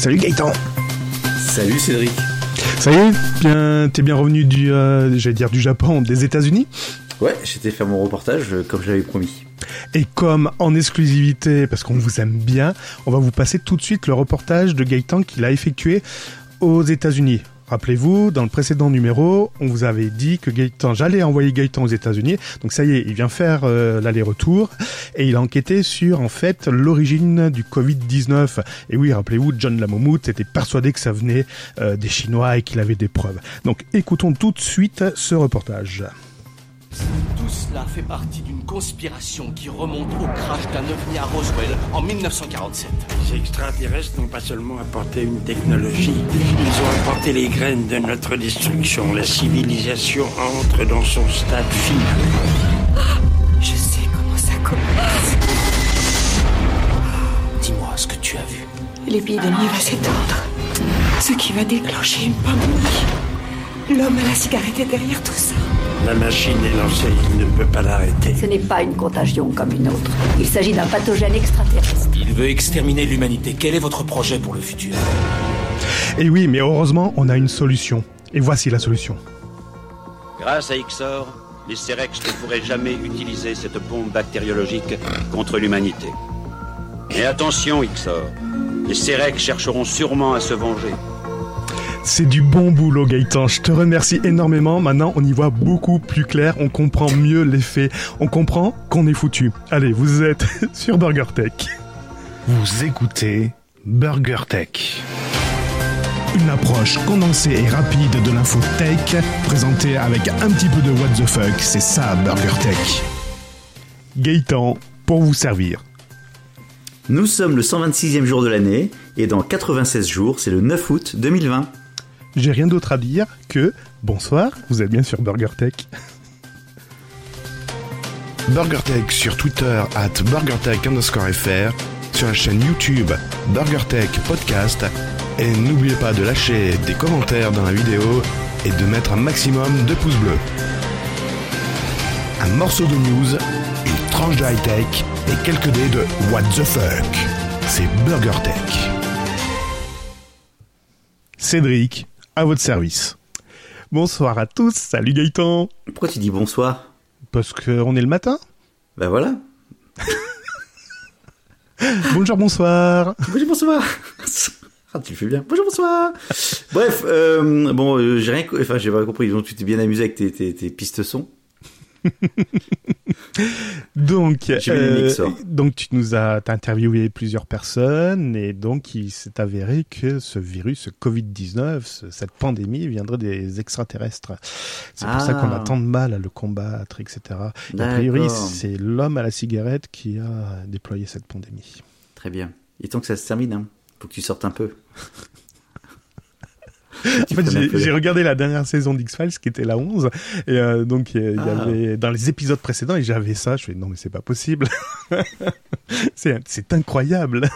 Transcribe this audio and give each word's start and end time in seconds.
Salut 0.00 0.16
Gaëtan. 0.16 0.50
Salut 1.38 1.78
Cédric. 1.78 2.10
Ça 2.78 2.90
y 2.90 2.94
est, 2.94 3.12
bien, 3.42 3.90
t'es 3.92 4.00
bien 4.00 4.14
revenu 4.14 4.44
du, 4.44 4.72
euh, 4.72 5.14
j'allais 5.18 5.34
dire 5.34 5.50
du 5.50 5.60
Japon, 5.60 6.00
des 6.00 6.24
États-Unis? 6.24 6.66
Ouais, 7.20 7.36
j'étais 7.44 7.70
faire 7.70 7.86
mon 7.86 8.02
reportage 8.02 8.46
euh, 8.50 8.62
comme 8.66 8.82
j'avais 8.82 9.02
promis. 9.02 9.44
Et 9.92 10.06
comme 10.14 10.50
en 10.58 10.74
exclusivité, 10.74 11.66
parce 11.66 11.82
qu'on 11.82 11.98
vous 11.98 12.18
aime 12.18 12.38
bien, 12.38 12.72
on 13.04 13.10
va 13.10 13.18
vous 13.18 13.30
passer 13.30 13.58
tout 13.58 13.76
de 13.76 13.82
suite 13.82 14.06
le 14.06 14.14
reportage 14.14 14.74
de 14.74 14.84
Gaëtan 14.84 15.22
qu'il 15.22 15.44
a 15.44 15.50
effectué 15.50 16.02
aux 16.60 16.82
États-Unis. 16.82 17.42
Rappelez-vous, 17.70 18.32
dans 18.32 18.42
le 18.42 18.48
précédent 18.48 18.90
numéro, 18.90 19.52
on 19.60 19.68
vous 19.68 19.84
avait 19.84 20.10
dit 20.10 20.40
que 20.40 20.50
Gaëtan, 20.50 20.92
j'allais 20.92 21.22
envoyer 21.22 21.52
Gaëtan 21.52 21.84
aux 21.84 21.86
États-Unis. 21.86 22.36
Donc 22.62 22.72
ça 22.72 22.84
y 22.84 22.90
est, 22.90 23.04
il 23.06 23.14
vient 23.14 23.28
faire 23.28 23.60
euh, 23.62 24.00
l'aller-retour 24.00 24.70
et 25.14 25.28
il 25.28 25.36
a 25.36 25.40
enquêté 25.40 25.84
sur 25.84 26.20
en 26.20 26.28
fait 26.28 26.66
l'origine 26.66 27.48
du 27.48 27.62
Covid-19. 27.62 28.64
Et 28.90 28.96
oui, 28.96 29.12
rappelez-vous, 29.12 29.52
John 29.56 29.78
Lamomout 29.78 30.28
était 30.28 30.42
persuadé 30.42 30.92
que 30.92 30.98
ça 30.98 31.12
venait 31.12 31.46
euh, 31.80 31.96
des 31.96 32.08
Chinois 32.08 32.58
et 32.58 32.62
qu'il 32.62 32.80
avait 32.80 32.96
des 32.96 33.06
preuves. 33.06 33.38
Donc 33.64 33.84
écoutons 33.92 34.32
tout 34.32 34.50
de 34.50 34.60
suite 34.60 35.04
ce 35.14 35.36
reportage. 35.36 36.02
Tout 36.90 37.48
cela 37.48 37.84
fait 37.84 38.02
partie 38.02 38.40
d'une 38.42 38.64
conspiration 38.64 39.52
qui 39.52 39.68
remonte 39.68 40.12
au 40.20 40.26
crash 40.26 40.66
d'un 40.72 40.80
ovni 40.80 41.18
à 41.18 41.24
Roswell 41.24 41.76
en 41.92 42.02
1947. 42.02 42.90
Les 43.30 43.38
extraterrestres 43.38 44.20
n'ont 44.20 44.26
pas 44.26 44.40
seulement 44.40 44.78
apporté 44.78 45.22
une 45.22 45.40
technologie, 45.40 46.12
ils 46.32 46.82
ont 46.82 47.00
apporté 47.02 47.32
les 47.32 47.48
graines 47.48 47.86
de 47.86 47.98
notre 47.98 48.36
destruction. 48.36 49.14
La 49.14 49.22
civilisation 49.22 50.24
entre 50.58 50.84
dans 50.84 51.04
son 51.04 51.26
stade 51.28 51.70
final. 51.70 52.18
Je 53.60 53.74
sais 53.76 54.00
comment 54.12 54.36
ça 54.36 54.54
commence. 54.64 55.36
Dis-moi 57.62 57.92
ce 57.96 58.06
que 58.08 58.16
tu 58.16 58.36
as 58.36 58.44
vu. 58.44 58.66
L'épidémie 59.06 59.68
va 59.72 59.80
s'étendre. 59.80 60.44
Ce 61.20 61.32
qui 61.34 61.52
va 61.52 61.64
déclencher 61.64 62.26
une 62.26 62.34
pandémie. 62.34 63.29
L'homme 63.90 64.18
à 64.18 64.28
la 64.28 64.34
cigarette 64.36 64.78
est 64.78 64.84
derrière 64.84 65.20
tout 65.24 65.32
ça. 65.32 65.56
La 66.06 66.14
machine 66.14 66.64
est 66.64 66.76
lancée, 66.76 67.12
il 67.32 67.38
ne 67.38 67.44
peut 67.56 67.66
pas 67.66 67.82
l'arrêter. 67.82 68.36
Ce 68.40 68.46
n'est 68.46 68.60
pas 68.60 68.82
une 68.82 68.94
contagion 68.94 69.50
comme 69.50 69.72
une 69.72 69.88
autre. 69.88 70.10
Il 70.38 70.46
s'agit 70.46 70.72
d'un 70.72 70.86
pathogène 70.86 71.34
extraterrestre. 71.34 72.08
Il 72.14 72.32
veut 72.32 72.48
exterminer 72.48 73.04
l'humanité. 73.04 73.56
Quel 73.58 73.74
est 73.74 73.80
votre 73.80 74.04
projet 74.04 74.38
pour 74.38 74.54
le 74.54 74.60
futur? 74.60 74.94
Et 76.18 76.30
oui, 76.30 76.46
mais 76.46 76.58
heureusement, 76.58 77.12
on 77.16 77.28
a 77.28 77.36
une 77.36 77.48
solution. 77.48 78.04
Et 78.32 78.38
voici 78.38 78.70
la 78.70 78.78
solution. 78.78 79.16
Grâce 80.38 80.70
à 80.70 80.76
Ixor, 80.76 81.26
les 81.68 81.74
Cerex 81.74 82.20
ne 82.24 82.32
pourraient 82.40 82.62
jamais 82.62 82.92
utiliser 82.92 83.56
cette 83.56 83.78
bombe 83.88 84.10
bactériologique 84.12 84.94
contre 85.32 85.58
l'humanité. 85.58 86.06
Mais 87.08 87.26
attention, 87.26 87.82
Ixor, 87.82 88.22
les 88.86 88.94
Cerex 88.94 89.42
chercheront 89.42 89.84
sûrement 89.84 90.34
à 90.34 90.40
se 90.40 90.54
venger. 90.54 90.94
C'est 92.02 92.26
du 92.26 92.40
bon 92.40 92.72
boulot 92.72 93.06
Gaëtan, 93.06 93.46
je 93.46 93.60
te 93.60 93.70
remercie 93.70 94.20
énormément. 94.24 94.80
Maintenant, 94.80 95.12
on 95.16 95.24
y 95.24 95.32
voit 95.32 95.50
beaucoup 95.50 95.98
plus 95.98 96.24
clair, 96.24 96.54
on 96.58 96.68
comprend 96.68 97.10
mieux 97.10 97.42
les 97.42 97.60
faits. 97.60 97.92
On 98.20 98.26
comprend 98.26 98.74
qu'on 98.88 99.06
est 99.06 99.14
foutu. 99.14 99.52
Allez, 99.70 99.92
vous 99.92 100.22
êtes 100.22 100.44
sur 100.72 100.98
Burger 100.98 101.26
Tech. 101.34 101.52
Vous 102.48 102.84
écoutez 102.84 103.52
Burger 103.84 104.44
Tech. 104.48 105.02
Une 106.34 106.48
approche 106.48 106.98
condensée 107.06 107.52
et 107.52 107.68
rapide 107.68 108.22
de 108.24 108.30
l'info 108.30 108.58
tech, 108.78 109.22
présentée 109.44 109.96
avec 109.96 110.28
un 110.28 110.50
petit 110.50 110.68
peu 110.68 110.80
de 110.80 110.90
what 110.92 111.08
the 111.16 111.26
fuck, 111.26 111.58
c'est 111.58 111.80
ça 111.80 112.14
Burger 112.24 112.58
Tech. 112.62 113.02
Gaëtan, 114.16 114.78
pour 115.06 115.22
vous 115.22 115.34
servir. 115.34 115.84
Nous 117.08 117.26
sommes 117.26 117.56
le 117.56 117.62
126e 117.62 118.24
jour 118.24 118.42
de 118.42 118.48
l'année 118.48 118.90
et 119.16 119.26
dans 119.26 119.42
96 119.42 120.06
jours, 120.06 120.40
c'est 120.40 120.50
le 120.50 120.60
9 120.60 120.90
août 120.90 121.16
2020. 121.16 121.66
J'ai 122.36 122.52
rien 122.52 122.66
d'autre 122.66 122.92
à 122.92 122.96
dire 122.96 123.26
que 123.48 123.74
bonsoir, 124.02 124.52
vous 124.68 124.82
êtes 124.82 124.90
bien 124.90 125.02
sur 125.02 125.20
Burger 125.20 125.48
Tech. 125.56 125.72
BurgerTech 128.48 129.12
sur 129.12 129.36
Twitter 129.36 129.82
at 129.94 130.22
BurgerTech 130.24 130.86
underscore 130.86 131.28
FR, 131.28 131.72
sur 132.14 132.28
la 132.28 132.34
chaîne 132.34 132.60
YouTube 132.60 133.12
BurgerTech 133.48 134.10
Podcast, 134.26 134.84
et 135.38 135.50
n'oubliez 135.52 135.94
pas 135.96 136.12
de 136.12 136.22
lâcher 136.22 136.76
des 136.86 136.94
commentaires 136.94 137.52
dans 137.52 137.62
la 137.62 137.72
vidéo 137.72 138.22
et 138.64 138.70
de 138.70 138.86
mettre 138.86 139.12
un 139.12 139.16
maximum 139.16 139.86
de 139.86 139.94
pouces 139.94 140.16
bleus. 140.16 140.38
Un 142.42 142.48
morceau 142.56 142.86
de 142.86 142.94
news, 142.94 143.34
une 143.86 144.10
tranche 144.10 144.36
de 144.36 144.44
high-tech 144.44 145.04
et 145.28 145.44
quelques 145.44 145.70
dés 145.70 145.88
de 145.88 146.00
What 146.32 146.42
the 146.56 146.64
fuck. 146.64 147.16
C'est 147.68 147.88
BurgerTech. 148.04 148.90
Cédric, 151.36 152.06
à 152.36 152.44
votre 152.44 152.60
service. 152.60 153.16
Bonsoir 153.92 154.38
à 154.38 154.46
tous, 154.46 154.74
salut 154.74 155.12
Gaëtan. 155.12 155.68
Pourquoi 155.86 156.08
tu 156.08 156.18
dis 156.18 156.30
bonsoir? 156.30 156.92
Parce 157.32 157.52
qu'on 157.52 157.96
est 157.96 158.00
le 158.00 158.06
matin. 158.06 158.38
Ben 158.96 159.08
voilà. 159.08 159.34
Bonjour, 162.14 162.36
bonsoir. 162.36 163.14
Bonjour, 163.32 163.48
bonsoir. 163.48 163.82
Ah, 164.92 164.98
tu 164.98 165.12
le 165.12 165.16
fais 165.16 165.26
bien. 165.26 165.44
Bonjour, 165.48 165.64
bonsoir. 165.66 166.12
Bref, 166.72 167.04
euh, 167.06 167.72
bon, 167.72 167.96
euh, 167.96 168.18
j'ai 168.18 168.32
rien, 168.32 168.44
enfin, 168.60 168.76
j'ai 168.76 168.90
pas 168.90 169.04
compris. 169.04 169.28
Donc, 169.28 169.44
tu 169.44 169.54
t'es 169.54 169.62
bien 169.62 169.78
amusé 169.78 170.02
avec 170.02 170.16
tes, 170.16 170.32
tes, 170.32 170.52
tes 170.52 170.68
pistes 170.68 171.04
son. 171.04 171.28
Donc, 173.96 174.50
euh, 174.68 175.12
donc 175.44 175.74
tu 175.74 175.88
nous 175.92 176.14
as 176.14 176.40
interviewé 176.48 177.10
plusieurs 177.10 177.46
personnes 177.46 178.36
et 178.36 178.52
donc 178.52 178.94
il 178.94 179.10
s'est 179.10 179.40
avéré 179.40 179.84
que 179.88 180.18
ce 180.20 180.38
virus, 180.38 180.80
ce 180.80 180.90
Covid-19, 180.90 181.82
ce- 181.84 182.10
cette 182.10 182.30
pandémie 182.32 182.86
viendrait 182.88 183.18
des 183.18 183.60
extraterrestres. 183.60 184.32
C'est 184.94 185.06
pour 185.06 185.20
ça 185.20 185.36
Ah. 185.36 185.40
qu'on 185.40 185.52
a 185.52 185.60
tant 185.60 185.76
de 185.78 185.84
mal 185.84 186.14
à 186.14 186.18
le 186.18 186.28
combattre, 186.28 187.00
etc. 187.00 187.20
Et 187.76 187.80
a 187.80 187.94
priori, 187.94 188.28
c'est 188.30 188.76
l'homme 188.76 189.16
à 189.16 189.22
la 189.22 189.30
cigarette 189.30 189.86
qui 189.90 190.18
a 190.18 190.62
déployé 190.66 191.06
cette 191.06 191.26
pandémie. 191.26 191.82
Très 192.14 192.30
bien. 192.30 192.52
Et 192.82 192.88
tant 192.88 193.00
que 193.00 193.06
ça 193.06 193.16
se 193.16 193.26
termine, 193.26 193.52
hein, 193.52 193.66
faut 193.98 194.08
que 194.08 194.12
tu 194.14 194.22
sortes 194.22 194.44
un 194.44 194.50
peu. 194.50 194.74
En 197.30 197.34
fait, 197.34 197.78
j'ai 197.78 197.90
regardé 197.90 198.22
la 198.22 198.34
dernière 198.34 198.66
saison 198.66 198.94
d'X-Files 198.94 199.38
qui 199.38 199.48
était 199.48 199.64
la 199.64 199.76
11 199.78 200.10
et 200.46 200.52
euh, 200.58 200.84
donc 200.84 201.14
il 201.14 201.22
y 201.34 201.38
Ah. 201.38 201.62
avait 201.62 201.96
dans 201.96 202.10
les 202.10 202.28
épisodes 202.28 202.58
précédents 202.58 202.96
et 202.96 203.02
j'avais 203.02 203.34
ça, 203.34 203.56
je 203.56 203.64
fais 203.64 203.74
non 203.74 203.88
mais 203.88 203.96
c'est 203.96 204.10
pas 204.10 204.20
possible. 204.22 204.66
c'est 206.14 206.72
incroyable. 206.72 207.48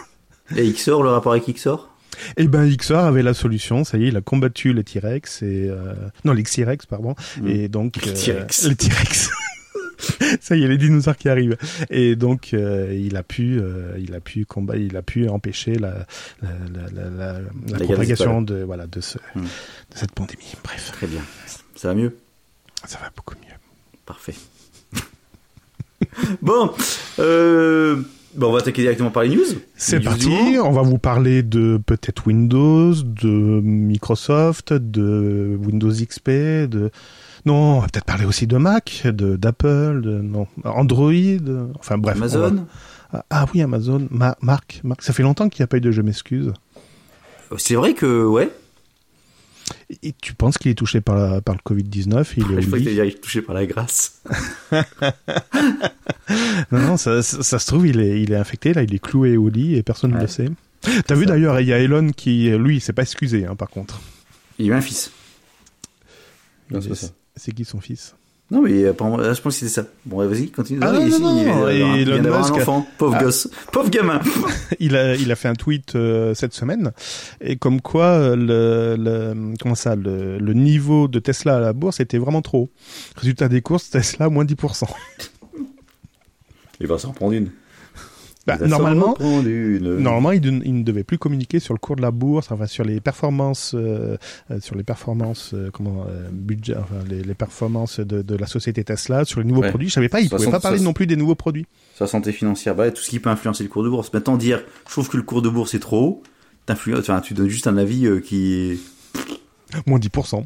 Et 0.57 0.71
Xor, 0.73 1.03
le 1.03 1.11
rapport 1.11 1.33
avec 1.33 1.47
Xor? 1.47 1.91
Et 2.37 2.47
ben 2.47 2.65
Ixor 2.65 2.99
avait 3.01 3.23
la 3.25 3.35
solution, 3.35 3.83
ça 3.83 3.99
y 3.99 4.05
est, 4.05 4.09
il 4.09 4.17
a 4.17 4.21
combattu 4.21 4.73
les 4.73 4.85
T-Rex 4.85 5.43
et 5.43 5.67
euh... 5.69 5.95
non 6.25 6.33
les 6.33 6.43
X-Rex 6.43 6.87
pardon 6.87 7.15
Mm. 7.43 7.49
et 7.49 7.69
donc 7.69 7.99
euh, 8.07 8.13
T-Rex. 8.13 8.67
les 8.69 8.77
T-Rex. 8.77 9.31
ça 10.41 10.57
y 10.57 10.65
est, 10.65 10.69
les 10.69 10.79
dinosaures 10.79 11.17
qui 11.17 11.29
arrivent 11.29 11.57
et 11.91 12.17
donc 12.17 12.53
euh, 12.55 12.95
il 12.99 13.17
a 13.17 13.23
pu 13.23 13.59
euh, 13.59 13.97
il 13.99 14.15
a 14.15 14.21
pu 14.21 14.45
combattre, 14.45 14.81
il 14.81 14.97
a 14.97 15.03
pu 15.03 15.29
empêcher 15.29 15.75
la 15.75 16.07
propagation 17.81 18.43
de 18.43 18.63
voilà 18.63 18.87
de 18.87 19.01
ce 19.01 19.19
Mm. 19.35 19.41
de 19.43 19.47
cette 19.97 20.13
pandémie. 20.13 20.53
Bref, 20.63 20.91
Très 20.93 21.07
bien. 21.07 21.23
Ça 21.75 21.89
va 21.89 21.95
mieux? 21.95 22.17
Ça 22.87 22.99
va 22.99 23.11
beaucoup 23.17 23.35
mieux. 23.35 23.55
Parfait. 24.07 24.35
bon, 26.43 26.71
euh, 27.19 27.97
bon, 28.35 28.49
on 28.49 28.53
va 28.53 28.59
attaquer 28.59 28.83
directement 28.83 29.11
par 29.11 29.23
les 29.23 29.31
news. 29.31 29.45
C'est 29.77 30.01
parti, 30.01 30.59
on 30.63 30.73
va 30.73 30.83
vous 30.83 30.99
parler 30.99 31.43
de 31.43 31.81
peut-être 31.85 32.27
Windows, 32.27 32.93
de 32.95 33.29
Microsoft, 33.63 34.73
de 34.73 35.59
Windows 35.61 35.93
XP, 35.93 36.31
de 36.69 36.91
non, 37.47 37.55
on 37.77 37.81
va 37.81 37.87
peut-être 37.89 38.05
parler 38.07 38.25
aussi 38.25 38.47
de 38.47 38.57
Mac, 38.57 39.03
de 39.05 39.37
d'Apple, 39.37 40.01
de 40.03 40.21
non, 40.21 40.47
Android, 40.65 41.13
enfin 41.79 41.99
bref. 41.99 42.17
on 42.17 42.23
Amazon. 42.23 42.55
va- 42.55 42.63
Ah, 43.13 43.25
ah 43.31 43.47
oui, 43.55 43.63
Amazon, 43.63 44.09
Ma- 44.11 44.37
Marc, 44.41 44.81
Marc, 44.83 45.03
ça 45.03 45.13
fait 45.13 45.23
longtemps 45.23 45.49
qu'il 45.49 45.61
n'y 45.63 45.65
a 45.65 45.67
pas 45.69 45.77
eu 45.77 45.81
de 45.81 45.91
je 45.93 46.03
m'excuse. 46.03 46.53
C'est 47.59 47.75
vrai 47.77 47.95
que, 47.95 48.25
ouais. 48.25 48.51
Et 50.03 50.13
tu 50.21 50.35
penses 50.35 50.59
qu'il 50.59 50.71
est 50.71 50.75
touché 50.75 51.01
par, 51.01 51.15
la- 51.17 51.41
par 51.41 51.55
le 51.55 51.61
Covid-19 51.65 52.27
Il 52.37 52.45
dire, 52.47 52.61
il 53.05 53.09
est 53.13 53.21
touché 53.23 53.41
par 53.43 53.55
la 53.55 53.67
grâce. 53.67 54.21
Non, 56.73 56.79
non, 56.81 56.97
ça, 56.97 57.23
ça, 57.23 57.43
ça 57.43 57.59
se 57.59 57.67
trouve, 57.67 57.87
il 57.87 58.01
est, 58.01 58.21
il 58.23 58.33
est 58.33 58.37
infecté, 58.37 58.73
là, 58.73 58.83
il 58.83 58.95
est 58.95 58.99
cloué 58.99 59.37
au 59.37 59.49
lit 59.49 59.75
et 59.77 59.83
personne 59.83 60.11
ne 60.13 60.17
Ouais. 60.17 60.23
le 60.23 60.27
sait. 60.29 60.49
T'as 61.07 61.15
vu 61.15 61.27
d'ailleurs, 61.27 61.61
il 61.61 61.69
y 61.69 61.73
a 61.73 61.79
Elon 61.79 62.11
qui, 62.11 62.49
lui, 62.51 62.77
il 62.77 62.81
s'est 62.81 62.93
pas 62.95 63.03
excusé, 63.03 63.47
hein, 63.47 63.55
par 63.57 63.69
contre. 63.69 64.01
Il 64.59 64.67
a 64.67 64.69
eu 64.69 64.73
un 64.79 64.81
fils. 64.81 65.11
Non, 66.71 66.81
c'est 66.81 66.89
pas 66.89 66.95
ça. 66.95 67.09
C'est 67.37 67.53
qui 67.53 67.65
son 67.65 67.81
fils? 67.81 68.15
Non, 68.51 68.61
mais 68.61 68.87
apparemment, 68.87 69.17
là, 69.17 69.33
je 69.33 69.41
pense 69.41 69.55
que 69.55 69.61
c'était 69.67 69.73
ça. 69.83 69.87
Bon, 70.05 70.19
vas-y, 70.29 70.51
continue. 70.51 70.79
Ah, 70.83 70.93
Non, 70.93 71.09
non, 71.09 71.19
non, 71.19 71.41
il, 71.41 71.47
non, 71.49 71.97
il 71.97 72.13
un 72.27 72.33
enfant. 72.33 72.87
Pauvre 72.99 73.17
Ah. 73.19 73.23
gosse. 73.25 73.49
Pauvre 73.73 73.89
gamin. 73.89 74.21
il 74.81 74.95
a, 74.97 75.17
il 75.17 75.33
a 75.33 75.35
fait 75.35 75.49
un 75.49 75.55
tweet 75.55 75.95
euh, 75.97 76.35
cette 76.35 76.53
semaine 76.53 76.93
et 77.41 77.57
comme 77.57 77.81
quoi 77.81 78.37
le, 78.37 78.97
le 78.99 79.55
comment 79.61 79.75
ça 79.75 79.97
le, 79.97 80.39
le 80.39 80.53
niveau 80.53 81.09
de 81.09 81.19
Tesla 81.21 81.57
à 81.57 81.61
la 81.61 81.73
bourse 81.73 82.01
était 82.01 82.19
vraiment 82.19 82.43
trop. 82.43 82.65
haut. 82.65 82.71
Résultat 83.17 83.49
des 83.49 83.63
courses, 83.63 83.89
Tesla 83.91 84.29
moins 84.29 84.45
10%. 84.45 84.85
Il 86.81 86.87
va 86.87 86.99
s'en 86.99 87.13
prendre 87.13 87.33
une. 87.33 87.51
Bah, 88.47 88.59
Il 88.61 88.67
normalement, 88.67 89.17
une. 89.21 89.97
Normalement, 89.99 90.31
il, 90.33 90.41
ne- 90.43 90.63
il 90.65 90.75
ne 90.75 90.83
devait 90.83 91.03
plus 91.05 91.17
communiquer 91.17 91.61
sur 91.61 91.73
le 91.73 91.79
cours 91.79 91.97
de 91.97 92.03
la 92.03 92.11
bourse, 92.11 92.51
enfin 92.53 92.67
sur 92.67 92.85
les 92.85 93.01
performances, 93.01 93.73
euh, 93.75 94.19
euh, 94.51 94.61
sur 94.61 94.75
les 94.77 94.83
performances, 94.83 95.53
euh, 95.55 95.71
comment, 95.73 96.05
euh, 96.09 96.29
budget, 96.31 96.77
enfin 96.77 96.97
les, 97.09 97.23
les 97.23 97.35
performances 97.35 98.01
de, 98.01 98.21
de 98.21 98.37
la 98.37 98.47
société 98.47 98.85
Tesla, 98.85 99.25
sur 99.25 99.41
les 99.41 99.47
nouveaux 99.47 99.63
Ouais. 99.63 99.71
produits. 99.71 99.89
Je 99.89 99.95
savais 99.95 100.11
pas, 100.11 100.21
il 100.21 100.29
pouvait 100.29 100.51
pas 100.51 100.61
parler 100.61 100.79
ça- 100.79 100.85
non 100.85 100.93
plus 100.93 101.07
des 101.07 101.17
nouveaux 101.17 101.35
produits. 101.35 101.67
Sa 101.97 102.07
santé 102.07 102.33
financière, 102.33 102.75
bah, 102.75 102.91
tout 102.91 103.03
ce 103.03 103.09
qui 103.09 103.19
peut 103.19 103.31
influencer 103.31 103.63
le 103.63 103.71
cours 103.71 103.83
de 103.85 103.89
bourse. 103.89 104.13
Maintenant, 104.13 104.37
dire, 104.37 104.63
je 104.87 104.93
trouve 104.93 105.09
que 105.09 105.17
le 105.17 105.23
cours 105.23 105.41
de 105.41 105.49
bourse 105.49 105.73
est 105.75 105.79
trop 105.79 106.01
haut, 106.03 106.23
enfin, 106.69 107.21
tu 107.21 107.33
donnes 107.35 107.49
juste 107.49 107.67
un 107.67 107.77
avis 107.79 108.07
euh, 108.07 108.21
qui 108.21 108.53
est... 108.55 108.79
Moins 109.87 109.99
10%. 109.99 110.45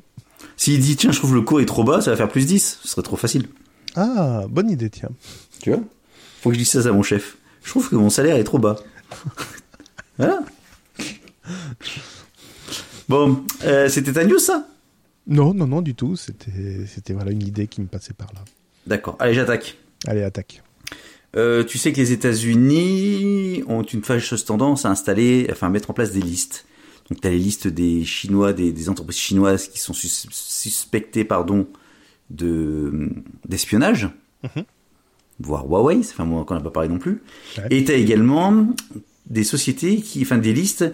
S'il 0.56 0.78
dit, 0.80 0.96
tiens, 0.96 1.10
je 1.12 1.18
trouve 1.18 1.34
le 1.34 1.42
cours 1.42 1.60
est 1.60 1.64
trop 1.66 1.84
bas, 1.84 2.00
ça 2.00 2.10
va 2.12 2.16
faire 2.16 2.28
plus 2.28 2.46
10. 2.46 2.78
Ce 2.82 2.88
serait 2.88 3.02
trop 3.02 3.16
facile. 3.16 3.46
Ah, 3.96 4.44
bonne 4.48 4.70
idée, 4.70 4.88
tiens. 4.90 5.08
Tu 5.60 5.70
vois? 5.70 5.80
Faut 6.42 6.50
que 6.50 6.54
je 6.54 6.60
dise 6.60 6.68
ça 6.70 6.88
à 6.88 6.92
mon 6.92 7.02
chef. 7.02 7.36
Je 7.62 7.70
trouve 7.70 7.88
que 7.88 7.96
mon 7.96 8.10
salaire 8.10 8.36
est 8.36 8.44
trop 8.44 8.58
bas. 8.58 8.76
voilà. 10.16 10.40
Bon, 13.08 13.44
euh, 13.64 13.88
c'était 13.88 14.12
ta 14.12 14.24
news, 14.24 14.38
ça? 14.38 14.66
Non, 15.26 15.54
non, 15.54 15.66
non, 15.66 15.82
du 15.82 15.94
tout. 15.94 16.16
C'était, 16.16 16.86
c'était 16.86 17.12
voilà 17.12 17.30
une 17.30 17.42
idée 17.42 17.66
qui 17.66 17.80
me 17.80 17.86
passait 17.86 18.14
par 18.14 18.28
là. 18.34 18.40
D'accord. 18.86 19.16
Allez, 19.18 19.34
j'attaque. 19.34 19.76
Allez, 20.06 20.22
attaque. 20.22 20.62
Euh, 21.36 21.62
tu 21.64 21.76
sais 21.78 21.92
que 21.92 21.98
les 21.98 22.12
États-Unis 22.12 23.62
ont 23.66 23.82
une 23.82 24.02
fâcheuse 24.02 24.44
tendance 24.44 24.86
à 24.86 24.90
installer, 24.90 25.46
enfin 25.50 25.66
à 25.66 25.70
mettre 25.70 25.90
en 25.90 25.94
place 25.94 26.12
des 26.12 26.22
listes. 26.22 26.64
Donc 27.10 27.20
tu 27.20 27.26
as 27.28 27.30
les 27.30 27.38
listes 27.38 27.68
des 27.68 28.04
Chinois, 28.04 28.52
des, 28.52 28.72
des 28.72 28.88
entreprises 28.88 29.18
chinoises 29.18 29.68
qui 29.68 29.78
sont 29.78 29.92
sus- 29.92 30.26
suspectées, 30.30 31.24
pardon, 31.24 31.66
de 32.30 33.10
d'espionnage, 33.46 34.08
voire 35.40 35.66
Huawei, 35.66 35.98
enfin 35.98 36.24
moi 36.24 36.44
qu'on 36.44 36.54
n'a 36.54 36.60
pas 36.60 36.70
parlé 36.70 36.88
non 36.88 36.98
plus. 36.98 37.22
Ouais. 37.56 37.64
Et 37.70 37.84
tu 37.84 37.92
as 37.92 37.96
également 37.96 38.68
des 39.26 39.44
sociétés 39.44 40.00
qui, 40.00 40.22
enfin 40.22 40.38
des 40.38 40.52
listes 40.52 40.84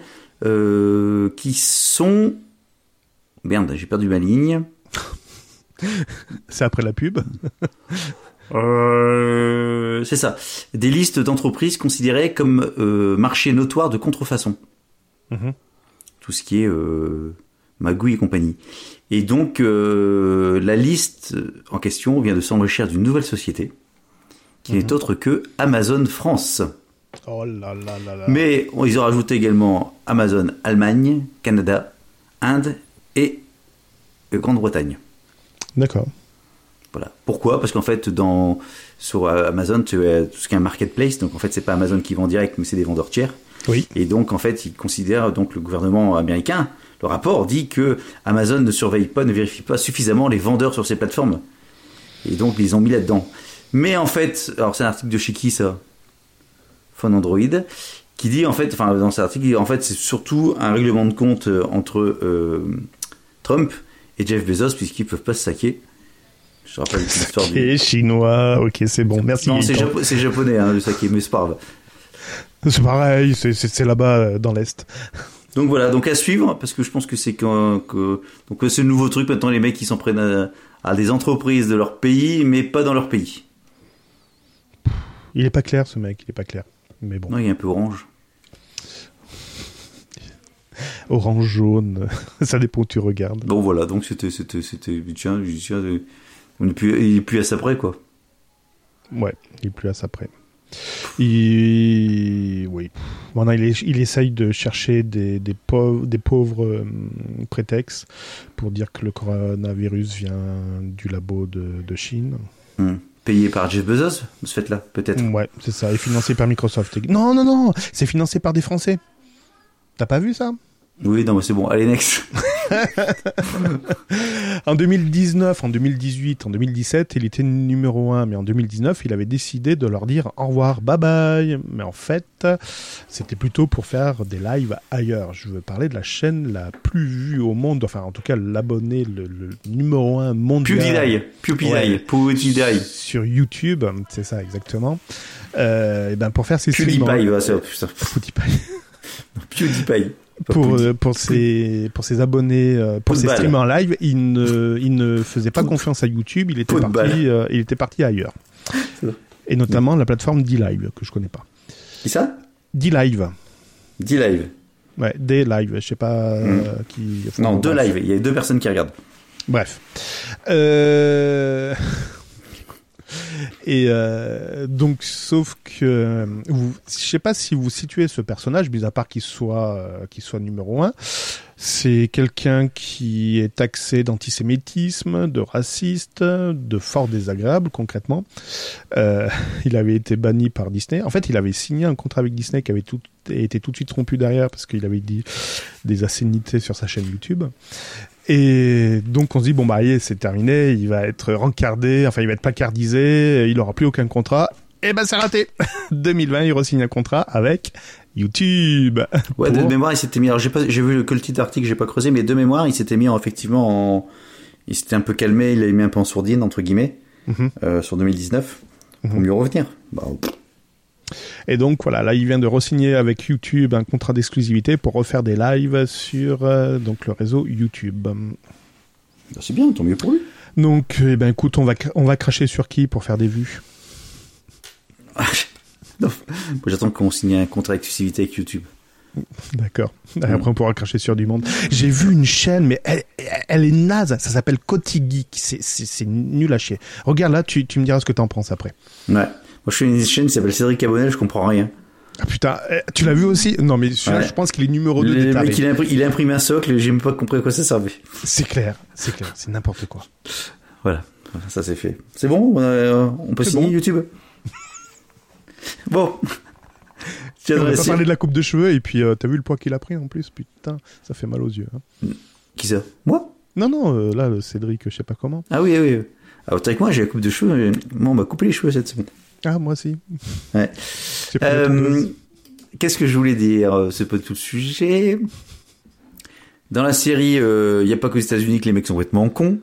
euh, 0.43 1.29
qui 1.37 1.53
sont, 1.53 2.35
merde, 3.43 3.71
j'ai 3.75 3.85
perdu 3.85 4.07
ma 4.07 4.19
ligne. 4.19 4.63
C'est 6.49 6.63
après 6.63 6.83
la 6.83 6.93
pub. 6.93 7.19
Euh, 8.53 10.03
c'est 10.03 10.15
ça. 10.15 10.35
Des 10.75 10.91
listes 10.91 11.19
d'entreprises 11.19 11.77
considérées 11.77 12.35
comme 12.35 12.71
euh, 12.77 13.17
marché 13.17 13.51
notoire 13.53 13.89
de 13.89 13.97
contrefaçon. 13.97 14.55
Mhm. 15.31 15.53
Tout 16.19 16.31
ce 16.31 16.43
qui 16.43 16.61
est 16.61 16.67
euh, 16.67 17.33
magouille 17.79 18.13
et 18.13 18.17
compagnie. 18.17 18.55
Et 19.11 19.23
donc, 19.23 19.59
euh, 19.59 20.59
la 20.59 20.75
liste 20.75 21.35
en 21.71 21.79
question 21.79 22.21
vient 22.21 22.35
de 22.35 22.41
s'enrichir 22.41 22.87
d'une 22.87 23.03
nouvelle 23.03 23.23
société, 23.23 23.71
qui 24.65 24.73
n'est 24.73 24.91
autre 24.91 25.13
que 25.13 25.43
Amazon 25.59 26.05
France. 26.05 26.61
Oh 27.27 27.45
là 27.45 27.73
là 27.73 27.97
là 28.05 28.15
là. 28.15 28.25
Mais 28.27 28.67
ils 28.85 28.99
ont 28.99 29.03
rajouté 29.03 29.35
également 29.35 29.93
Amazon 30.05 30.47
Allemagne, 30.63 31.23
Canada, 31.43 31.93
Inde 32.41 32.75
et 33.15 33.39
euh, 34.33 34.39
Grande-Bretagne. 34.39 34.97
D'accord. 35.77 36.07
Voilà. 36.91 37.11
Pourquoi? 37.25 37.59
Parce 37.59 37.71
qu'en 37.71 37.83
fait, 37.83 38.09
dans 38.09 38.59
sur 38.97 39.25
euh, 39.25 39.49
Amazon, 39.49 39.83
tu 39.83 40.05
as 40.07 40.23
tout 40.23 40.37
ce 40.37 40.47
qui 40.47 40.55
est 40.55 40.57
un 40.57 40.61
marketplace. 40.61 41.19
Donc 41.19 41.35
en 41.35 41.39
fait, 41.39 41.53
c'est 41.53 41.61
pas 41.61 41.73
Amazon 41.73 41.99
qui 41.99 42.15
vend 42.15 42.27
direct, 42.27 42.55
mais 42.57 42.65
c'est 42.65 42.75
des 42.75 42.83
vendeurs 42.83 43.11
tiers. 43.11 43.33
Oui. 43.67 43.87
Et 43.95 44.05
donc 44.05 44.33
en 44.33 44.39
fait, 44.39 44.65
ils 44.65 44.73
considèrent 44.73 45.31
donc 45.31 45.53
le 45.53 45.61
gouvernement 45.61 46.17
américain. 46.17 46.69
Le 47.03 47.07
rapport 47.07 47.45
dit 47.45 47.67
que 47.67 47.99
Amazon 48.25 48.61
ne 48.61 48.71
surveille 48.71 49.05
pas, 49.05 49.25
ne 49.25 49.33
vérifie 49.33 49.61
pas 49.61 49.77
suffisamment 49.77 50.27
les 50.27 50.39
vendeurs 50.39 50.73
sur 50.73 50.87
ces 50.87 50.95
plateformes. 50.95 51.39
Et 52.27 52.35
donc 52.35 52.55
ils 52.57 52.75
ont 52.75 52.81
mis 52.81 52.89
là-dedans. 52.89 53.27
Mais 53.75 53.97
en 53.97 54.05
fait, 54.05 54.53
alors 54.57 54.73
c'est 54.73 54.85
un 54.85 54.87
article 54.87 55.09
de 55.09 55.17
chez 55.17 55.33
qui 55.33 55.51
ça? 55.51 55.77
Phone 56.95 57.13
Android 57.13 57.39
qui 58.15 58.29
dit 58.29 58.45
en 58.45 58.53
fait, 58.53 58.73
enfin 58.73 58.95
dans 58.95 59.11
cet 59.11 59.25
article, 59.25 59.57
en 59.57 59.65
fait 59.65 59.83
c'est 59.83 59.95
surtout 59.95 60.55
un 60.61 60.71
règlement 60.71 61.05
de 61.05 61.13
compte 61.13 61.49
euh, 61.49 61.61
entre 61.73 61.99
euh, 61.99 62.63
Trump 63.43 63.73
et 64.17 64.25
Jeff 64.25 64.45
Bezos 64.45 64.75
puisqu'ils 64.77 65.05
peuvent 65.05 65.23
pas 65.23 65.33
se 65.33 65.43
saquer. 65.43 65.81
Je 66.65 66.79
rappelle 66.79 67.01
l'histoire 67.03 67.45
du. 67.49 67.59
Et 67.59 67.77
chinois, 67.77 68.61
ok, 68.61 68.83
c'est 68.87 69.03
bon. 69.03 69.21
Merci. 69.21 69.49
Non, 69.49 69.61
c'est 69.61 69.73
japo- 69.73 70.01
japonais, 70.01 70.57
hein, 70.57 70.71
le 70.71 70.79
saké, 70.79 71.09
mais 71.09 71.19
c'est 71.19 71.29
pas 71.29 71.39
grave. 71.39 71.57
C'est 72.69 72.81
pareil, 72.81 73.35
c'est, 73.35 73.85
là-bas, 73.85 74.17
euh, 74.17 74.39
dans 74.39 74.53
l'Est. 74.53 74.87
Donc 75.55 75.67
voilà, 75.67 75.89
donc 75.89 76.07
à 76.07 76.15
suivre, 76.15 76.53
parce 76.53 76.71
que 76.71 76.81
je 76.81 76.91
pense 76.91 77.05
que 77.05 77.17
c'est 77.17 77.33
que, 77.33 77.77
que 77.79 78.21
donc 78.49 78.61
le 78.61 78.83
nouveau 78.83 79.09
truc 79.09 79.27
maintenant 79.27 79.49
les 79.49 79.59
mecs 79.59 79.75
qui 79.75 79.85
s'en 79.85 79.97
prennent 79.97 80.19
à, 80.19 80.49
à 80.85 80.95
des 80.95 81.11
entreprises 81.11 81.67
de 81.67 81.75
leur 81.75 81.97
pays, 81.97 82.45
mais 82.45 82.63
pas 82.63 82.83
dans 82.83 82.93
leur 82.93 83.09
pays. 83.09 83.44
Il 85.35 85.45
est 85.45 85.49
pas 85.51 85.61
clair, 85.61 85.85
ce 85.85 85.99
mec, 85.99 86.23
il 86.23 86.29
est 86.29 86.33
pas 86.33 86.45
clair. 86.45 86.63
Mais 87.01 87.19
bon. 87.19 87.29
Non, 87.29 87.37
il 87.37 87.45
est 87.45 87.49
un 87.49 87.55
peu 87.55 87.67
orange. 87.67 88.07
Orange, 91.09 91.45
jaune, 91.45 92.07
ça 92.41 92.59
dépend 92.59 92.81
où 92.81 92.85
tu 92.85 92.99
regardes. 92.99 93.45
Bon 93.45 93.61
voilà, 93.61 93.85
donc 93.85 94.03
c'était 94.05 94.29
c'était 94.31 94.61
c'était 94.61 95.01
tiens, 95.15 95.41
tiens, 95.57 95.77
euh, 95.77 95.99
on 96.59 96.67
est 96.69 96.73
plus 96.73 96.99
il 97.01 97.17
est 97.17 97.21
plus 97.21 97.39
à 97.39 97.43
ça 97.43 97.57
près 97.57 97.77
quoi. 97.77 97.95
Ouais, 99.11 99.33
il 99.61 99.67
est 99.67 99.71
plus 99.71 99.89
à 99.89 99.93
ça 99.93 100.07
près. 100.07 100.29
Il... 101.19 102.67
Oui. 102.71 102.89
Maintenant, 103.35 103.51
il, 103.51 103.63
est- 103.63 103.81
il 103.83 103.99
essaye 104.01 104.31
de 104.31 104.51
chercher 104.51 105.03
des, 105.03 105.39
des 105.39 105.53
pauvres, 105.53 106.05
des 106.05 106.17
pauvres 106.17 106.65
euh, 106.65 106.85
prétextes 107.49 108.07
pour 108.55 108.71
dire 108.71 108.91
que 108.91 109.05
le 109.05 109.11
coronavirus 109.11 110.15
vient 110.15 110.81
du 110.81 111.07
labo 111.07 111.45
de, 111.45 111.81
de 111.87 111.95
Chine. 111.95 112.37
Hmm. 112.77 112.95
Payé 113.25 113.49
par 113.49 113.69
Jeff 113.69 113.83
Bezos, 113.83 114.21
ce 114.43 114.53
fait-là, 114.53 114.77
peut-être. 114.77 115.23
Ouais, 115.33 115.49
c'est 115.59 115.71
ça. 115.71 115.91
Et 115.91 115.97
financé 115.97 116.35
par 116.35 116.45
Microsoft. 116.47 116.97
Non, 117.09 117.33
non, 117.33 117.43
non, 117.43 117.73
c'est 117.91 118.05
financé 118.05 118.39
par 118.39 118.53
des 118.53 118.61
Français. 118.61 118.99
T'as 119.97 120.05
pas 120.05 120.19
vu 120.19 120.33
ça? 120.33 120.51
Oui, 121.03 121.25
non, 121.25 121.35
mais 121.35 121.41
c'est 121.41 121.53
bon. 121.53 121.67
Allez 121.67 121.85
next. 121.85 122.23
En 124.65 124.73
2019, 124.75 125.63
en 125.63 125.69
2018, 125.69 126.45
en 126.45 126.49
2017, 126.49 127.13
il 127.17 127.25
était 127.25 127.43
numéro 127.43 128.13
1, 128.13 128.25
mais 128.25 128.35
en 128.35 128.43
2019, 128.43 129.01
il 129.05 129.13
avait 129.13 129.25
décidé 129.25 129.75
de 129.75 129.85
leur 129.87 130.05
dire 130.07 130.31
au 130.37 130.47
revoir, 130.47 130.81
bye 130.81 130.97
bye. 130.97 131.59
Mais 131.71 131.83
en 131.83 131.91
fait, 131.91 132.47
c'était 133.07 133.35
plutôt 133.35 133.67
pour 133.67 133.85
faire 133.85 134.25
des 134.25 134.39
lives 134.39 134.77
ailleurs. 134.89 135.33
Je 135.33 135.49
veux 135.49 135.61
parler 135.61 135.89
de 135.89 135.93
la 135.93 136.01
chaîne 136.01 136.51
la 136.53 136.71
plus 136.71 137.05
vue 137.05 137.39
au 137.39 137.53
monde, 137.53 137.83
enfin 137.83 138.01
en 138.01 138.11
tout 138.11 138.21
cas 138.23 138.35
l'abonné, 138.35 139.03
le, 139.03 139.23
le 139.25 139.49
numéro 139.67 140.19
1 140.19 140.33
mondial. 140.33 140.79
PewDiePie, 140.79 141.23
PewDiePie, 141.43 141.71
Ouais. 141.73 141.99
PewDiePie. 141.99 142.79
Sur 142.83 143.25
YouTube, 143.25 143.83
c'est 144.09 144.23
ça 144.23 144.41
exactement. 144.41 144.97
Euh, 145.57 146.11
et 146.11 146.15
ben 146.15 146.31
pour 146.31 146.47
faire 146.47 146.59
ses 146.59 146.71
PewDiePie, 146.71 147.03
en- 147.03 147.05
ouais, 147.07 147.41
c'est- 147.41 147.59
putain, 147.61 147.87
PewDiePie. 147.87 148.59
PewDiePie. 149.49 150.11
Pour, 150.43 150.75
euh, 150.75 150.93
pour, 150.93 151.17
ses, 151.17 151.89
pour 151.93 152.03
ses 152.03 152.19
abonnés, 152.19 152.75
euh, 152.75 152.99
pour 152.99 153.15
ses 153.15 153.27
streams 153.29 153.55
en 153.55 153.63
live, 153.63 153.95
il 154.01 154.33
ne, 154.33 154.77
il 154.81 154.93
ne 154.93 155.23
faisait 155.23 155.49
pas 155.51 155.63
confiance 155.63 156.03
à 156.03 156.07
YouTube, 156.07 156.51
il 156.51 156.59
était, 156.59 156.73
Football. 156.73 156.91
parti, 156.91 157.27
euh, 157.27 157.47
il 157.49 157.59
était 157.61 157.77
parti 157.77 158.03
ailleurs. 158.03 158.33
Et 159.47 159.55
notamment 159.55 159.95
la 159.95 160.05
plateforme 160.05 160.43
D-Live, 160.43 160.91
que 160.93 161.05
je 161.05 161.11
connais 161.11 161.29
pas. 161.29 161.45
Qui 162.01 162.09
ça? 162.09 162.35
D-Live. 162.73 163.29
D-Live. 164.01 164.49
Ouais, 164.97 165.13
D-Live, 165.17 165.71
je 165.75 165.87
sais 165.87 165.95
pas 165.95 166.33
euh, 166.33 166.61
qui... 166.89 167.25
Non, 167.39 167.55
deux 167.57 167.73
lives. 167.73 167.97
Il 167.97 168.07
y 168.07 168.13
a 168.13 168.19
deux 168.19 168.33
personnes 168.33 168.59
qui 168.59 168.67
regardent. 168.67 168.91
Bref. 169.47 169.79
Euh... 170.49 171.73
Et 173.65 173.85
euh, 173.89 174.67
donc, 174.67 175.03
sauf 175.03 175.55
que 175.63 176.27
vous, 176.47 176.73
je 176.87 177.05
sais 177.05 177.19
pas 177.19 177.33
si 177.33 177.55
vous 177.55 177.69
situez 177.69 178.07
ce 178.07 178.21
personnage, 178.21 178.69
mis 178.69 178.85
à 178.85 178.91
part 178.91 179.07
qu'il 179.07 179.21
soit, 179.21 179.77
euh, 179.77 180.05
qu'il 180.07 180.23
soit 180.23 180.39
numéro 180.39 180.83
un. 180.83 180.93
C'est 181.57 182.09
quelqu'un 182.11 182.67
qui 182.67 183.39
est 183.39 183.55
taxé 183.55 184.03
d'antisémitisme, 184.03 185.27
de 185.27 185.39
raciste, 185.39 186.21
de 186.21 186.77
fort 186.79 187.07
désagréable 187.07 187.69
concrètement. 187.69 188.25
Euh, 188.97 189.29
il 189.65 189.77
avait 189.77 189.95
été 189.95 190.15
banni 190.15 190.49
par 190.49 190.69
Disney. 190.69 191.01
En 191.01 191.09
fait, 191.09 191.29
il 191.29 191.37
avait 191.37 191.53
signé 191.53 191.85
un 191.85 191.95
contrat 191.95 192.19
avec 192.19 192.35
Disney 192.35 192.61
qui 192.61 192.71
avait 192.71 192.83
été 193.29 193.59
tout 193.59 193.71
de 193.71 193.75
suite 193.75 193.91
rompu 193.91 194.17
derrière 194.17 194.49
parce 194.49 194.65
qu'il 194.65 194.85
avait 194.85 194.99
dit 194.99 195.23
des 195.85 196.03
assénités 196.03 196.59
sur 196.59 196.75
sa 196.75 196.87
chaîne 196.87 197.05
YouTube. 197.05 197.45
Et 198.27 199.01
donc 199.05 199.35
on 199.35 199.39
se 199.39 199.43
dit 199.45 199.53
bon 199.53 199.65
bah 199.65 199.75
allez, 199.75 199.99
c'est 199.99 200.15
terminé, 200.15 200.71
il 200.71 200.87
va 200.87 201.05
être 201.07 201.33
rencardé, 201.33 202.05
enfin 202.07 202.21
il 202.21 202.27
va 202.27 202.33
être 202.33 202.41
placardisé, 202.41 203.47
il 203.49 203.59
aura 203.59 203.73
plus 203.73 203.85
aucun 203.85 204.07
contrat. 204.07 204.49
Et 204.81 204.93
ben 204.93 205.03
c'est 205.05 205.15
raté. 205.15 205.47
2020, 205.91 206.43
il 206.43 206.53
re-signe 206.53 206.81
un 206.83 206.87
contrat 206.87 207.21
avec 207.21 207.73
YouTube. 208.15 208.99
Ouais, 209.37 209.51
de 209.51 209.59
Pour- 209.59 209.69
mémoire, 209.69 209.91
il 209.93 209.97
s'était 209.97 210.19
mis. 210.19 210.27
Alors, 210.27 210.39
j'ai 210.39 210.49
pas, 210.49 210.67
j'ai 210.67 210.81
vu 210.81 211.03
que 211.05 211.13
le 211.13 211.19
titre 211.19 211.37
d'article, 211.37 211.67
j'ai 211.67 211.75
pas 211.75 211.85
creusé, 211.85 212.11
mais 212.11 212.23
de 212.23 212.33
mémoire, 212.33 212.67
il 212.67 212.73
s'était 212.73 212.95
mis 212.97 213.09
en, 213.09 213.17
effectivement 213.17 213.97
en. 213.97 214.07
Il 214.67 214.75
s'était 214.75 214.95
un 214.95 215.01
peu 215.01 215.13
calmé, 215.13 215.53
il 215.53 215.61
avait 215.63 215.71
mis 215.73 215.83
un 215.83 215.89
peu 215.89 215.99
en 215.99 216.05
sourdine, 216.05 216.41
entre 216.43 216.61
guillemets, 216.61 216.97
Mhm. 217.27 217.49
euh, 217.63 217.81
sur 217.81 217.97
2019, 217.97 218.61
pour 219.01 219.15
Mhm. 219.15 219.21
mieux 219.21 219.33
revenir. 219.33 219.65
Bah, 219.91 220.03
Et 221.47 221.57
donc 221.57 221.83
voilà, 221.83 222.03
là 222.03 222.13
il 222.13 222.25
vient 222.25 222.39
de 222.39 222.47
re-signer 222.47 222.95
avec 222.95 223.23
YouTube 223.23 223.73
un 223.73 223.83
contrat 223.83 224.13
d'exclusivité 224.13 224.77
pour 224.77 224.93
refaire 224.93 225.23
des 225.23 225.35
lives 225.35 225.85
sur 225.85 226.43
euh, 226.43 226.79
donc 226.79 227.05
le 227.05 227.13
réseau 227.13 227.45
YouTube. 227.47 227.95
bah, 227.95 228.13
c'est 229.41 229.53
bien, 229.53 229.71
tant 229.71 229.83
mieux 229.83 229.95
pour 229.95 230.11
lui. 230.11 230.19
Donc 230.57 230.97
eh 231.01 231.15
ben 231.15 231.29
écoute, 231.29 231.57
on 231.57 231.65
va 231.65 231.73
on 231.95 232.03
va 232.03 232.17
cracher 232.17 232.47
sur 232.47 232.67
qui 232.67 232.87
pour 232.87 233.03
faire 233.03 233.17
des 233.17 233.27
vues? 233.27 233.61
J'attends 236.65 236.91
qu'on 236.91 237.11
signe 237.11 237.35
un 237.35 237.45
contrat 237.45 237.73
d'exclusivité 237.73 238.23
avec 238.23 238.35
YouTube. 238.35 238.63
D'accord. 239.53 239.93
Après, 240.21 240.49
on 240.49 240.53
pourra 240.53 240.73
cracher 240.73 240.97
sur 240.97 241.15
du 241.15 241.25
monde. 241.25 241.45
J'ai 241.71 241.89
vu 241.89 242.11
une 242.11 242.25
chaîne, 242.25 242.65
mais 242.67 242.81
elle, 242.83 243.03
elle 243.47 243.63
est 243.63 243.71
naze. 243.71 244.09
Ça 244.19 244.29
s'appelle 244.29 244.57
Coty 244.59 245.01
Geek. 245.09 245.27
C'est 245.31 246.05
nul 246.05 246.51
à 246.51 246.57
chier. 246.57 246.79
Regarde 247.05 247.31
là, 247.33 247.43
tu, 247.43 247.65
tu 247.65 247.79
me 247.79 247.85
diras 247.85 247.99
ce 247.99 248.05
que 248.05 248.11
t'en 248.11 248.27
penses 248.27 248.51
après. 248.51 248.73
Ouais. 249.07 249.27
Moi, 249.65 249.71
je 249.71 249.75
fais 249.77 249.85
une 249.85 250.03
chaîne 250.03 250.25
qui 250.27 250.33
s'appelle 250.33 250.53
Cédric 250.53 250.81
Abonnel, 250.83 251.09
je 251.11 251.17
comprends 251.17 251.45
rien. 251.47 251.69
Ah 252.19 252.25
putain, 252.25 252.57
eh, 252.69 252.79
tu 252.93 253.03
l'as 253.05 253.13
vu 253.13 253.25
aussi? 253.25 253.55
Non, 253.59 253.77
mais 253.77 253.91
celui-là, 253.91 254.21
Ouais. 254.21 254.27
je 254.27 254.33
pense 254.33 254.51
qu'il 254.51 254.63
est 254.63 254.67
numéro 254.67 255.03
2 255.03 255.09
Le 255.09 255.15
des 255.15 255.23
mec, 255.25 255.33
tarés. 255.33 255.47
il 255.57 255.65
a, 255.65 255.71
imprimé, 255.71 256.23
il 256.25 256.31
a 256.31 256.35
un 256.35 256.39
socle, 256.39 256.77
j'ai 256.77 256.91
même 256.91 257.01
pas 257.01 257.11
compris 257.13 257.37
à 257.39 257.41
quoi 257.41 257.51
ça 257.51 257.63
servait. 257.63 257.91
C'est 258.23 258.47
clair, 258.47 258.77
c'est 258.93 259.13
clair, 259.15 259.31
c'est 259.35 259.49
n'importe 259.51 259.85
quoi. 259.87 260.05
Voilà, 260.83 261.03
ça 261.49 261.61
c'est 261.63 261.75
fait. 261.75 261.97
C'est 262.15 262.27
bon? 262.29 262.53
On, 262.55 262.59
a- 262.59 263.15
on 263.27 263.33
peut 263.33 263.43
signer 263.43 263.65
bon. 263.65 263.71
YouTube? 263.71 264.03
Bon. 265.89 266.13
Tu 267.43 267.53
On 267.53 267.65
pas 267.73 267.83
parler 267.85 268.03
de 268.05 268.09
la 268.09 268.15
coupe 268.15 268.33
de 268.33 268.41
cheveux 268.41 268.71
et 268.71 268.79
puis 268.79 269.03
euh, 269.03 269.15
t'as 269.15 269.27
vu 269.27 269.35
le 269.37 269.43
poids 269.43 269.57
qu'il 269.57 269.73
a 269.73 269.79
pris 269.79 269.95
en 269.95 270.07
plus? 270.07 270.29
Putain, 270.29 270.77
ça 271.03 271.13
fait 271.13 271.27
mal 271.27 271.41
aux 271.43 271.49
yeux. 271.49 271.67
hein. 271.75 272.07
Qui 272.55 272.67
ça? 272.67 272.81
Moi? 273.05 273.31
Non, 273.55 273.69
non, 273.69 273.95
euh, 273.95 274.11
là, 274.13 274.29
le 274.29 274.41
Cédric, 274.41 274.81
je 274.89 274.95
sais 274.95 275.03
pas 275.03 275.15
comment. 275.15 275.43
Ah 275.51 275.61
oui, 275.61 275.77
oui. 275.79 275.95
oui. 275.97 276.03
Alors, 276.47 276.61
avec 276.65 276.79
moi, 276.79 276.91
j'ai 276.91 277.01
la 277.01 277.07
coupe 277.07 277.21
de 277.21 277.29
cheveux. 277.29 277.51
euh, 277.51 277.71
Moi, 277.93 278.11
on 278.11 278.15
m'a 278.15 278.25
coupé 278.25 278.45
les 278.47 278.51
cheveux 278.51 278.71
cette 278.71 278.87
semaine. 278.87 279.05
Ah, 279.45 279.59
moi 279.59 279.73
aussi. 279.73 279.95
Ouais. 280.53 280.71
Euh. 281.41 282.05
Qu'est-ce 282.79 282.97
que 282.97 283.07
je 283.07 283.17
voulais 283.17 283.35
dire 283.35 283.73
euh, 283.73 283.91
C'est 283.91 284.05
pas 284.05 284.17
tout 284.17 284.33
le 284.33 284.37
sujet. 284.37 285.19
Dans 286.71 286.81
la 286.81 286.93
série, 286.93 287.33
il 287.33 287.85
n'y 287.85 287.91
a 287.91 287.97
pas 287.97 288.09
qu'aux 288.09 288.19
États-Unis 288.19 288.61
que 288.61 288.65
les 288.65 288.71
mecs 288.71 288.87
sont 288.87 288.93
complètement 288.93 289.27
cons. 289.27 289.59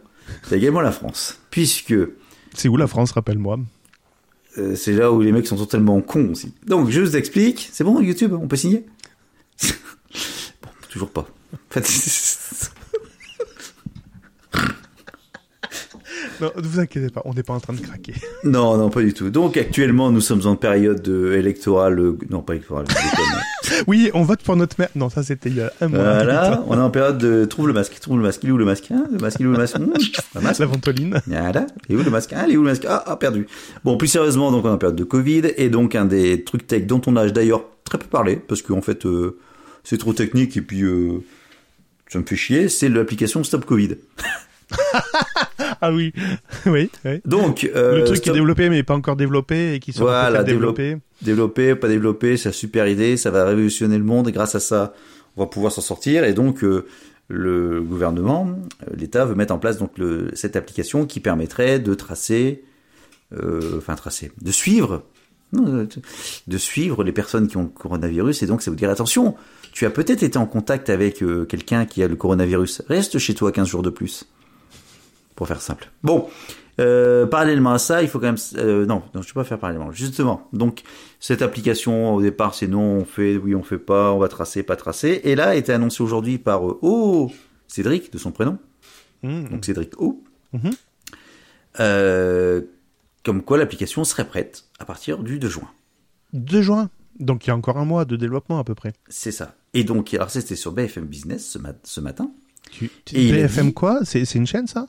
A 0.50 0.56
également 0.56 0.82
la 0.82 0.92
France. 0.92 1.40
Puisque 1.50 1.94
C'est 2.54 2.68
où 2.68 2.76
la 2.76 2.86
France, 2.86 3.12
rappelle-moi 3.12 3.58
euh, 4.58 4.76
c'est 4.76 4.92
là 4.92 5.10
où 5.10 5.22
les 5.22 5.32
mecs 5.32 5.46
sont 5.46 5.56
totalement 5.56 6.00
cons 6.02 6.30
aussi. 6.32 6.52
Donc, 6.66 6.90
je 6.90 7.00
vous 7.00 7.16
explique. 7.16 7.70
C'est 7.72 7.84
bon, 7.84 8.00
YouTube 8.00 8.34
On 8.34 8.48
peut 8.48 8.56
signer? 8.56 8.84
Bon, 10.62 10.68
toujours 10.90 11.10
pas. 11.10 11.26
En 11.54 11.56
fait, 11.70 11.80
Non, 16.42 16.50
ne 16.56 16.62
vous 16.66 16.80
inquiétez 16.80 17.08
pas, 17.10 17.22
on 17.24 17.32
n'est 17.34 17.42
pas 17.42 17.54
en 17.54 17.60
train 17.60 17.72
de 17.72 17.80
craquer. 17.80 18.14
non, 18.44 18.76
non, 18.76 18.90
pas 18.90 19.00
du 19.02 19.14
tout. 19.14 19.30
Donc, 19.30 19.56
actuellement, 19.56 20.10
nous 20.10 20.20
sommes 20.20 20.46
en 20.46 20.56
période 20.56 21.06
euh, 21.08 21.38
électorale. 21.38 21.98
euh, 22.00 22.18
Non, 22.30 22.42
pas 22.42 22.54
électorale. 22.54 22.86
Oui, 23.86 24.10
on 24.12 24.22
vote 24.22 24.42
pour 24.42 24.54
notre 24.56 24.76
maire. 24.78 24.90
Non, 24.94 25.08
ça 25.08 25.22
c'était 25.22 25.48
il 25.48 25.56
y 25.56 25.60
a 25.60 25.72
un 25.80 25.88
mois. 25.88 25.98
Voilà, 25.98 26.62
on 26.66 26.74
est 26.74 26.80
en 26.80 26.90
période 26.90 27.16
de 27.16 27.44
trouve 27.46 27.68
le 27.68 27.72
masque, 27.72 27.98
trouve 28.00 28.18
le 28.18 28.22
masque, 28.22 28.40
il 28.42 28.50
est 28.50 28.52
où 28.52 28.58
le 28.58 28.64
masque 28.66 28.90
hein? 28.90 29.06
Le 29.10 29.18
masque, 29.18 29.38
il 29.40 29.44
est 29.44 29.48
où 29.48 29.52
le 29.52 29.58
masque? 29.58 29.78
Mmh, 29.78 29.86
masque. 29.86 30.22
La 30.60 30.66
ventoline. 30.66 31.20
Voilà, 31.26 31.66
il 31.88 31.94
est 31.94 31.98
où 31.98 32.02
le 32.02 32.10
masque? 32.10 32.32
Ah, 32.36 32.44
il 32.46 32.52
est 32.54 32.56
où 32.58 32.62
le 32.62 32.68
masque? 32.68 32.84
Ah, 32.86 33.02
ah, 33.06 33.16
perdu. 33.16 33.46
Bon, 33.82 33.96
plus 33.96 34.08
sérieusement, 34.08 34.50
donc 34.52 34.64
on 34.66 34.68
est 34.68 34.72
en 34.72 34.78
période 34.78 34.96
de 34.96 35.04
Covid, 35.04 35.52
et 35.56 35.70
donc 35.70 35.94
un 35.94 36.04
des 36.04 36.44
trucs 36.44 36.66
tech 36.66 36.86
dont 36.86 37.00
on 37.06 37.16
a 37.16 37.28
d'ailleurs 37.30 37.64
très 37.84 37.98
peu 37.98 38.06
parlé, 38.06 38.36
parce 38.36 38.60
qu'en 38.62 38.82
fait, 38.82 39.06
euh, 39.06 39.38
c'est 39.84 39.98
trop 39.98 40.12
technique, 40.12 40.56
et 40.56 40.62
puis 40.62 40.82
euh, 40.82 41.20
ça 42.08 42.18
me 42.18 42.24
fait 42.24 42.36
chier, 42.36 42.68
c'est 42.68 42.88
l'application 42.90 43.42
Stop 43.42 43.64
Covid. 43.64 43.96
Ah 45.80 45.92
oui, 45.92 46.12
oui, 46.66 46.90
oui. 47.04 47.20
Donc, 47.24 47.68
euh, 47.74 47.98
le 47.98 48.04
truc 48.04 48.20
qui 48.20 48.30
est 48.30 48.32
développé 48.32 48.68
mais 48.70 48.82
pas 48.82 48.94
encore 48.94 49.16
développé 49.16 49.74
et 49.74 49.80
qui 49.80 49.92
sera 49.92 50.04
Voilà, 50.30 50.44
développé. 50.44 50.96
développé, 51.22 51.74
pas 51.74 51.88
développé, 51.88 52.36
c'est 52.36 52.50
une 52.50 52.52
super 52.54 52.86
idée, 52.86 53.16
ça 53.16 53.30
va 53.30 53.44
révolutionner 53.44 53.98
le 53.98 54.04
monde 54.04 54.28
et 54.28 54.32
grâce 54.32 54.54
à 54.54 54.60
ça, 54.60 54.94
on 55.36 55.42
va 55.42 55.46
pouvoir 55.48 55.72
s'en 55.72 55.80
sortir. 55.80 56.24
Et 56.24 56.34
donc, 56.34 56.62
euh, 56.62 56.86
le 57.28 57.80
gouvernement, 57.82 58.48
euh, 58.82 58.94
l'État 58.96 59.24
veut 59.24 59.34
mettre 59.34 59.52
en 59.54 59.58
place 59.58 59.78
donc 59.78 59.98
le, 59.98 60.30
cette 60.34 60.54
application 60.56 61.04
qui 61.06 61.20
permettrait 61.20 61.78
de 61.78 61.94
tracer, 61.94 62.62
euh, 63.36 63.78
enfin 63.78 63.94
tracer, 63.96 64.30
de 64.40 64.52
suivre, 64.52 65.02
de- 65.52 66.58
suivre 66.58 67.02
les 67.04 67.12
personnes 67.12 67.48
qui 67.48 67.56
ont 67.56 67.62
le 67.64 67.68
coronavirus. 67.68 68.42
Et 68.42 68.46
donc, 68.46 68.62
ça 68.62 68.70
vous 68.70 68.76
dire 68.76 68.90
attention, 68.90 69.34
tu 69.72 69.84
as 69.86 69.90
peut-être 69.90 70.22
été 70.22 70.38
en 70.38 70.46
contact 70.46 70.90
avec 70.90 71.24
quelqu'un 71.48 71.86
qui 71.86 72.02
a 72.02 72.08
le 72.08 72.16
coronavirus. 72.16 72.82
Reste 72.88 73.18
chez 73.18 73.34
toi 73.34 73.50
15 73.52 73.66
jours 73.68 73.82
de 73.82 73.90
plus, 73.90 74.26
pour 75.42 75.48
faire 75.48 75.60
simple. 75.60 75.90
Bon. 76.04 76.28
Euh, 76.80 77.26
parallèlement 77.26 77.72
à 77.72 77.78
ça, 77.78 78.00
il 78.02 78.08
faut 78.08 78.18
quand 78.18 78.26
même 78.26 78.36
euh, 78.56 78.86
non, 78.86 79.02
non, 79.14 79.20
je 79.22 79.28
ne 79.28 79.32
vais 79.32 79.32
pas 79.34 79.44
faire 79.44 79.58
parallèlement. 79.58 79.90
Justement, 79.92 80.48
donc 80.52 80.82
cette 81.20 81.42
application 81.42 82.14
au 82.14 82.22
départ, 82.22 82.54
c'est 82.54 82.66
non, 82.68 82.80
on 82.80 83.04
fait, 83.04 83.36
oui, 83.36 83.54
on 83.54 83.62
fait 83.62 83.76
pas, 83.78 84.12
on 84.12 84.18
va 84.18 84.28
tracer, 84.28 84.62
pas 84.62 84.76
tracer. 84.76 85.20
Et 85.24 85.34
là, 85.34 85.48
a 85.50 85.54
été 85.56 85.72
annoncé 85.72 86.02
aujourd'hui 86.02 86.38
par 86.38 86.66
euh, 86.66 86.78
oh 86.80 87.30
Cédric 87.68 88.12
de 88.12 88.18
son 88.18 88.30
prénom, 88.32 88.58
Mmh. 89.24 89.48
donc 89.50 89.64
Cédric 89.64 90.00
O, 90.00 90.22
euh, 91.80 92.62
comme 93.24 93.42
quoi 93.42 93.58
l'application 93.58 94.04
serait 94.04 94.26
prête 94.26 94.64
à 94.78 94.84
partir 94.84 95.18
du 95.18 95.38
2 95.38 95.48
juin. 95.48 95.68
2 96.32 96.62
juin. 96.62 96.90
Donc 97.20 97.46
il 97.46 97.48
y 97.48 97.50
a 97.50 97.56
encore 97.56 97.76
un 97.76 97.84
mois 97.84 98.04
de 98.04 98.16
développement 98.16 98.58
à 98.58 98.64
peu 98.64 98.74
près. 98.74 98.92
C'est 99.08 99.32
ça. 99.32 99.54
Et 99.74 99.84
donc, 99.84 100.12
alors 100.14 100.30
c'était 100.30 100.56
sur 100.56 100.72
BFM 100.72 101.04
Business 101.04 101.46
ce, 101.50 101.58
mat- 101.58 101.78
ce 101.84 102.00
matin. 102.00 102.30
Tu, 102.70 102.90
tu- 103.04 103.16
Et 103.16 103.30
BFM 103.32 103.66
dit- 103.66 103.74
quoi? 103.74 104.00
C'est 104.04 104.24
une 104.34 104.46
chaîne 104.46 104.66
ça? 104.66 104.86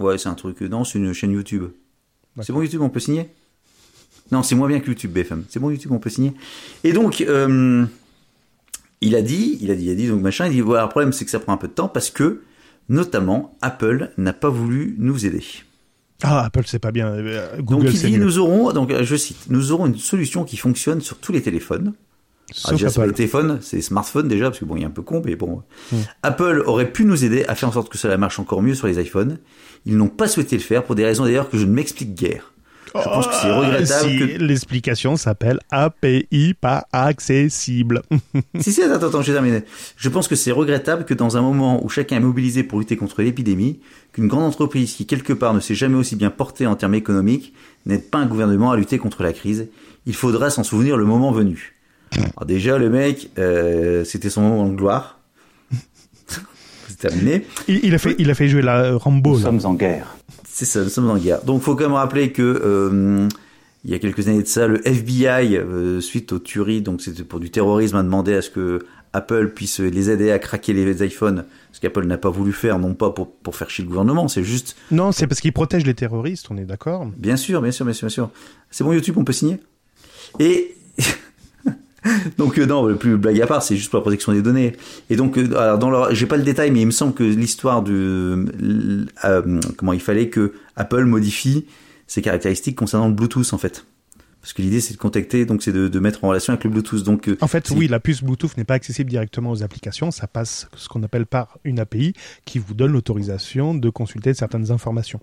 Ouais, 0.00 0.18
c'est 0.18 0.28
un 0.28 0.34
truc. 0.34 0.60
Non, 0.62 0.84
c'est 0.84 0.98
une 0.98 1.12
chaîne 1.12 1.30
YouTube. 1.32 1.66
C'est 2.40 2.52
bon 2.52 2.62
YouTube, 2.62 2.80
on 2.80 2.88
peut 2.88 3.00
signer? 3.00 3.28
Non, 4.32 4.42
c'est 4.42 4.54
moins 4.54 4.68
bien 4.68 4.80
que 4.80 4.86
YouTube 4.86 5.12
BFM. 5.12 5.44
C'est 5.48 5.60
bon 5.60 5.70
YouTube, 5.70 5.92
on 5.92 5.98
peut 5.98 6.10
signer. 6.10 6.32
Et 6.84 6.92
donc, 6.92 7.20
euh, 7.20 7.84
il 9.00 9.14
a 9.14 9.22
dit, 9.22 9.58
il 9.60 9.70
a 9.70 9.74
dit, 9.74 9.84
il 9.84 9.90
a 9.90 9.94
dit, 9.94 10.08
donc 10.08 10.22
machin, 10.22 10.46
il 10.46 10.52
dit, 10.52 10.60
voilà, 10.60 10.84
le 10.84 10.88
problème, 10.88 11.12
c'est 11.12 11.24
que 11.24 11.30
ça 11.30 11.40
prend 11.40 11.52
un 11.52 11.56
peu 11.56 11.68
de 11.68 11.72
temps 11.72 11.88
parce 11.88 12.10
que, 12.10 12.42
notamment, 12.88 13.56
Apple 13.60 14.10
n'a 14.16 14.32
pas 14.32 14.48
voulu 14.48 14.94
nous 14.98 15.26
aider. 15.26 15.42
Ah, 16.22 16.44
Apple 16.44 16.62
c'est 16.66 16.78
pas 16.78 16.92
bien. 16.92 17.08
euh, 17.08 17.56
Google 17.60 17.86
donc, 17.86 17.94
il 17.94 18.00
dit, 18.00 18.12
mieux. 18.18 18.24
nous 18.24 18.38
aurons, 18.38 18.72
donc, 18.72 18.92
je 19.02 19.16
cite, 19.16 19.48
nous 19.48 19.72
aurons 19.72 19.86
une 19.86 19.98
solution 19.98 20.44
qui 20.44 20.56
fonctionne 20.56 21.00
sur 21.00 21.18
tous 21.18 21.32
les 21.32 21.42
téléphones. 21.42 21.94
Ah, 22.50 22.54
Sauf 22.54 22.72
déjà, 22.72 22.88
sur 22.90 23.02
les 23.02 23.08
Apple. 23.08 23.16
téléphones, 23.16 23.58
c'est 23.62 23.76
les 23.76 23.82
smartphones 23.82 24.28
déjà, 24.28 24.46
parce 24.46 24.58
que 24.58 24.64
bon, 24.64 24.76
il 24.76 24.82
est 24.82 24.86
un 24.86 24.90
peu 24.90 25.02
con, 25.02 25.22
mais 25.24 25.36
bon. 25.36 25.62
Apple 26.22 26.62
aurait 26.66 26.90
pu 26.90 27.04
nous 27.04 27.24
aider 27.24 27.44
à 27.46 27.54
faire 27.54 27.68
en 27.68 27.72
sorte 27.72 27.88
que 27.90 27.98
cela 27.98 28.16
marche 28.16 28.38
encore 28.38 28.62
mieux 28.62 28.74
sur 28.74 28.86
les 28.86 29.00
iPhones. 29.00 29.38
Ils 29.86 29.96
n'ont 29.96 30.08
pas 30.08 30.28
souhaité 30.28 30.56
le 30.56 30.62
faire 30.62 30.84
pour 30.84 30.94
des 30.94 31.04
raisons 31.04 31.24
d'ailleurs 31.24 31.48
que 31.48 31.56
je 31.58 31.64
ne 31.64 31.72
m'explique 31.72 32.14
guère. 32.14 32.52
Je 32.92 33.04
pense 33.04 33.28
que 33.28 33.34
c'est 33.40 33.52
regrettable 33.52 34.04
Oh, 34.04 34.08
Si, 34.08 34.18
que 34.18 34.42
L'explication 34.42 35.16
s'appelle 35.16 35.60
API 35.70 36.54
pas 36.60 36.88
accessible. 36.92 38.02
Si, 38.60 38.72
si, 38.72 38.82
attends, 38.82 39.06
attends, 39.06 39.22
j'ai 39.22 39.32
terminé. 39.32 39.62
Je 39.96 40.08
pense 40.08 40.26
que 40.26 40.34
c'est 40.34 40.50
regrettable 40.50 41.04
que 41.04 41.14
dans 41.14 41.36
un 41.36 41.40
moment 41.40 41.84
où 41.84 41.88
chacun 41.88 42.16
est 42.16 42.20
mobilisé 42.20 42.64
pour 42.64 42.80
lutter 42.80 42.96
contre 42.96 43.22
l'épidémie, 43.22 43.78
qu'une 44.12 44.26
grande 44.26 44.42
entreprise 44.42 44.92
qui 44.94 45.06
quelque 45.06 45.32
part 45.32 45.54
ne 45.54 45.60
s'est 45.60 45.76
jamais 45.76 45.96
aussi 45.96 46.16
bien 46.16 46.30
portée 46.30 46.66
en 46.66 46.74
termes 46.74 46.94
économiques 46.96 47.54
n'aide 47.86 48.10
pas 48.10 48.18
un 48.18 48.26
gouvernement 48.26 48.72
à 48.72 48.76
lutter 48.76 48.98
contre 48.98 49.22
la 49.22 49.32
crise. 49.32 49.68
Il 50.06 50.14
faudra 50.16 50.50
s'en 50.50 50.64
souvenir 50.64 50.96
le 50.96 51.04
moment 51.04 51.30
venu. 51.30 51.76
Alors 52.16 52.46
déjà, 52.46 52.78
le 52.78 52.90
mec, 52.90 53.30
euh, 53.38 54.04
c'était 54.04 54.30
son 54.30 54.42
moment 54.42 54.68
de 54.68 54.74
gloire. 54.76 55.18
c'est 56.88 56.98
terminé. 56.98 57.46
il, 57.68 57.80
il 57.84 57.94
a 57.94 57.98
fait, 57.98 58.14
il 58.18 58.30
a 58.30 58.34
fait 58.34 58.48
jouer 58.48 58.62
la 58.62 58.96
Rambo. 58.96 59.38
là. 59.38 59.50
en 59.64 59.74
guerre. 59.74 60.16
C'est 60.48 60.64
ça, 60.64 60.82
nous 60.82 60.88
sommes 60.88 61.10
en 61.10 61.16
guerre. 61.16 61.42
Donc, 61.44 61.62
faut 61.62 61.74
quand 61.76 61.84
même 61.84 61.92
rappeler 61.94 62.32
que 62.32 62.42
euh, 62.42 63.28
il 63.84 63.90
y 63.90 63.94
a 63.94 63.98
quelques 63.98 64.28
années 64.28 64.42
de 64.42 64.48
ça, 64.48 64.66
le 64.66 64.86
FBI, 64.86 65.56
euh, 65.56 66.00
suite 66.00 66.32
aux 66.32 66.38
tueries, 66.38 66.82
donc 66.82 67.00
c'était 67.00 67.22
pour 67.22 67.40
du 67.40 67.50
terrorisme, 67.50 67.96
a 67.96 68.02
demandé 68.02 68.34
à 68.34 68.42
ce 68.42 68.50
que 68.50 68.80
Apple 69.12 69.52
puisse 69.54 69.80
les 69.80 70.10
aider 70.10 70.30
à 70.30 70.38
craquer 70.38 70.72
les 70.72 71.04
iPhones, 71.04 71.44
ce 71.72 71.80
qu'Apple 71.80 72.04
n'a 72.04 72.18
pas 72.18 72.30
voulu 72.30 72.52
faire, 72.52 72.78
non 72.78 72.94
pas 72.94 73.10
pour, 73.10 73.32
pour 73.32 73.56
faire 73.56 73.70
chier 73.70 73.82
le 73.84 73.88
gouvernement, 73.88 74.28
c'est 74.28 74.44
juste, 74.44 74.76
Non, 74.90 75.12
c'est 75.12 75.26
parce 75.26 75.40
qu'il 75.40 75.52
protège 75.52 75.84
les 75.86 75.94
terroristes, 75.94 76.46
on 76.50 76.56
est 76.58 76.64
d'accord. 76.64 77.06
bien 77.16 77.36
sûr, 77.36 77.62
bien 77.62 77.72
sûr, 77.72 77.84
bien 77.86 77.94
sûr, 77.94 78.06
bien 78.06 78.12
sûr. 78.14 78.30
C'est 78.70 78.84
bon 78.84 78.92
YouTube, 78.92 79.16
on 79.16 79.24
peut 79.24 79.32
signer? 79.32 79.58
Et 80.38 80.76
donc 82.38 82.58
euh, 82.58 82.66
non, 82.66 82.86
le 82.86 82.96
plus 82.96 83.16
blague 83.16 83.40
à 83.40 83.46
part, 83.46 83.62
c'est 83.62 83.76
juste 83.76 83.90
pour 83.90 83.98
la 83.98 84.02
protection 84.02 84.32
des 84.32 84.42
données. 84.42 84.76
Et 85.10 85.16
donc, 85.16 85.36
euh, 85.38 85.54
alors 85.58 85.78
dans 85.78 85.90
leur, 85.90 86.14
j'ai 86.14 86.26
pas 86.26 86.36
le 86.36 86.42
détail, 86.42 86.70
mais 86.70 86.80
il 86.80 86.86
me 86.86 86.90
semble 86.90 87.12
que 87.14 87.24
l'histoire 87.24 87.82
de 87.82 88.46
euh, 88.62 89.04
euh, 89.24 89.60
comment 89.76 89.92
il 89.92 90.00
fallait 90.00 90.28
que 90.28 90.52
Apple 90.76 91.04
modifie 91.04 91.66
ses 92.06 92.22
caractéristiques 92.22 92.76
concernant 92.76 93.08
le 93.08 93.14
Bluetooth 93.14 93.52
en 93.52 93.58
fait. 93.58 93.84
Parce 94.40 94.54
que 94.54 94.62
l'idée 94.62 94.80
c'est 94.80 94.94
de 94.94 94.98
contacter, 94.98 95.44
donc 95.44 95.62
c'est 95.62 95.72
de, 95.72 95.88
de 95.88 95.98
mettre 96.00 96.24
en 96.24 96.28
relation 96.28 96.54
avec 96.54 96.64
le 96.64 96.70
Bluetooth. 96.70 97.02
Donc 97.02 97.28
En 97.42 97.46
fait, 97.46 97.68
oui, 97.70 97.88
la 97.88 98.00
puce 98.00 98.22
Bluetooth 98.22 98.56
n'est 98.56 98.64
pas 98.64 98.74
accessible 98.74 99.10
directement 99.10 99.50
aux 99.50 99.62
applications. 99.62 100.10
Ça 100.10 100.26
passe 100.26 100.68
ce 100.76 100.88
qu'on 100.88 101.02
appelle 101.02 101.26
par 101.26 101.58
une 101.64 101.78
API 101.78 102.14
qui 102.46 102.58
vous 102.58 102.72
donne 102.72 102.92
l'autorisation 102.92 103.74
de 103.74 103.90
consulter 103.90 104.32
certaines 104.32 104.70
informations. 104.70 105.20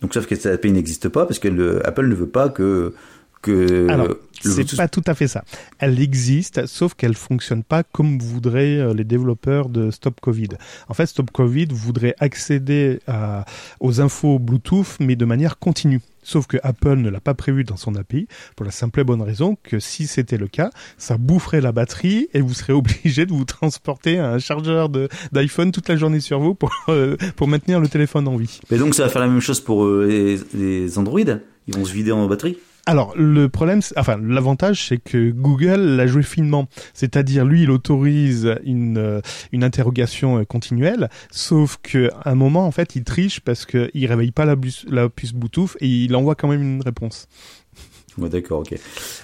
donc 0.00 0.14
sauf 0.14 0.26
que 0.26 0.36
cette 0.36 0.46
API 0.54 0.70
n'existe 0.70 1.08
pas 1.08 1.26
parce 1.26 1.40
que 1.40 1.48
le- 1.48 1.84
Apple 1.84 2.06
ne 2.06 2.14
veut 2.14 2.28
pas 2.28 2.48
que 2.50 2.94
que 3.42 3.86
Alors, 3.90 4.08
c'est 4.40 4.62
Bluetooth- 4.64 4.76
pas 4.76 4.88
tout 4.88 5.02
à 5.06 5.14
fait 5.14 5.28
ça. 5.28 5.44
Elle 5.78 6.00
existe, 6.00 6.66
sauf 6.66 6.94
qu'elle 6.94 7.14
fonctionne 7.14 7.62
pas 7.62 7.82
comme 7.82 8.18
voudraient 8.18 8.78
euh, 8.78 8.94
les 8.94 9.04
développeurs 9.04 9.68
de 9.68 9.90
Stop 9.90 10.20
Covid. 10.20 10.48
En 10.88 10.94
fait, 10.94 11.06
Stop 11.06 11.30
Covid 11.30 11.66
voudrait 11.70 12.14
accéder 12.20 13.00
à- 13.06 13.44
aux 13.80 14.00
infos 14.00 14.38
Bluetooth, 14.38 14.96
mais 15.00 15.16
de 15.16 15.24
manière 15.24 15.58
continue. 15.58 16.00
Sauf 16.24 16.46
que 16.46 16.56
Apple 16.62 16.94
ne 16.98 17.10
l'a 17.10 17.18
pas 17.18 17.34
prévu 17.34 17.64
dans 17.64 17.76
son 17.76 17.96
API, 17.96 18.28
pour 18.54 18.64
la 18.64 18.70
simple 18.70 19.00
et 19.00 19.04
bonne 19.04 19.22
raison 19.22 19.56
que 19.64 19.80
si 19.80 20.06
c'était 20.06 20.36
le 20.36 20.46
cas, 20.46 20.70
ça 20.96 21.18
boufferait 21.18 21.60
la 21.60 21.72
batterie 21.72 22.28
et 22.32 22.40
vous 22.40 22.54
serez 22.54 22.72
obligé 23.04 23.26
de 23.26 23.32
vous 23.32 23.44
transporter 23.44 24.18
un 24.20 24.38
chargeur 24.38 24.88
d'iPhone 25.32 25.72
toute 25.72 25.88
la 25.88 25.96
journée 25.96 26.20
sur 26.20 26.38
vous 26.38 26.54
pour, 26.54 26.70
euh, 26.88 27.16
pour 27.34 27.48
maintenir 27.48 27.80
le 27.80 27.88
téléphone 27.88 28.28
en 28.28 28.36
vie. 28.36 28.60
Mais 28.70 28.78
donc 28.78 28.94
ça 28.94 29.02
va 29.02 29.08
faire 29.08 29.20
la 29.22 29.26
même 29.28 29.40
chose 29.40 29.60
pour 29.60 29.84
euh, 29.84 30.06
les, 30.06 30.38
les 30.84 30.96
Android? 30.98 31.20
Ils 31.68 31.74
vont 31.76 31.84
se 31.84 31.92
vider 31.92 32.12
en 32.12 32.26
batterie? 32.26 32.56
Alors, 32.84 33.12
le 33.16 33.48
problème, 33.48 33.80
c'est- 33.80 33.96
enfin, 33.96 34.18
l'avantage, 34.20 34.88
c'est 34.88 34.98
que 34.98 35.30
Google 35.30 35.80
l'a 35.96 36.06
joué 36.08 36.24
finement. 36.24 36.66
C'est-à-dire, 36.94 37.44
lui, 37.44 37.62
il 37.62 37.70
autorise 37.70 38.56
une, 38.64 38.98
euh, 38.98 39.20
une 39.52 39.62
interrogation 39.62 40.38
euh, 40.38 40.44
continuelle, 40.44 41.08
sauf 41.30 41.78
que 41.82 42.10
à 42.24 42.30
un 42.30 42.34
moment, 42.34 42.66
en 42.66 42.72
fait, 42.72 42.96
il 42.96 43.04
triche 43.04 43.38
parce 43.38 43.66
que 43.66 43.88
il 43.94 44.06
réveille 44.06 44.32
pas 44.32 44.44
la, 44.44 44.56
bus- 44.56 44.84
la 44.90 45.08
puce 45.08 45.32
Bluetooth 45.32 45.76
et 45.80 45.86
il 45.86 46.16
envoie 46.16 46.34
quand 46.34 46.48
même 46.48 46.62
une 46.62 46.82
réponse. 46.82 47.28
Ouais, 48.18 48.28
d'accord, 48.28 48.60
ok. 48.60 48.74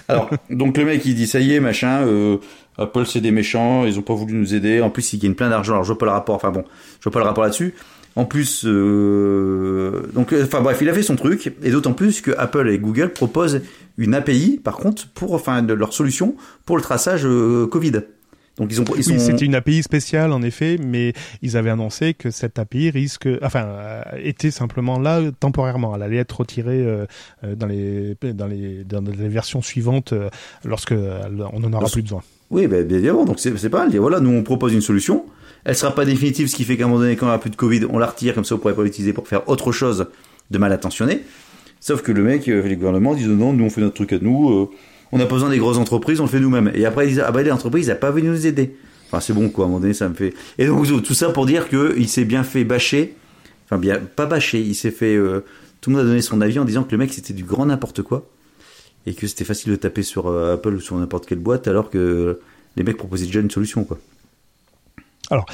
Alors, 0.07 0.29
donc 0.49 0.75
le 0.77 0.85
mec 0.85 1.05
il 1.05 1.13
dit 1.13 1.27
ça 1.27 1.39
y 1.39 1.53
est, 1.53 1.59
machin, 1.59 2.01
euh, 2.07 2.37
Apple 2.77 3.05
c'est 3.05 3.21
des 3.21 3.29
méchants, 3.29 3.85
ils 3.85 3.99
ont 3.99 4.01
pas 4.01 4.15
voulu 4.15 4.33
nous 4.33 4.55
aider. 4.55 4.81
En 4.81 4.89
plus 4.89 5.13
ils 5.13 5.19
gagnent 5.19 5.35
plein 5.35 5.49
d'argent. 5.49 5.73
Alors 5.73 5.83
je 5.83 5.89
vois 5.89 5.99
pas 5.99 6.07
le 6.07 6.11
rapport. 6.11 6.33
Enfin 6.33 6.49
bon, 6.49 6.63
je 6.99 7.03
vois 7.03 7.11
pas 7.11 7.19
le 7.19 7.25
rapport 7.25 7.43
là-dessus. 7.43 7.75
En 8.15 8.25
plus, 8.25 8.65
euh, 8.65 10.03
donc, 10.13 10.33
euh, 10.33 10.43
enfin 10.43 10.61
bref, 10.61 10.79
il 10.81 10.89
a 10.89 10.93
fait 10.93 11.03
son 11.03 11.15
truc, 11.15 11.53
et 11.63 11.71
d'autant 11.71 11.93
plus 11.93 12.21
que 12.21 12.31
Apple 12.37 12.69
et 12.69 12.77
Google 12.77 13.09
proposent 13.09 13.61
une 13.97 14.13
API, 14.13 14.59
par 14.63 14.77
contre, 14.77 15.07
pour, 15.09 15.33
enfin, 15.33 15.61
de 15.61 15.73
leur 15.73 15.93
solution 15.93 16.35
pour 16.65 16.75
le 16.75 16.81
traçage 16.81 17.25
euh, 17.25 17.67
Covid. 17.67 18.01
Donc 18.59 18.67
ils 18.71 18.81
ont, 18.81 18.85
ils 18.95 19.03
sont. 19.03 19.13
Oui, 19.13 19.19
c'était 19.19 19.45
une 19.45 19.55
API 19.55 19.81
spéciale 19.81 20.33
en 20.33 20.41
effet, 20.41 20.77
mais 20.77 21.13
ils 21.41 21.55
avaient 21.55 21.69
annoncé 21.69 22.13
que 22.13 22.29
cette 22.29 22.59
API 22.59 22.89
risque, 22.89 23.27
enfin, 23.41 23.63
euh, 23.63 24.01
était 24.21 24.51
simplement 24.51 24.99
là 24.99 25.21
temporairement. 25.39 25.95
Elle 25.95 26.03
allait 26.03 26.17
être 26.17 26.41
retirée 26.41 26.81
euh, 26.85 27.05
dans 27.55 27.67
les 27.67 28.15
dans 28.21 28.47
les 28.47 28.83
dans 28.83 29.01
les 29.01 29.29
versions 29.29 29.61
suivantes 29.61 30.11
euh, 30.11 30.29
lorsque 30.65 30.93
on 30.93 31.63
en 31.63 31.73
aura 31.73 31.89
plus 31.89 32.01
besoin. 32.01 32.21
Oui, 32.51 32.67
ben, 32.67 32.85
bien 32.85 32.97
évidemment, 32.97 33.25
donc 33.25 33.39
c'est 33.39 33.69
pas 33.69 33.85
mal. 33.85 33.97
Voilà, 33.97 34.19
nous 34.19 34.31
on 34.31 34.43
propose 34.43 34.73
une 34.73 34.81
solution. 34.81 35.25
Elle 35.65 35.75
sera 35.75 35.93
pas 35.93 36.05
définitive, 36.05 36.47
ce 36.47 36.55
qui 36.55 36.63
fait 36.63 36.77
qu'à 36.77 36.85
un 36.85 36.87
moment 36.87 37.01
donné, 37.01 37.15
quand 37.15 37.27
on 37.27 37.31
a 37.31 37.37
plus 37.37 37.49
de 37.49 37.55
Covid, 37.55 37.85
on 37.89 37.99
la 37.99 38.07
retire, 38.07 38.33
comme 38.33 38.45
ça 38.45 38.55
vous 38.55 38.61
pourrez 38.61 38.75
pas 38.75 38.83
l'utiliser 38.83 39.13
pour 39.13 39.27
faire 39.27 39.47
autre 39.49 39.71
chose 39.71 40.07
de 40.51 40.57
mal 40.57 40.71
intentionné. 40.71 41.21
Sauf 41.79 42.01
que 42.01 42.11
le 42.11 42.23
mec, 42.23 42.47
euh, 42.47 42.61
les 42.67 42.75
gouvernements 42.75 43.13
disent 43.15 43.27
non, 43.27 43.53
nous 43.53 43.65
on 43.65 43.69
fait 43.69 43.81
notre 43.81 43.95
truc 43.95 44.13
à 44.13 44.19
nous, 44.19 44.49
euh, 44.49 44.69
on 45.11 45.17
n'a 45.17 45.25
pas 45.25 45.35
besoin 45.35 45.49
des 45.49 45.57
grosses 45.57 45.77
entreprises, 45.77 46.19
on 46.19 46.23
le 46.23 46.29
fait 46.29 46.39
nous-mêmes. 46.39 46.71
Et 46.75 46.85
après 46.85 47.05
ils 47.05 47.09
disent 47.11 47.23
ah 47.25 47.31
bah 47.31 47.41
les 47.41 47.51
entreprises, 47.51 47.89
n'ont 47.89 47.95
pas 47.95 48.11
venu 48.11 48.29
nous 48.29 48.47
aider. 48.47 48.75
Enfin 49.07 49.19
c'est 49.19 49.33
bon 49.33 49.49
quoi, 49.49 49.65
à 49.65 49.67
un 49.67 49.69
moment 49.69 49.79
donné 49.81 49.93
ça 49.93 50.09
me 50.09 50.13
fait. 50.13 50.33
Et 50.57 50.67
donc 50.67 50.85
tout 51.03 51.13
ça 51.13 51.29
pour 51.29 51.45
dire 51.45 51.69
que 51.69 51.95
il 51.97 52.09
s'est 52.09 52.25
bien 52.25 52.43
fait 52.43 52.63
bâcher, 52.63 53.15
enfin 53.65 53.77
bien 53.77 53.97
pas 53.97 54.25
bâcher, 54.25 54.59
il 54.59 54.75
s'est 54.75 54.91
fait. 54.91 55.15
euh, 55.15 55.45
tout 55.81 55.89
le 55.89 55.95
monde 55.95 56.05
a 56.05 56.09
donné 56.09 56.21
son 56.21 56.41
avis 56.41 56.59
en 56.59 56.65
disant 56.65 56.83
que 56.83 56.91
le 56.91 56.97
mec 56.97 57.13
c'était 57.13 57.33
du 57.33 57.45
grand 57.45 57.65
n'importe 57.65 58.01
quoi 58.01 58.27
et 59.05 59.13
que 59.13 59.27
c'était 59.27 59.45
facile 59.45 59.71
de 59.71 59.77
taper 59.77 60.03
sur 60.03 60.27
Apple 60.27 60.73
ou 60.73 60.79
sur 60.81 60.97
n'importe 60.97 61.25
quelle 61.25 61.39
boîte 61.39 61.69
alors 61.69 61.89
que 61.89 62.39
les 62.75 62.83
mecs 62.83 62.97
proposaient 62.97 63.27
déjà 63.27 63.39
une 63.39 63.49
solution 63.49 63.85
quoi. 63.85 63.97
Alors, 65.29 65.45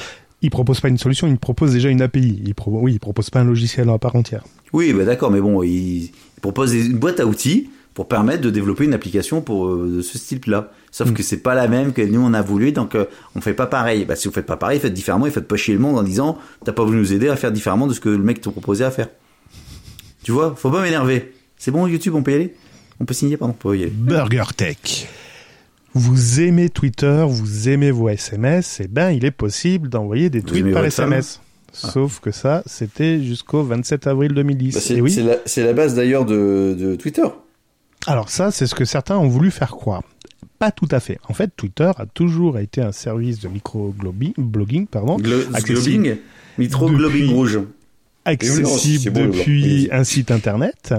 ils 0.42 0.50
proposent 0.50 0.80
pas 0.80 0.88
une 0.88 0.98
solution, 0.98 1.26
ils 1.26 1.38
proposent 1.38 1.72
déjà 1.72 1.88
une 1.88 2.02
API. 2.02 2.52
Pro- 2.56 2.78
oui, 2.80 2.94
ils 2.94 3.00
proposent 3.00 3.30
pas 3.30 3.40
un 3.40 3.44
logiciel 3.44 3.88
à 3.88 3.98
part 3.98 4.16
entière. 4.16 4.44
Oui, 4.72 4.92
bah 4.92 5.04
d'accord, 5.04 5.30
mais 5.30 5.40
bon, 5.40 5.62
ils 5.62 6.10
proposent 6.42 6.74
une 6.74 6.98
boîte 6.98 7.20
à 7.20 7.26
outils 7.26 7.70
pour 7.94 8.08
permettre 8.08 8.42
de 8.42 8.50
développer 8.50 8.84
une 8.84 8.92
application 8.92 9.40
pour 9.40 9.68
euh, 9.68 9.94
de 9.96 10.02
ce 10.02 10.18
style-là. 10.18 10.70
Sauf 10.90 11.10
Mm. 11.10 11.14
que 11.14 11.22
c'est 11.22 11.38
pas 11.38 11.54
la 11.54 11.66
même 11.68 11.92
que 11.94 12.02
nous 12.02 12.20
on 12.20 12.34
a 12.34 12.42
voulu, 12.42 12.72
donc 12.72 12.94
euh, 12.94 13.06
on 13.34 13.40
fait 13.40 13.54
pas 13.54 13.66
pareil. 13.66 14.04
Bah 14.04 14.16
si 14.16 14.28
vous 14.28 14.34
faites 14.34 14.44
pas 14.46 14.56
pareil, 14.58 14.78
faites 14.80 14.92
différemment 14.92 15.24
et 15.26 15.30
faites 15.30 15.48
pas 15.48 15.56
chier 15.56 15.72
le 15.74 15.80
monde 15.80 15.96
en 15.98 16.02
disant 16.02 16.36
t'as 16.64 16.72
pas 16.72 16.84
voulu 16.84 16.98
nous 16.98 17.12
aider 17.14 17.28
à 17.28 17.36
faire 17.36 17.52
différemment 17.52 17.86
de 17.86 17.94
ce 17.94 18.00
que 18.00 18.10
le 18.10 18.18
mec 18.18 18.40
te 18.42 18.48
proposait 18.50 18.84
à 18.84 18.90
faire. 18.90 19.08
Tu 20.22 20.32
vois, 20.32 20.54
faut 20.56 20.70
pas 20.70 20.82
m'énerver. 20.82 21.32
C'est 21.56 21.70
bon 21.70 21.86
YouTube, 21.86 22.14
on 22.14 22.22
peut 22.22 22.32
y 22.32 22.34
aller? 22.34 22.54
On 23.00 23.04
peut 23.06 23.14
signer, 23.14 23.36
pardon, 23.38 23.54
on 23.58 23.62
peut 23.62 23.76
y 23.78 23.82
aller. 23.82 23.92
Burger 23.94 24.44
Tech. 24.56 25.08
Vous 25.98 26.40
aimez 26.42 26.68
Twitter, 26.68 27.24
vous 27.26 27.70
aimez 27.70 27.90
vos 27.90 28.10
SMS, 28.10 28.82
eh 28.84 28.86
ben, 28.86 29.12
il 29.12 29.24
est 29.24 29.30
possible 29.30 29.88
d'envoyer 29.88 30.28
des 30.28 30.42
tweets 30.42 30.70
par 30.70 30.84
SMS. 30.84 31.40
Sauf 31.72 32.20
que 32.20 32.30
ça, 32.32 32.62
c'était 32.66 33.22
jusqu'au 33.22 33.62
27 33.62 34.06
avril 34.06 34.32
2010. 34.34 34.74
Bah, 34.74 34.80
c'est 34.82 35.00
oui. 35.00 35.10
c'est 35.10 35.22
la, 35.62 35.66
la 35.66 35.72
base 35.72 35.94
d'ailleurs 35.94 36.26
de, 36.26 36.76
de 36.78 36.96
Twitter. 36.96 37.22
Alors 38.06 38.28
ça, 38.28 38.50
c'est 38.50 38.66
ce 38.66 38.74
que 38.74 38.84
certains 38.84 39.16
ont 39.16 39.28
voulu 39.28 39.50
faire 39.50 39.70
croire. 39.70 40.02
Pas 40.58 40.70
tout 40.70 40.88
à 40.90 41.00
fait. 41.00 41.18
En 41.30 41.32
fait, 41.32 41.50
Twitter 41.56 41.90
a 41.96 42.04
toujours 42.04 42.58
été 42.58 42.82
un 42.82 42.92
service 42.92 43.40
de 43.40 43.48
micro-blogging, 43.48 44.86
pardon, 44.88 45.16
Glo- 45.16 45.34
accessible, 45.54 46.02
globing, 46.02 46.16
micro 46.58 46.86
Depuis- 46.90 46.96
globing 46.98 47.30
rouge. 47.34 47.60
Accessible 48.26 49.12
blanc. 49.12 49.26
depuis 49.26 49.88
un 49.92 50.04
site 50.04 50.30
internet. 50.30 50.94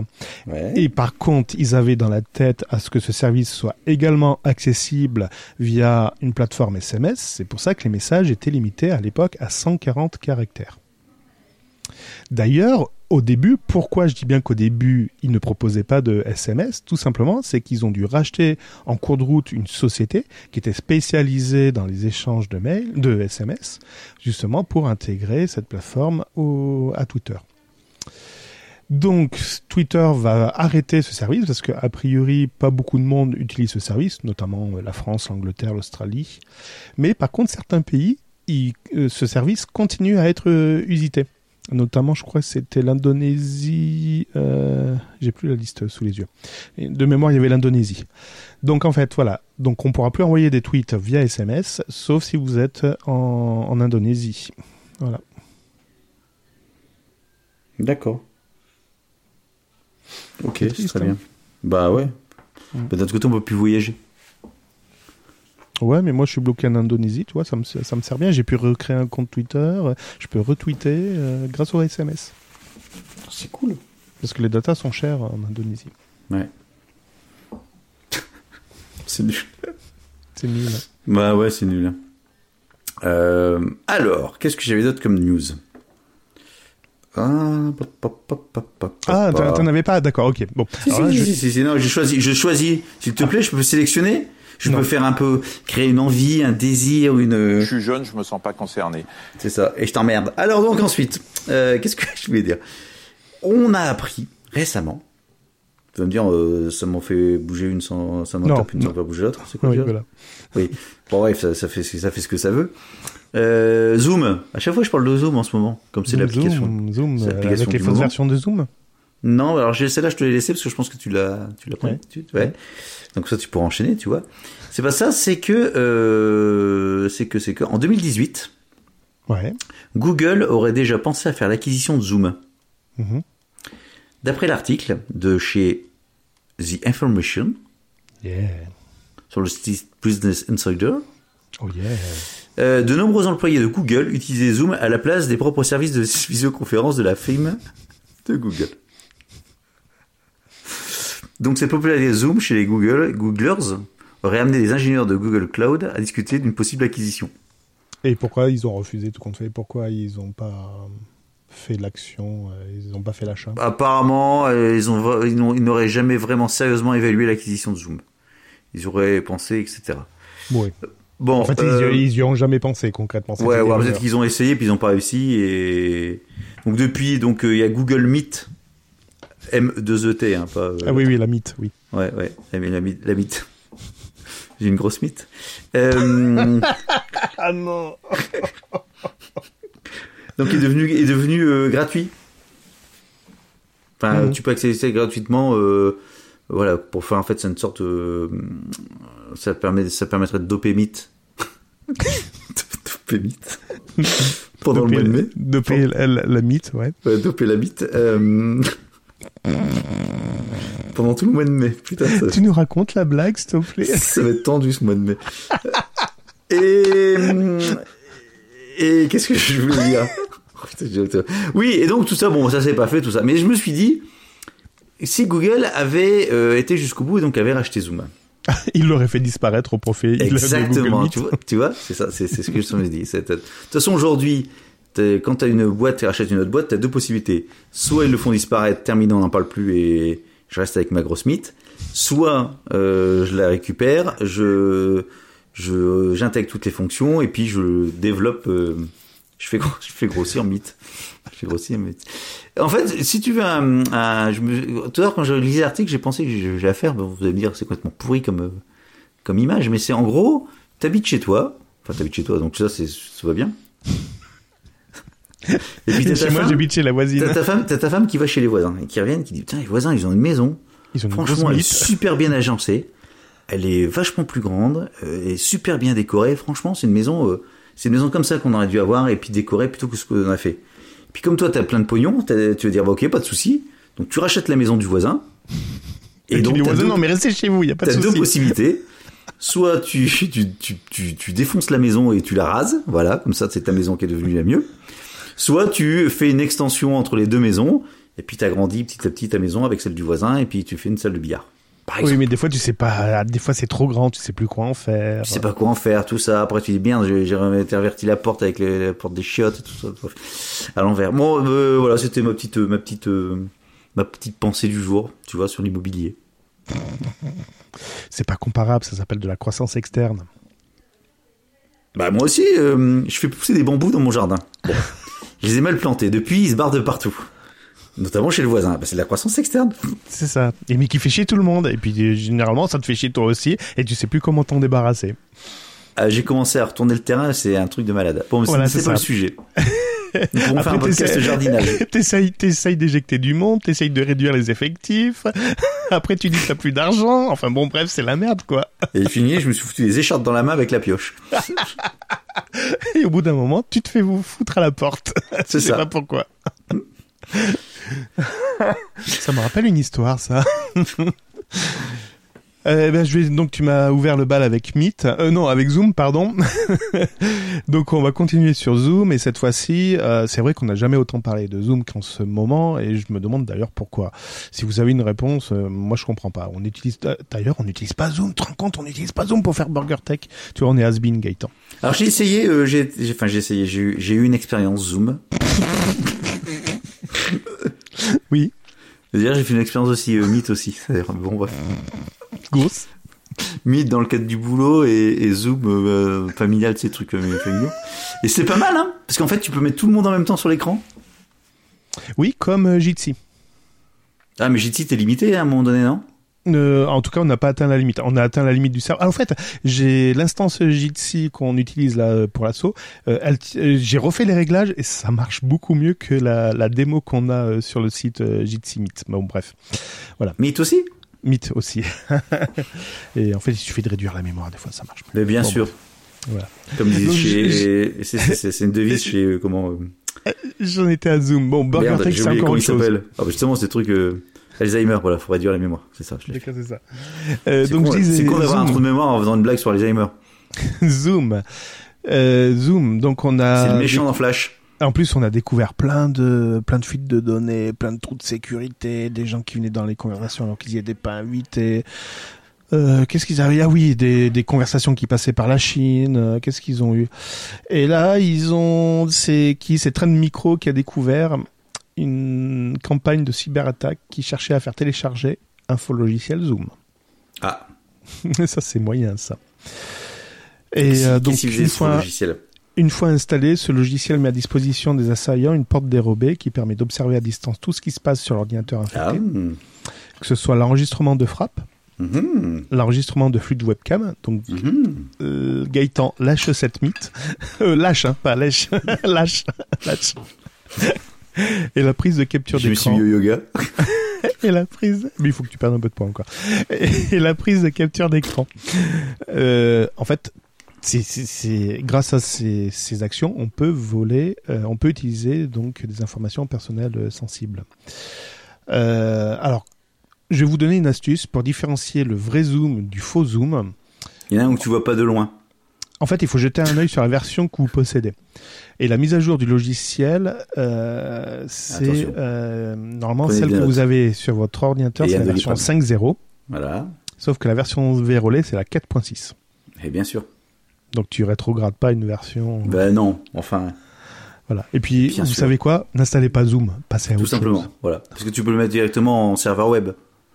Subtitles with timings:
[0.47, 0.73] Ouais.
[0.75, 4.39] Et par contre, ils avaient dans la tête à ce que ce service soit également
[4.43, 7.19] accessible via une plateforme SMS.
[7.19, 10.79] C'est pour ça que les messages étaient limités à l'époque à 140 caractères.
[12.31, 16.83] D'ailleurs, au début, pourquoi je dis bien qu'au début, ils ne proposaient pas de SMS
[16.83, 20.73] Tout simplement, c'est qu'ils ont dû racheter en cours de route une société qui était
[20.73, 23.79] spécialisée dans les échanges de mails, de SMS,
[24.21, 26.25] justement pour intégrer cette plateforme
[26.95, 27.37] à Twitter.
[28.89, 33.71] Donc, Twitter va arrêter ce service parce que, a priori, pas beaucoup de monde utilise
[33.71, 36.39] ce service, notamment euh, la France, l'Angleterre, l'Australie.
[36.97, 38.17] Mais par contre, certains pays,
[38.49, 41.25] euh, ce service continue à être euh, usité.
[41.71, 44.27] Notamment, je crois que c'était l'Indonésie.
[44.35, 46.27] Euh, J'ai plus la liste sous les yeux.
[46.77, 48.05] Et de mémoire, il y avait l'Indonésie.
[48.63, 49.41] Donc, en fait, voilà.
[49.59, 53.11] Donc, on pourra plus envoyer des tweets via SMS, sauf si vous êtes en,
[53.69, 54.49] en Indonésie.
[54.99, 55.19] Voilà.
[57.79, 58.21] D'accord.
[60.43, 61.03] Ok, C'est très hein.
[61.03, 61.17] bien.
[61.63, 62.05] Bah ouais.
[62.73, 62.87] Mm.
[62.89, 63.95] Bah, D'un autre côté, on peut plus voyager.
[65.81, 68.17] Ouais, mais moi je suis bloqué en Indonésie, tu vois, ça me, ça me sert
[68.17, 68.31] bien.
[68.31, 72.31] J'ai pu recréer un compte Twitter, euh, je peux retweeter euh, grâce au SMS.
[73.29, 73.75] C'est cool.
[74.21, 75.85] Parce que les datas sont chères en Indonésie.
[76.31, 76.49] Ouais.
[79.05, 79.35] c'est nul.
[80.35, 80.67] C'est nul.
[80.67, 80.79] hein.
[81.07, 81.93] Bah ouais, c'est nul.
[83.03, 85.39] Euh, alors, qu'est-ce que j'avais d'autre comme news?
[87.15, 87.71] Ah,
[89.07, 90.01] Ah, t'en avais pas?
[90.01, 90.45] D'accord, ok.
[90.55, 92.79] Bon, Si, alors là, si, je- si, si, si, non, j'ai choisi, je choisis.
[92.99, 94.27] S'il te plaît, je peux sélectionner?
[94.59, 94.77] Je Non.
[94.77, 97.59] peux faire un peu, créer une envie, un désir, une.
[97.59, 99.05] Je suis jeune, je me sens pas concerné.
[99.37, 99.73] C'est ça.
[99.77, 100.33] Et je t'emmerde.
[100.37, 102.57] Alors donc ensuite, euh, qu'est-ce que je voulais dire?
[103.43, 105.01] On a appris récemment.
[105.93, 108.83] Tu vas me dire, euh, ça m'en fait bouger une sans, ça m'en tape une
[108.83, 109.41] sans faire bouger l'autre.
[109.51, 110.03] C'est quoi Oui, voilà.
[110.55, 110.69] Oui.
[111.09, 112.71] Bon bref, ça, ça fait, ça fait ce que ça veut.
[113.35, 114.39] Euh, Zoom.
[114.53, 116.61] À chaque fois, je parle de Zoom en ce moment, comme c'est l'application.
[116.65, 118.67] Zoom, Zoom, avec les fausses versions de Zoom.
[119.23, 121.69] Non, alors celle-là, je te l'ai laissé parce que je pense que tu l'as, tu
[121.69, 121.87] l'as pris.
[121.91, 121.99] Ouais.
[122.09, 122.53] Tu- ouais.
[123.15, 124.21] Donc ça, tu pourras enchaîner, tu vois.
[124.71, 128.51] C'est pas ça, c'est que, euh, c'est que, c'est que, en 2018,
[129.29, 129.53] Ouais.
[129.97, 132.35] Google aurait déjà pensé à faire l'acquisition de Zoom.
[132.97, 133.23] Mhm.
[134.23, 135.85] D'après l'article de chez
[136.59, 137.53] The Information
[138.23, 138.49] Yeah.
[139.29, 140.93] sur le site Business Insider,
[141.59, 141.83] Oh yeah.
[142.59, 146.01] euh, de nombreux employés de Google utilisaient Zoom à la place des propres services de
[146.29, 147.57] visioconférence de la firme
[148.27, 148.69] de Google.
[151.39, 153.75] Donc cette popularité de Zoom chez les Google, Googlers
[154.23, 157.29] aurait amené les ingénieurs de Google Cloud à discuter d'une possible acquisition.
[158.03, 159.49] Et pourquoi ils ont refusé tout compte fait?
[159.49, 160.87] Pourquoi ils ont pas.
[161.49, 163.53] fait l'action, euh, ils n'ont pas fait l'achat?
[163.57, 167.77] Apparemment, euh, ils ont vra- ils n'ont- ils n'auraient jamais vraiment sérieusement évalué l'acquisition de
[167.77, 168.01] Zoom.
[168.73, 169.97] Ils auraient pensé, etc.
[170.51, 170.69] Oui.
[171.19, 173.35] Bon, En fait, euh, ils, y- ils y ont jamais pensé concrètement.
[173.41, 176.21] Ouais, ouais, peut-être qu'ils ont essayé puis ils n'ont pas réussi et
[176.65, 178.49] donc depuis donc euh, il y a Google Meet
[179.53, 181.71] M2ET hein, pas euh, Ah oui, oui, la mythe, oui.
[181.93, 183.45] ouais ouais la, la, mythe- la mythe
[184.59, 185.27] j'ai une grosse mythe
[185.75, 186.59] euh,
[187.37, 187.95] Ah non
[190.37, 192.09] donc il est devenu est devenu euh, gratuit
[193.99, 194.31] enfin Mhm.
[194.31, 195.97] tu peux accéder gratuitement euh,
[196.49, 198.27] voilà pour faire en fait c'est une sorte euh,
[199.35, 201.09] ça permet ça permettrait de doper Meet
[201.87, 203.59] doper Meet
[204.61, 206.91] pendant le mois de mai Doper la, la, la mythe, ouais.
[207.05, 207.85] Ouais, doper la bite.
[209.47, 209.53] Euh,
[210.95, 211.69] Pendant tout le mois de mai.
[211.69, 214.83] Putain, ça, Tu nous racontes la blague, s'il te plaît ça va être tendu ce
[214.83, 215.17] mois de mai.
[216.49, 217.15] Et.
[218.79, 220.07] Et qu'est-ce que je voulais dire
[220.63, 221.21] Oh,
[221.55, 223.21] Oui, et donc tout ça, bon, ça s'est pas fait, tout ça.
[223.21, 224.01] Mais je me suis dit,
[225.03, 228.03] si Google avait euh, été jusqu'au bout et donc avait racheté Zoom.
[228.73, 230.07] Il l'aurait fait disparaître au profit.
[230.17, 231.11] de Google Exactement, Meet.
[231.11, 233.05] tu vois, tu vois, c'est ça, c'est ce que je me.
[233.05, 234.49] C'est- De toute façon, aujourd'hui,
[235.23, 237.47] quand tu as une boîte et rachètes une autre boîte, tu as deux possibilités.
[237.71, 241.01] Soit ils le font disparaître, terminé, on n'en parle plus et je reste avec ma
[241.01, 241.53] grosse mythe.
[241.93, 245.03] Soit euh, je la récupère, je
[245.53, 248.75] j'intègre toutes les fonctions et puis je développe, euh,
[249.39, 250.75] je fais je fais grossir mythe.
[251.31, 252.03] Je fais grossir mythe.
[252.59, 254.31] En fait, si tu veux tout à
[255.03, 256.93] l'heure quand je lisais l'article, j'ai pensé que j'ai j'ai à faire.
[256.93, 258.51] Bon, vous allez me dire, c'est complètement pourri comme
[259.23, 260.47] comme image, mais c'est en gros,
[260.79, 262.85] t'habites chez toi, enfin t'habites chez toi, donc ça, ça
[263.23, 263.51] va bien.
[265.87, 267.19] Et puis t'as Chez ta moi, femme, j'habite chez la voisine.
[267.23, 269.33] t'as ta femme, t'as ta femme qui va chez les voisins et qui reviennent, qui
[269.33, 270.57] dit putain les voisins ils ont une maison,
[270.95, 272.89] Ils ont franchement elle est super bien agencée,
[273.47, 277.29] elle est vachement plus grande, euh, elle est super bien décorée, franchement c'est une maison,
[277.29, 277.43] euh,
[277.75, 280.05] c'est une maison comme ça qu'on aurait dû avoir et puis décorée plutôt que ce
[280.05, 280.57] qu'on a fait.
[281.13, 283.63] Puis comme toi t'as plein de pognon, tu vas dire bah, ok pas de souci,
[283.97, 285.21] donc tu rachètes la maison du voisin.
[286.29, 287.75] Et, tu donc dis, t'as voisin, deux- non, mais restez chez vous, il n'y a
[287.75, 288.81] pas de T'as deux possibilités.
[289.39, 293.33] Soit tu, tu, tu, tu, tu défonces la maison et tu la rases, voilà, comme
[293.33, 294.65] ça c'est ta maison qui est devenue la mieux.
[295.37, 297.83] Soit tu fais une extension entre les deux maisons,
[298.17, 300.75] et puis t'agrandis petit à petit ta maison avec celle du voisin, et puis tu
[300.77, 301.47] fais une salle de billard.
[301.85, 304.33] Par Oui, mais des fois, tu sais pas, des fois, c'est trop grand, tu sais
[304.33, 305.21] plus quoi en faire.
[305.21, 306.41] tu sais pas quoi en faire, tout ça.
[306.41, 309.71] Après tu dis bien, j'ai interverti la porte avec les- la porte des chiottes tout
[309.93, 310.07] ça.
[310.75, 311.13] À l'envers.
[311.13, 313.45] Bon, euh, voilà, c'était ma petite, ma petite, euh,
[313.95, 316.15] ma petite pensée du jour, tu vois, sur l'immobilier.
[318.09, 320.25] C'est pas comparable, ça s'appelle de la croissance externe.
[321.95, 324.37] Bah moi aussi, euh, je fais pousser des bambous dans mon jardin.
[324.65, 324.73] Bon,
[325.43, 326.09] je les ai mal plantés.
[326.09, 327.15] Depuis, ils se barrent de partout.
[327.97, 328.73] Notamment chez le voisin.
[328.73, 329.71] Bah, c'est de la croissance externe.
[330.07, 330.51] C'est ça.
[330.69, 331.67] Et mais qui fait chier tout le monde.
[331.67, 333.57] Et puis, euh, généralement, ça te fait chier toi aussi.
[333.75, 335.15] Et tu sais plus comment t'en débarrasser.
[335.99, 338.23] Euh, J'ai commencé à retourner le terrain, c'est un truc de malade.
[338.29, 339.01] Bon, mais c'est- Voilà, c'est c'est pas ça.
[339.01, 339.35] le sujet.
[340.33, 341.65] Faire un Après, podcast jardinage.
[341.91, 345.25] T'essayes, t'essayes d'éjecter du monde, t'essayes de réduire les effectifs.
[345.91, 347.29] Après, tu dis que t'as plus d'argent.
[347.29, 348.67] Enfin bon, bref, c'est la merde, quoi.
[348.93, 351.15] Et fini, je me suis foutu les écharpes dans la main avec la pioche.
[352.95, 355.13] Et au bout d'un moment, tu te fais vous foutre à la porte.
[355.45, 355.75] C'est Je sais ça.
[355.77, 356.25] pas pourquoi.
[359.05, 360.43] ça me rappelle une histoire, ça.
[362.67, 365.69] Euh, ben, je vais donc tu m'as ouvert le bal avec Meet, euh, non avec
[365.69, 366.33] Zoom pardon.
[367.67, 370.97] donc on va continuer sur Zoom et cette fois-ci euh, c'est vrai qu'on n'a jamais
[370.97, 374.11] autant parlé de Zoom qu'en ce moment et je me demande d'ailleurs pourquoi.
[374.51, 376.49] Si vous avez une réponse, euh, moi je comprends pas.
[376.53, 376.99] On utilise
[377.31, 378.33] d'ailleurs on n'utilise pas Zoom.
[378.33, 380.19] Tu te rends compte on n'utilise pas Zoom pour faire Burger Tech.
[380.53, 381.49] Tu vois on est has-been Gaëtan.
[381.81, 385.19] Alors j'ai essayé, euh, j'ai, enfin j'ai essayé, j'ai eu, j'ai eu une expérience Zoom.
[388.31, 388.51] Oui.
[389.11, 390.71] C'est-à-dire j'ai fait une expérience aussi euh, Meet aussi.
[390.73, 391.51] C'est-à-dire, Bon bref.
[392.51, 392.87] Grosse.
[393.65, 397.69] Meet dans le cadre du boulot et, et Zoom euh, familial, ces trucs euh, familiaux.
[398.23, 400.11] Et c'est pas mal, hein Parce qu'en fait, tu peux mettre tout le monde en
[400.11, 400.81] même temps sur l'écran.
[402.17, 403.15] Oui comme euh, Jitsi.
[404.39, 406.01] Ah, mais Jitsi, t'es limité à un moment donné, non?
[406.47, 407.99] Euh, en tout cas, on n'a pas atteint la limite.
[408.03, 409.03] On a atteint la limite du serveur.
[409.03, 409.33] Ah, en fait,
[409.65, 412.73] j'ai l'instance Jitsi qu'on utilise là pour l'assaut.
[413.07, 417.29] Euh, j'ai refait les réglages et ça marche beaucoup mieux que la, la démo qu'on
[417.29, 419.03] a sur le site Jitsi Meet.
[419.09, 419.55] Bon, bref.
[420.17, 420.33] Voilà.
[420.39, 420.85] Meet aussi?
[421.23, 421.83] Meet aussi.
[423.15, 424.51] et en fait, il suffit de réduire la mémoire.
[424.51, 425.01] Des fois, ça marche.
[425.13, 425.65] Mais bien Bon, sûr.
[425.65, 425.75] bref.
[426.29, 426.49] Voilà.
[426.77, 428.03] Comme Donc, chez...
[428.03, 429.23] C'est, une devise chez...
[429.23, 431.49] euh, comment euh, J'en étais à Zoom.
[431.49, 432.79] Bon, Burger Tech, c'est encore il chose.
[432.79, 433.03] s'appelle.
[433.17, 433.89] Ah, bah, justement, c'est des trucs...
[433.89, 434.23] euh,
[434.59, 435.87] Alzheimer, voilà, faut réduire la mémoire.
[435.93, 436.17] C'est ça.
[436.27, 436.79] D'accord, c'est ça.
[437.47, 439.69] Euh, C'est donc, con, c'est d'avoir un trou de mémoire en faisant une blague sur
[439.71, 440.07] Alzheimer.
[440.83, 441.43] Zoom.
[442.09, 442.99] Euh, Zoom.
[442.99, 443.67] Donc, on a.
[443.67, 444.56] c'est le méchant dans Flash.
[444.79, 448.15] En plus, on a découvert plein de, plein de fuites de données, plein de trous
[448.15, 451.83] de sécurité, des gens qui venaient dans les conversations alors qu'ils y étaient pas invités.
[452.73, 456.17] Euh, qu'est-ce qu'ils avaient Ah oui, des, des conversations qui passaient par la Chine.
[456.17, 457.07] euh, qu'est-ce qu'ils ont eu?
[457.69, 459.79] Et là, ils ont c'est qui?
[459.79, 461.37] C'est Trend Micro qui a découvert
[461.95, 466.67] une campagne de cyberattaque qui cherchait à faire télécharger un faux logiciel Zoom.
[467.41, 467.67] Ah,
[468.45, 469.37] ça c'est moyen ça.
[470.73, 472.37] Et euh, donc une ce fois, logiciel?
[472.77, 476.75] Une fois installé, ce logiciel met à disposition des assaillants une porte dérobée qui permet
[476.75, 479.13] d'observer à distance tout ce qui se passe sur l'ordinateur infecté, Ah,
[480.19, 481.59] que ce soit l'enregistrement de frappe,
[481.99, 484.13] hum, l'enregistrement de flux de webcam.
[484.23, 484.95] Donc hum.
[485.21, 487.11] euh, Gaëtan lâche cette mythe,
[487.61, 488.69] euh, lâche, hein, pas lâche,
[489.03, 489.43] lâche,
[489.85, 490.13] lâche.
[491.75, 493.03] Et la prise de capture Je me suis d'écran.
[493.03, 493.39] mis au yoga.
[494.43, 496.25] et la prise, mais il faut que tu perdes un peu de poids encore.
[496.71, 498.47] Et, et la prise de capture d'écran.
[499.29, 500.33] Euh, en fait,
[500.87, 506.01] c'est, grâce à ces, ces actions, on peut voler, euh, on peut utiliser donc des
[506.01, 507.65] informations personnelles euh, sensibles.
[508.69, 509.65] Euh, alors,
[510.29, 513.73] je vais vous donner une astuce pour différencier le vrai zoom du faux zoom.
[514.29, 515.31] Il y en a un où tu vois pas de loin.
[515.99, 518.13] En fait, il faut jeter un œil sur la version que vous possédez.
[518.79, 522.07] Et la mise à jour du logiciel, euh, c'est
[522.77, 525.81] normalement celle que vous avez sur votre ordinateur, c'est la version doliprane.
[525.81, 526.15] 5.0.
[526.49, 526.87] Voilà.
[527.17, 529.33] Sauf que la version vérolée, c'est la 4.6.
[529.83, 530.23] Et bien sûr.
[530.93, 532.61] Donc tu rétrogrades pas une version.
[532.65, 533.73] Ben non, enfin,
[534.47, 534.65] Voilà.
[534.73, 535.37] Et puis, Bien vous sûr.
[535.39, 535.87] savez quoi?
[535.93, 536.71] N'installez pas Zoom.
[536.89, 537.61] Passez à tout autre simplement.
[537.63, 537.69] chose.
[537.81, 537.99] Voilà.
[538.09, 539.89] Parce que tu peux le mettre directement en serveur web.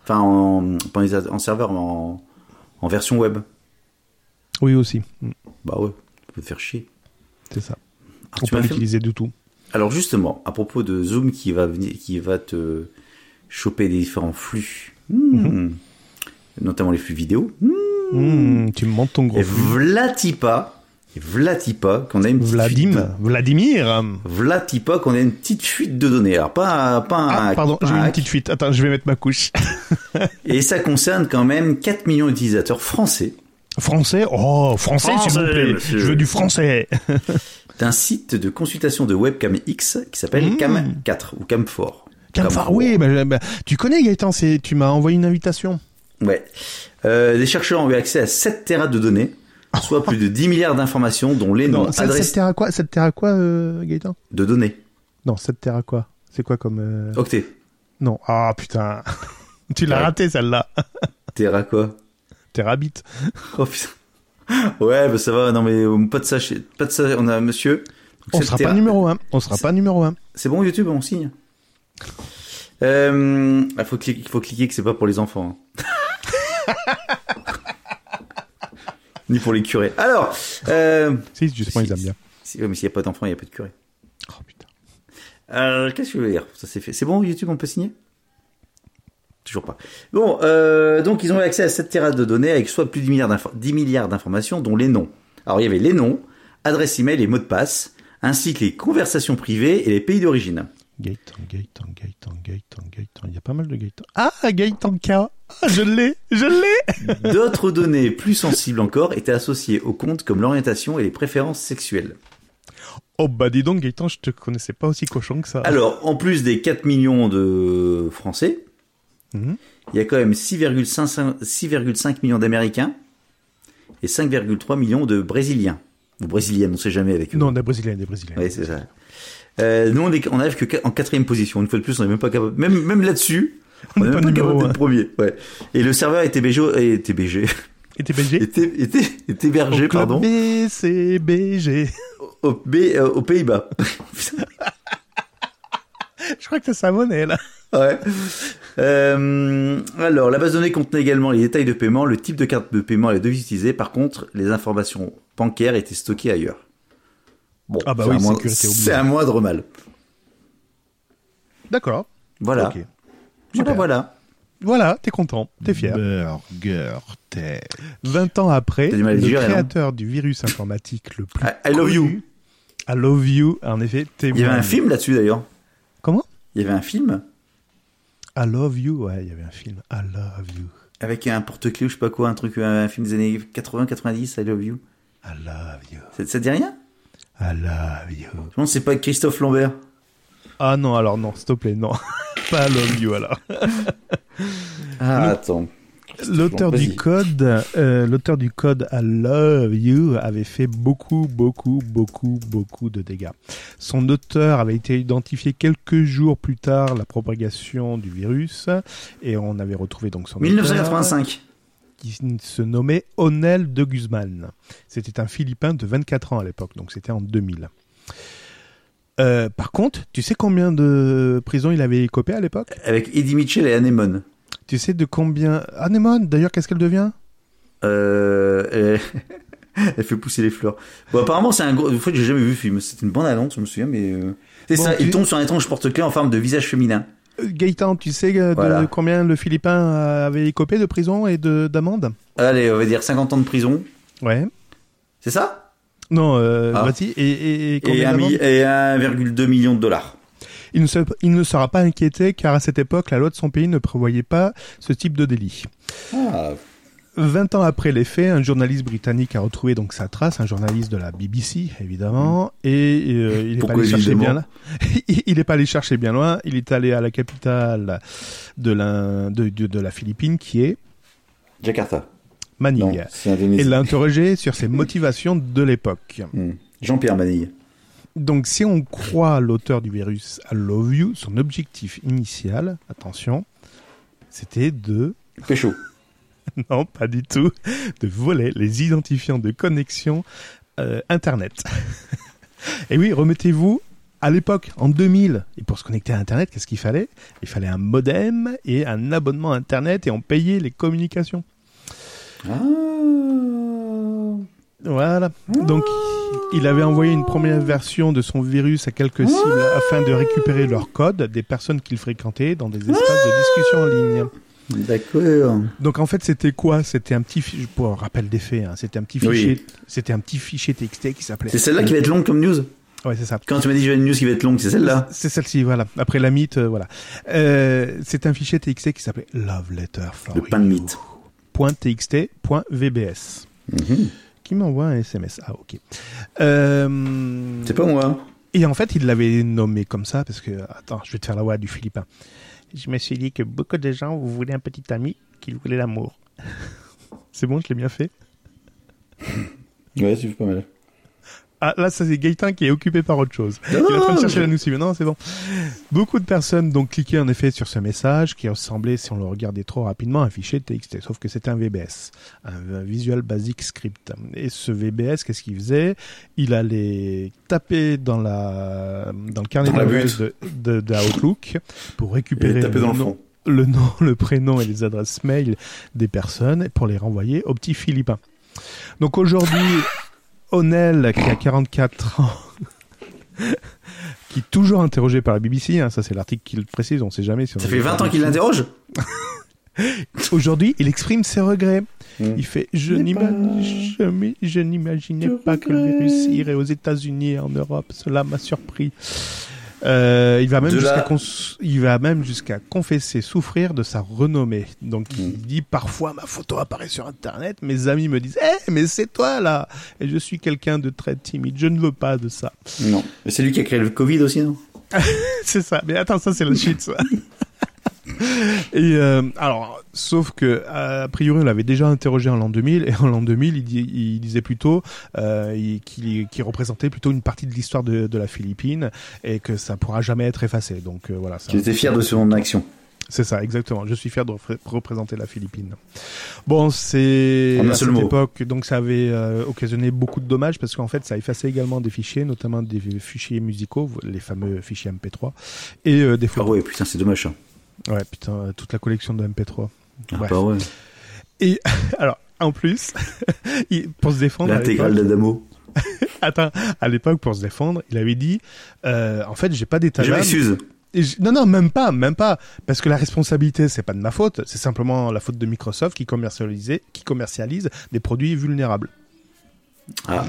[0.04, 2.22] Enfin, en, pas en, serveur, mais en,
[2.80, 3.38] en version web.
[4.60, 5.00] Oui, aussi.
[5.22, 5.30] Mm,
[5.64, 5.90] Bah ouais,
[6.26, 6.86] tu peux te faire chier.
[7.52, 7.76] C'est ça.
[8.32, 9.30] Ah, On tu peut l'utiliser du tout.
[9.72, 12.84] Alors justement, à propos de Zoom qui va venir, qui va te
[13.48, 15.70] choper des différents flux, Hmm.
[16.60, 17.50] Notamment les flux vidéo.
[17.60, 17.70] Hmm.
[18.12, 19.42] Mm, tu me montes ton gros Et.
[19.42, 20.74] Vlatipa,
[21.16, 22.98] Vlatipa qu'on a une petite Vladim, fuite.
[23.20, 24.02] Vladimir.
[24.24, 26.36] Vlatipa qu'on a une petite fuite de données.
[26.36, 28.50] Alors pas, pas un, Ah, pardon, j'ai un une petite fuite.
[28.50, 29.50] Attends, je vais mettre ma couche.
[30.46, 33.34] Et ça concerne quand même 4 millions d'utilisateurs français
[33.78, 34.24] Français?
[34.30, 35.72] Oh, français, s'il vous plaît.
[35.72, 35.98] monsieur.
[35.98, 36.88] Je veux du français.
[37.78, 40.56] d'un site de consultation de webcam X qui s'appelle Mmh.
[41.06, 41.92] Cam4 ou Cam4.
[42.34, 45.80] Camphor, oui, bah, bah, tu connais Gaëtan, c'est, tu m'as envoyé une invitation.
[46.22, 46.44] Ouais.
[47.04, 49.34] Euh, des chercheurs ont eu accès à 7 terras de données,
[49.82, 52.70] soit plus de 10 milliards d'informations dont les noms, Non, 7, adresses terres à quoi
[52.70, 54.14] 7 terres à quoi, euh, Gaëtan?
[54.30, 54.76] de données.
[55.26, 56.78] Non, 7 terres à quoi C'est quoi comme...
[56.80, 57.46] euh, Octet.
[58.00, 59.02] Non, ah putain.
[59.76, 60.02] tu l'as Ouais.
[60.04, 60.68] raté celle-là.
[61.34, 61.96] Terra quoi?
[62.52, 62.92] Terabit.
[63.58, 63.88] Oh putain.
[64.80, 66.36] Ouais, bah ça va, non mais euh, pas de ça,
[66.76, 67.84] pas de ça, on a un monsieur.
[68.32, 68.70] Donc, On sera terras.
[68.70, 69.16] pas numéro 1.
[69.32, 70.14] On sera pas numéro 1.
[70.34, 71.30] C'est bon YouTube, on signe.
[72.82, 75.58] Euh, il faut cliquer, il faut cliquer que c'est pas pour les enfants.
[79.28, 79.92] Ni pour les curés.
[79.96, 80.36] Alors,
[80.68, 81.90] euh, Si, justement, Si.
[81.90, 82.14] ils aiment bien.
[82.42, 83.70] si, mais s'il n'y a pas d'enfants, il n'y a pas de curé.
[84.30, 84.66] Oh putain.
[85.52, 86.46] Euh, Qu'est-ce que je veux dire?
[86.54, 86.92] Ça c'est fait.
[86.92, 87.92] C'est bon YouTube, on peut signer?
[89.44, 89.76] Toujours pas.
[90.12, 93.00] Bon, euh, donc ils ont eu accès à cette terrasse de données avec soit plus
[93.00, 95.08] de 10 milliards d'info- 10 milliards d'informations, dont les noms.
[95.46, 96.20] Alors il y avait les noms,
[96.64, 100.66] adresse email et mots de passe, ainsi que les conversations privées et les pays d'origine.
[101.00, 103.28] Gaëtan, Gaëtan, Gaëtan, Gaëtan, Gaëtan.
[103.28, 104.04] Il y a pas mal de Gaëtan.
[104.14, 105.10] Ah, Gaëtan K.
[105.10, 105.30] Ah,
[105.68, 107.32] je l'ai, je l'ai.
[107.32, 112.16] D'autres données plus sensibles encore étaient associées au compte comme l'orientation et les préférences sexuelles.
[113.18, 115.60] Oh bah dis donc Gaëtan, je te connaissais pas aussi cochon que ça.
[115.60, 118.64] Alors, en plus des 4 millions de Français,
[119.34, 119.56] Mhm.
[119.94, 122.94] il y a quand même 6,5 6,5 millions d'Américains
[124.02, 125.80] et 5,3 millions de Brésiliens.
[126.20, 127.38] Ou Brésiliennes, on sait jamais avec eux.
[127.38, 128.36] Non, des Brésiliens, des Brésiliens.
[128.36, 128.86] Ouais, c'est ça.
[129.60, 131.60] Euh, nous, on, est, on arrive que en quatrième position.
[131.60, 132.58] Une fois de plus, on n'est même pas capable.
[132.58, 133.60] Même, même là-dessus,
[133.96, 135.10] on n'est est même pas pas capable d'être premier.
[135.18, 135.34] Ouais.
[135.74, 136.62] Et le serveur était BG,
[136.94, 137.46] était BG,
[138.02, 141.90] t'es BG était, était, était Au club pardon, BCBG.
[142.42, 143.68] au, B- euh, aux Pays-Bas.
[146.40, 147.36] Je crois que c'est sa monnaie, là.
[147.72, 147.98] Ouais.
[148.78, 152.44] Euh, alors, la base de données contenait également les détails de paiement, le type de
[152.44, 153.72] carte de paiement et la devise utilisée.
[153.72, 156.58] Par contre, les informations bancaires étaient stockées ailleurs.
[157.68, 158.80] Bon, Ah bah c'est oui, un moindre- sécurité oblige.
[158.84, 159.64] C'est un moindre mal.
[161.70, 162.06] D'accord.
[162.40, 162.68] Voilà.
[162.68, 162.74] Ok.
[162.74, 162.86] Voilà,
[163.54, 163.74] Super.
[163.74, 164.14] voilà.
[164.64, 165.96] Voilà, t'es content, t'es fier.
[165.96, 166.92] Burger
[167.30, 167.62] Tech.
[168.04, 172.20] 20 ans après, le non créateur du virus informatique le plus I, I love you.
[172.88, 175.42] I love you, en effet, Il y avait un film là-dessus d'ailleurs.
[176.00, 176.24] Comment?
[176.54, 177.22] Il y avait un film
[178.36, 179.82] I love you, ouais, il y avait un film.
[179.92, 180.66] I love you,
[181.00, 184.40] avec un porte-clés ou je sais pas quoi, un truc, un film des années 80-90,
[184.40, 184.78] I love you.
[185.24, 186.76] I love you, Ça, ça te dit rien?
[187.40, 188.28] I love you.
[188.50, 189.72] Je pense que c'est pas Christophe Lambert.
[190.58, 191.92] Ah non, alors non, s'il te plaît, non.
[192.50, 193.38] Pas I love you, alors.
[195.00, 195.66] Ah, attends.
[196.28, 202.38] L'auteur du code, euh, l'auteur du code I Love You avait fait beaucoup, beaucoup, beaucoup,
[202.48, 203.30] beaucoup de dégâts.
[203.78, 208.68] Son auteur avait été identifié quelques jours plus tard la propagation du virus
[209.22, 211.40] et on avait retrouvé donc son auteur 1985.
[212.02, 214.50] Qui se nommait Onel de Guzman.
[214.88, 217.68] C'était un Philippin de 24 ans à l'époque, donc c'était en 2000.
[219.20, 222.70] Euh, par contre, tu sais combien de prisons il avait écopé à l'époque?
[222.84, 224.22] Avec Eddie Mitchell et Anemone.
[224.66, 225.62] Tu sais de combien?
[225.76, 227.10] Anemone, d'ailleurs, qu'est-ce qu'elle devient?
[227.84, 228.98] Euh,
[229.96, 230.04] elle...
[230.04, 230.76] fait pousser les fleurs.
[231.12, 231.90] Bon, apparemment, c'est un gros.
[231.90, 232.80] Une fois, j'ai jamais vu le film.
[232.80, 234.12] C'était une bande annonce, je me souviens, mais.
[234.12, 234.32] euh,
[234.68, 237.04] C'est Bon, ça, tu- il tombe sur un étrange porte-clés en forme de visage féminin.
[237.40, 238.86] Euh, Gaëtan, tu sais euh, de Voilà.
[238.90, 239.92] combien le Philippin
[240.26, 243.82] avait écopé de prison et de d'amende Allez, on va dire 50 ans de prison.
[244.22, 244.46] Ouais.
[245.20, 245.72] C'est ça?
[246.10, 246.82] Non, euh, Ah.
[246.82, 247.10] vas-y.
[247.16, 250.16] Et, et, et Et combien un d'amende mi- et 1,2 million de dollars.
[250.74, 253.34] il, ne se- il ne sera pas inquiété car à cette époque, la loi de
[253.34, 255.64] son pays ne prévoyait pas ce type de délit.
[256.14, 256.50] Ah,
[257.16, 260.90] 20 ans après les faits, un journaliste britannique a retrouvé donc sa trace, un journaliste
[260.90, 264.44] de la BBC évidemment, et euh, il est pas allé chercher bien là.
[265.26, 266.38] il est pas allé chercher bien loin.
[266.44, 268.00] Il est allé à la capitale
[268.56, 270.78] de la de, de, de la Philippine qui est
[271.62, 272.06] Jakarta.
[272.58, 273.06] Manille.
[273.26, 276.22] Non, et l'a interrogé sur ses motivations de l'époque.
[276.32, 276.52] Hmm.
[276.80, 277.50] Jean-Pierre Manille.
[278.14, 283.44] Donc, si on croit l'auteur du virus I Love You, son objectif initial, attention,
[284.30, 285.14] c'était de,
[285.46, 285.72] Pécho.
[286.70, 287.50] non, pas du tout,
[288.00, 290.24] de voler les identifiants de connexion
[290.80, 291.64] euh, Internet.
[292.90, 293.80] et oui, remettez-vous
[294.20, 297.08] à l'époque, en 2000, et pour se connecter à Internet, qu'est-ce qu'il fallait?
[297.42, 301.42] Il fallait un modem et un abonnement Internet et on payait les communications.
[302.48, 302.60] Ah.
[304.84, 305.30] Voilà.
[305.48, 305.84] Donc,
[306.52, 310.68] il avait envoyé une première version de son virus à quelques cibles afin de récupérer
[310.68, 314.24] leur code des personnes qu'il fréquentait dans des espaces de discussion en ligne.
[314.70, 315.60] D'accord.
[315.80, 316.82] Donc en fait, c'était quoi?
[316.82, 319.36] C'était un petit fi- pour rappel des faits, hein, c'était un petit Oui.
[319.36, 321.50] fichier, c'était un petit fichier TXT qui s'appelait.
[321.50, 322.64] C'est celle-là qui va être longue comme news?
[323.04, 323.38] Ouais, c'est ça.
[323.46, 325.08] Quand tu m'as dit j'ai une news qui va être longue, c'est celle-là?
[325.10, 325.86] C'est celle-ci, voilà.
[325.98, 326.86] Après la mythe, euh, voilà.
[327.28, 330.96] Euh, c'est un fichier TXT qui s'appelait Love Letter for Le pain de mythe.
[331.52, 333.46] Point .txt, point .vbs.
[333.72, 334.08] Mhm.
[334.44, 335.40] Qui m'envoie un SMS.
[335.44, 335.78] Ah, ok.
[336.40, 338.24] Euh, C'est pas moi.
[338.54, 341.36] Et en fait, il l'avait nommé comme ça parce que, attends, je vais te faire
[341.36, 342.04] la voix du Philippin.
[342.74, 346.18] Je me suis dit que beaucoup de gens, voulez un petit ami qui voulait l'amour.
[347.32, 348.10] c'est bon, je l'ai bien fait?
[349.98, 350.64] Ouais, c'est pas mal.
[351.64, 353.60] Ah, là, ça c'est Gaëtan qui est occupé par autre chose.
[353.72, 354.78] Non, il est en train de chercher je- la nous suivre.
[354.78, 355.14] Non, c'est bon.
[355.92, 359.24] Beaucoup de personnes donc cliquaient en effet sur ce message qui ressemblait, si on le
[359.26, 361.00] regardait trop rapidement, à un fichier TXT.
[361.00, 362.10] Sauf que c'était un VBS,
[362.44, 364.12] un Visual Basic Script.
[364.34, 365.94] Et ce VBS, qu'est-ce qu'il faisait?
[366.36, 371.58] Il allait taper dans la dans le carnet Dans de, de, de Outlook
[371.96, 373.18] pour récupérer Et taper dans le nom, fond.
[373.46, 375.54] le nom, le prénom et les adresses mail
[375.94, 378.18] des personnes pour les renvoyer au petit Philippin.
[379.00, 379.60] Donc aujourd'hui,
[380.52, 382.30] Onel, qui a 44 ans,
[384.28, 387.10] qui est toujours interrogé par la BBC, hein, ça c'est l'article qui le précise, on
[387.10, 388.64] sait jamais si on Ça a fait vu 20 par ans qu'il l'interroge
[390.32, 391.82] Aujourd'hui, il exprime ses regrets.
[392.20, 392.34] Hmm.
[392.36, 397.86] Il fait Je n'imaginais Je pas que le virus irait aux États-Unis et en Europe.
[397.90, 398.92] Cela m'a surpris.
[399.84, 404.00] Euh, il va même jusqu'à là- cons- il va même jusqu'à confesser souffrir de sa
[404.00, 404.66] renommée.
[404.80, 405.32] Donc il Mm.
[405.32, 409.40] dit parfois ma photo apparaît sur internet, mes amis me disent "Eh mais c'est toi
[409.40, 409.68] là."
[410.00, 412.52] Et je suis quelqu'un de très timide, je ne veux pas de ça.
[412.82, 413.02] Non.
[413.24, 414.56] Mais c'est lui qui a créé le Covid aussi, non?
[415.44, 415.82] C'est ça.
[415.86, 416.54] Mais attends, ça c'est la.
[416.78, 416.92] Ça.
[418.72, 422.94] Et euh, alors, sauf que a priori, on l'avait déjà interrogé en l'an 2000, et
[423.00, 423.80] en l'an 2000, il, di-
[424.14, 424.82] il disait plutôt
[425.18, 428.90] euh, il- qu'il représentait plutôt une partie de l'histoire de, de la Philippine
[429.24, 430.74] et que ça pourra jamais être effacé.
[430.76, 431.36] Donc euh, voilà.
[431.38, 432.64] Qu'il était fier de son action.
[433.08, 433.84] C'est ça, exactement.
[433.84, 435.74] Je suis fier de repré- représenter la Philippine.
[436.46, 438.00] Bon, c'est à cette mot.
[438.00, 441.82] époque, donc ça avait euh, occasionné beaucoup de dommages parce qu'en fait, ça effaçait également
[441.82, 445.32] des fichiers, notamment des fichiers musicaux, les fameux fichiers MP3,
[445.84, 446.50] et euh, des Ah photos.
[446.50, 447.24] ouais, putain, c'est dommage.
[447.24, 447.34] ça.
[447.92, 449.68] Ouais, putain, euh, toute la collection de MP3.
[450.12, 450.30] Ah Bref.
[450.30, 450.58] bah ouais.
[451.40, 451.60] Et
[451.98, 452.92] alors, en plus,
[454.00, 455.46] pour se défendre, L'intégrale d'Adamo.
[456.20, 456.50] attends,
[456.80, 458.40] à l'époque, pour se défendre, il avait dit,
[458.84, 460.22] euh, en fait, j'ai pas d'état Je d'âme.
[460.94, 464.10] je- Non, non, même pas, même pas, parce que la responsabilité, c'est pas de ma
[464.10, 468.90] faute, c'est simplement la faute de Microsoft qui commercialisait, qui commercialise des produits vulnérables.
[470.08, 470.24] Ah.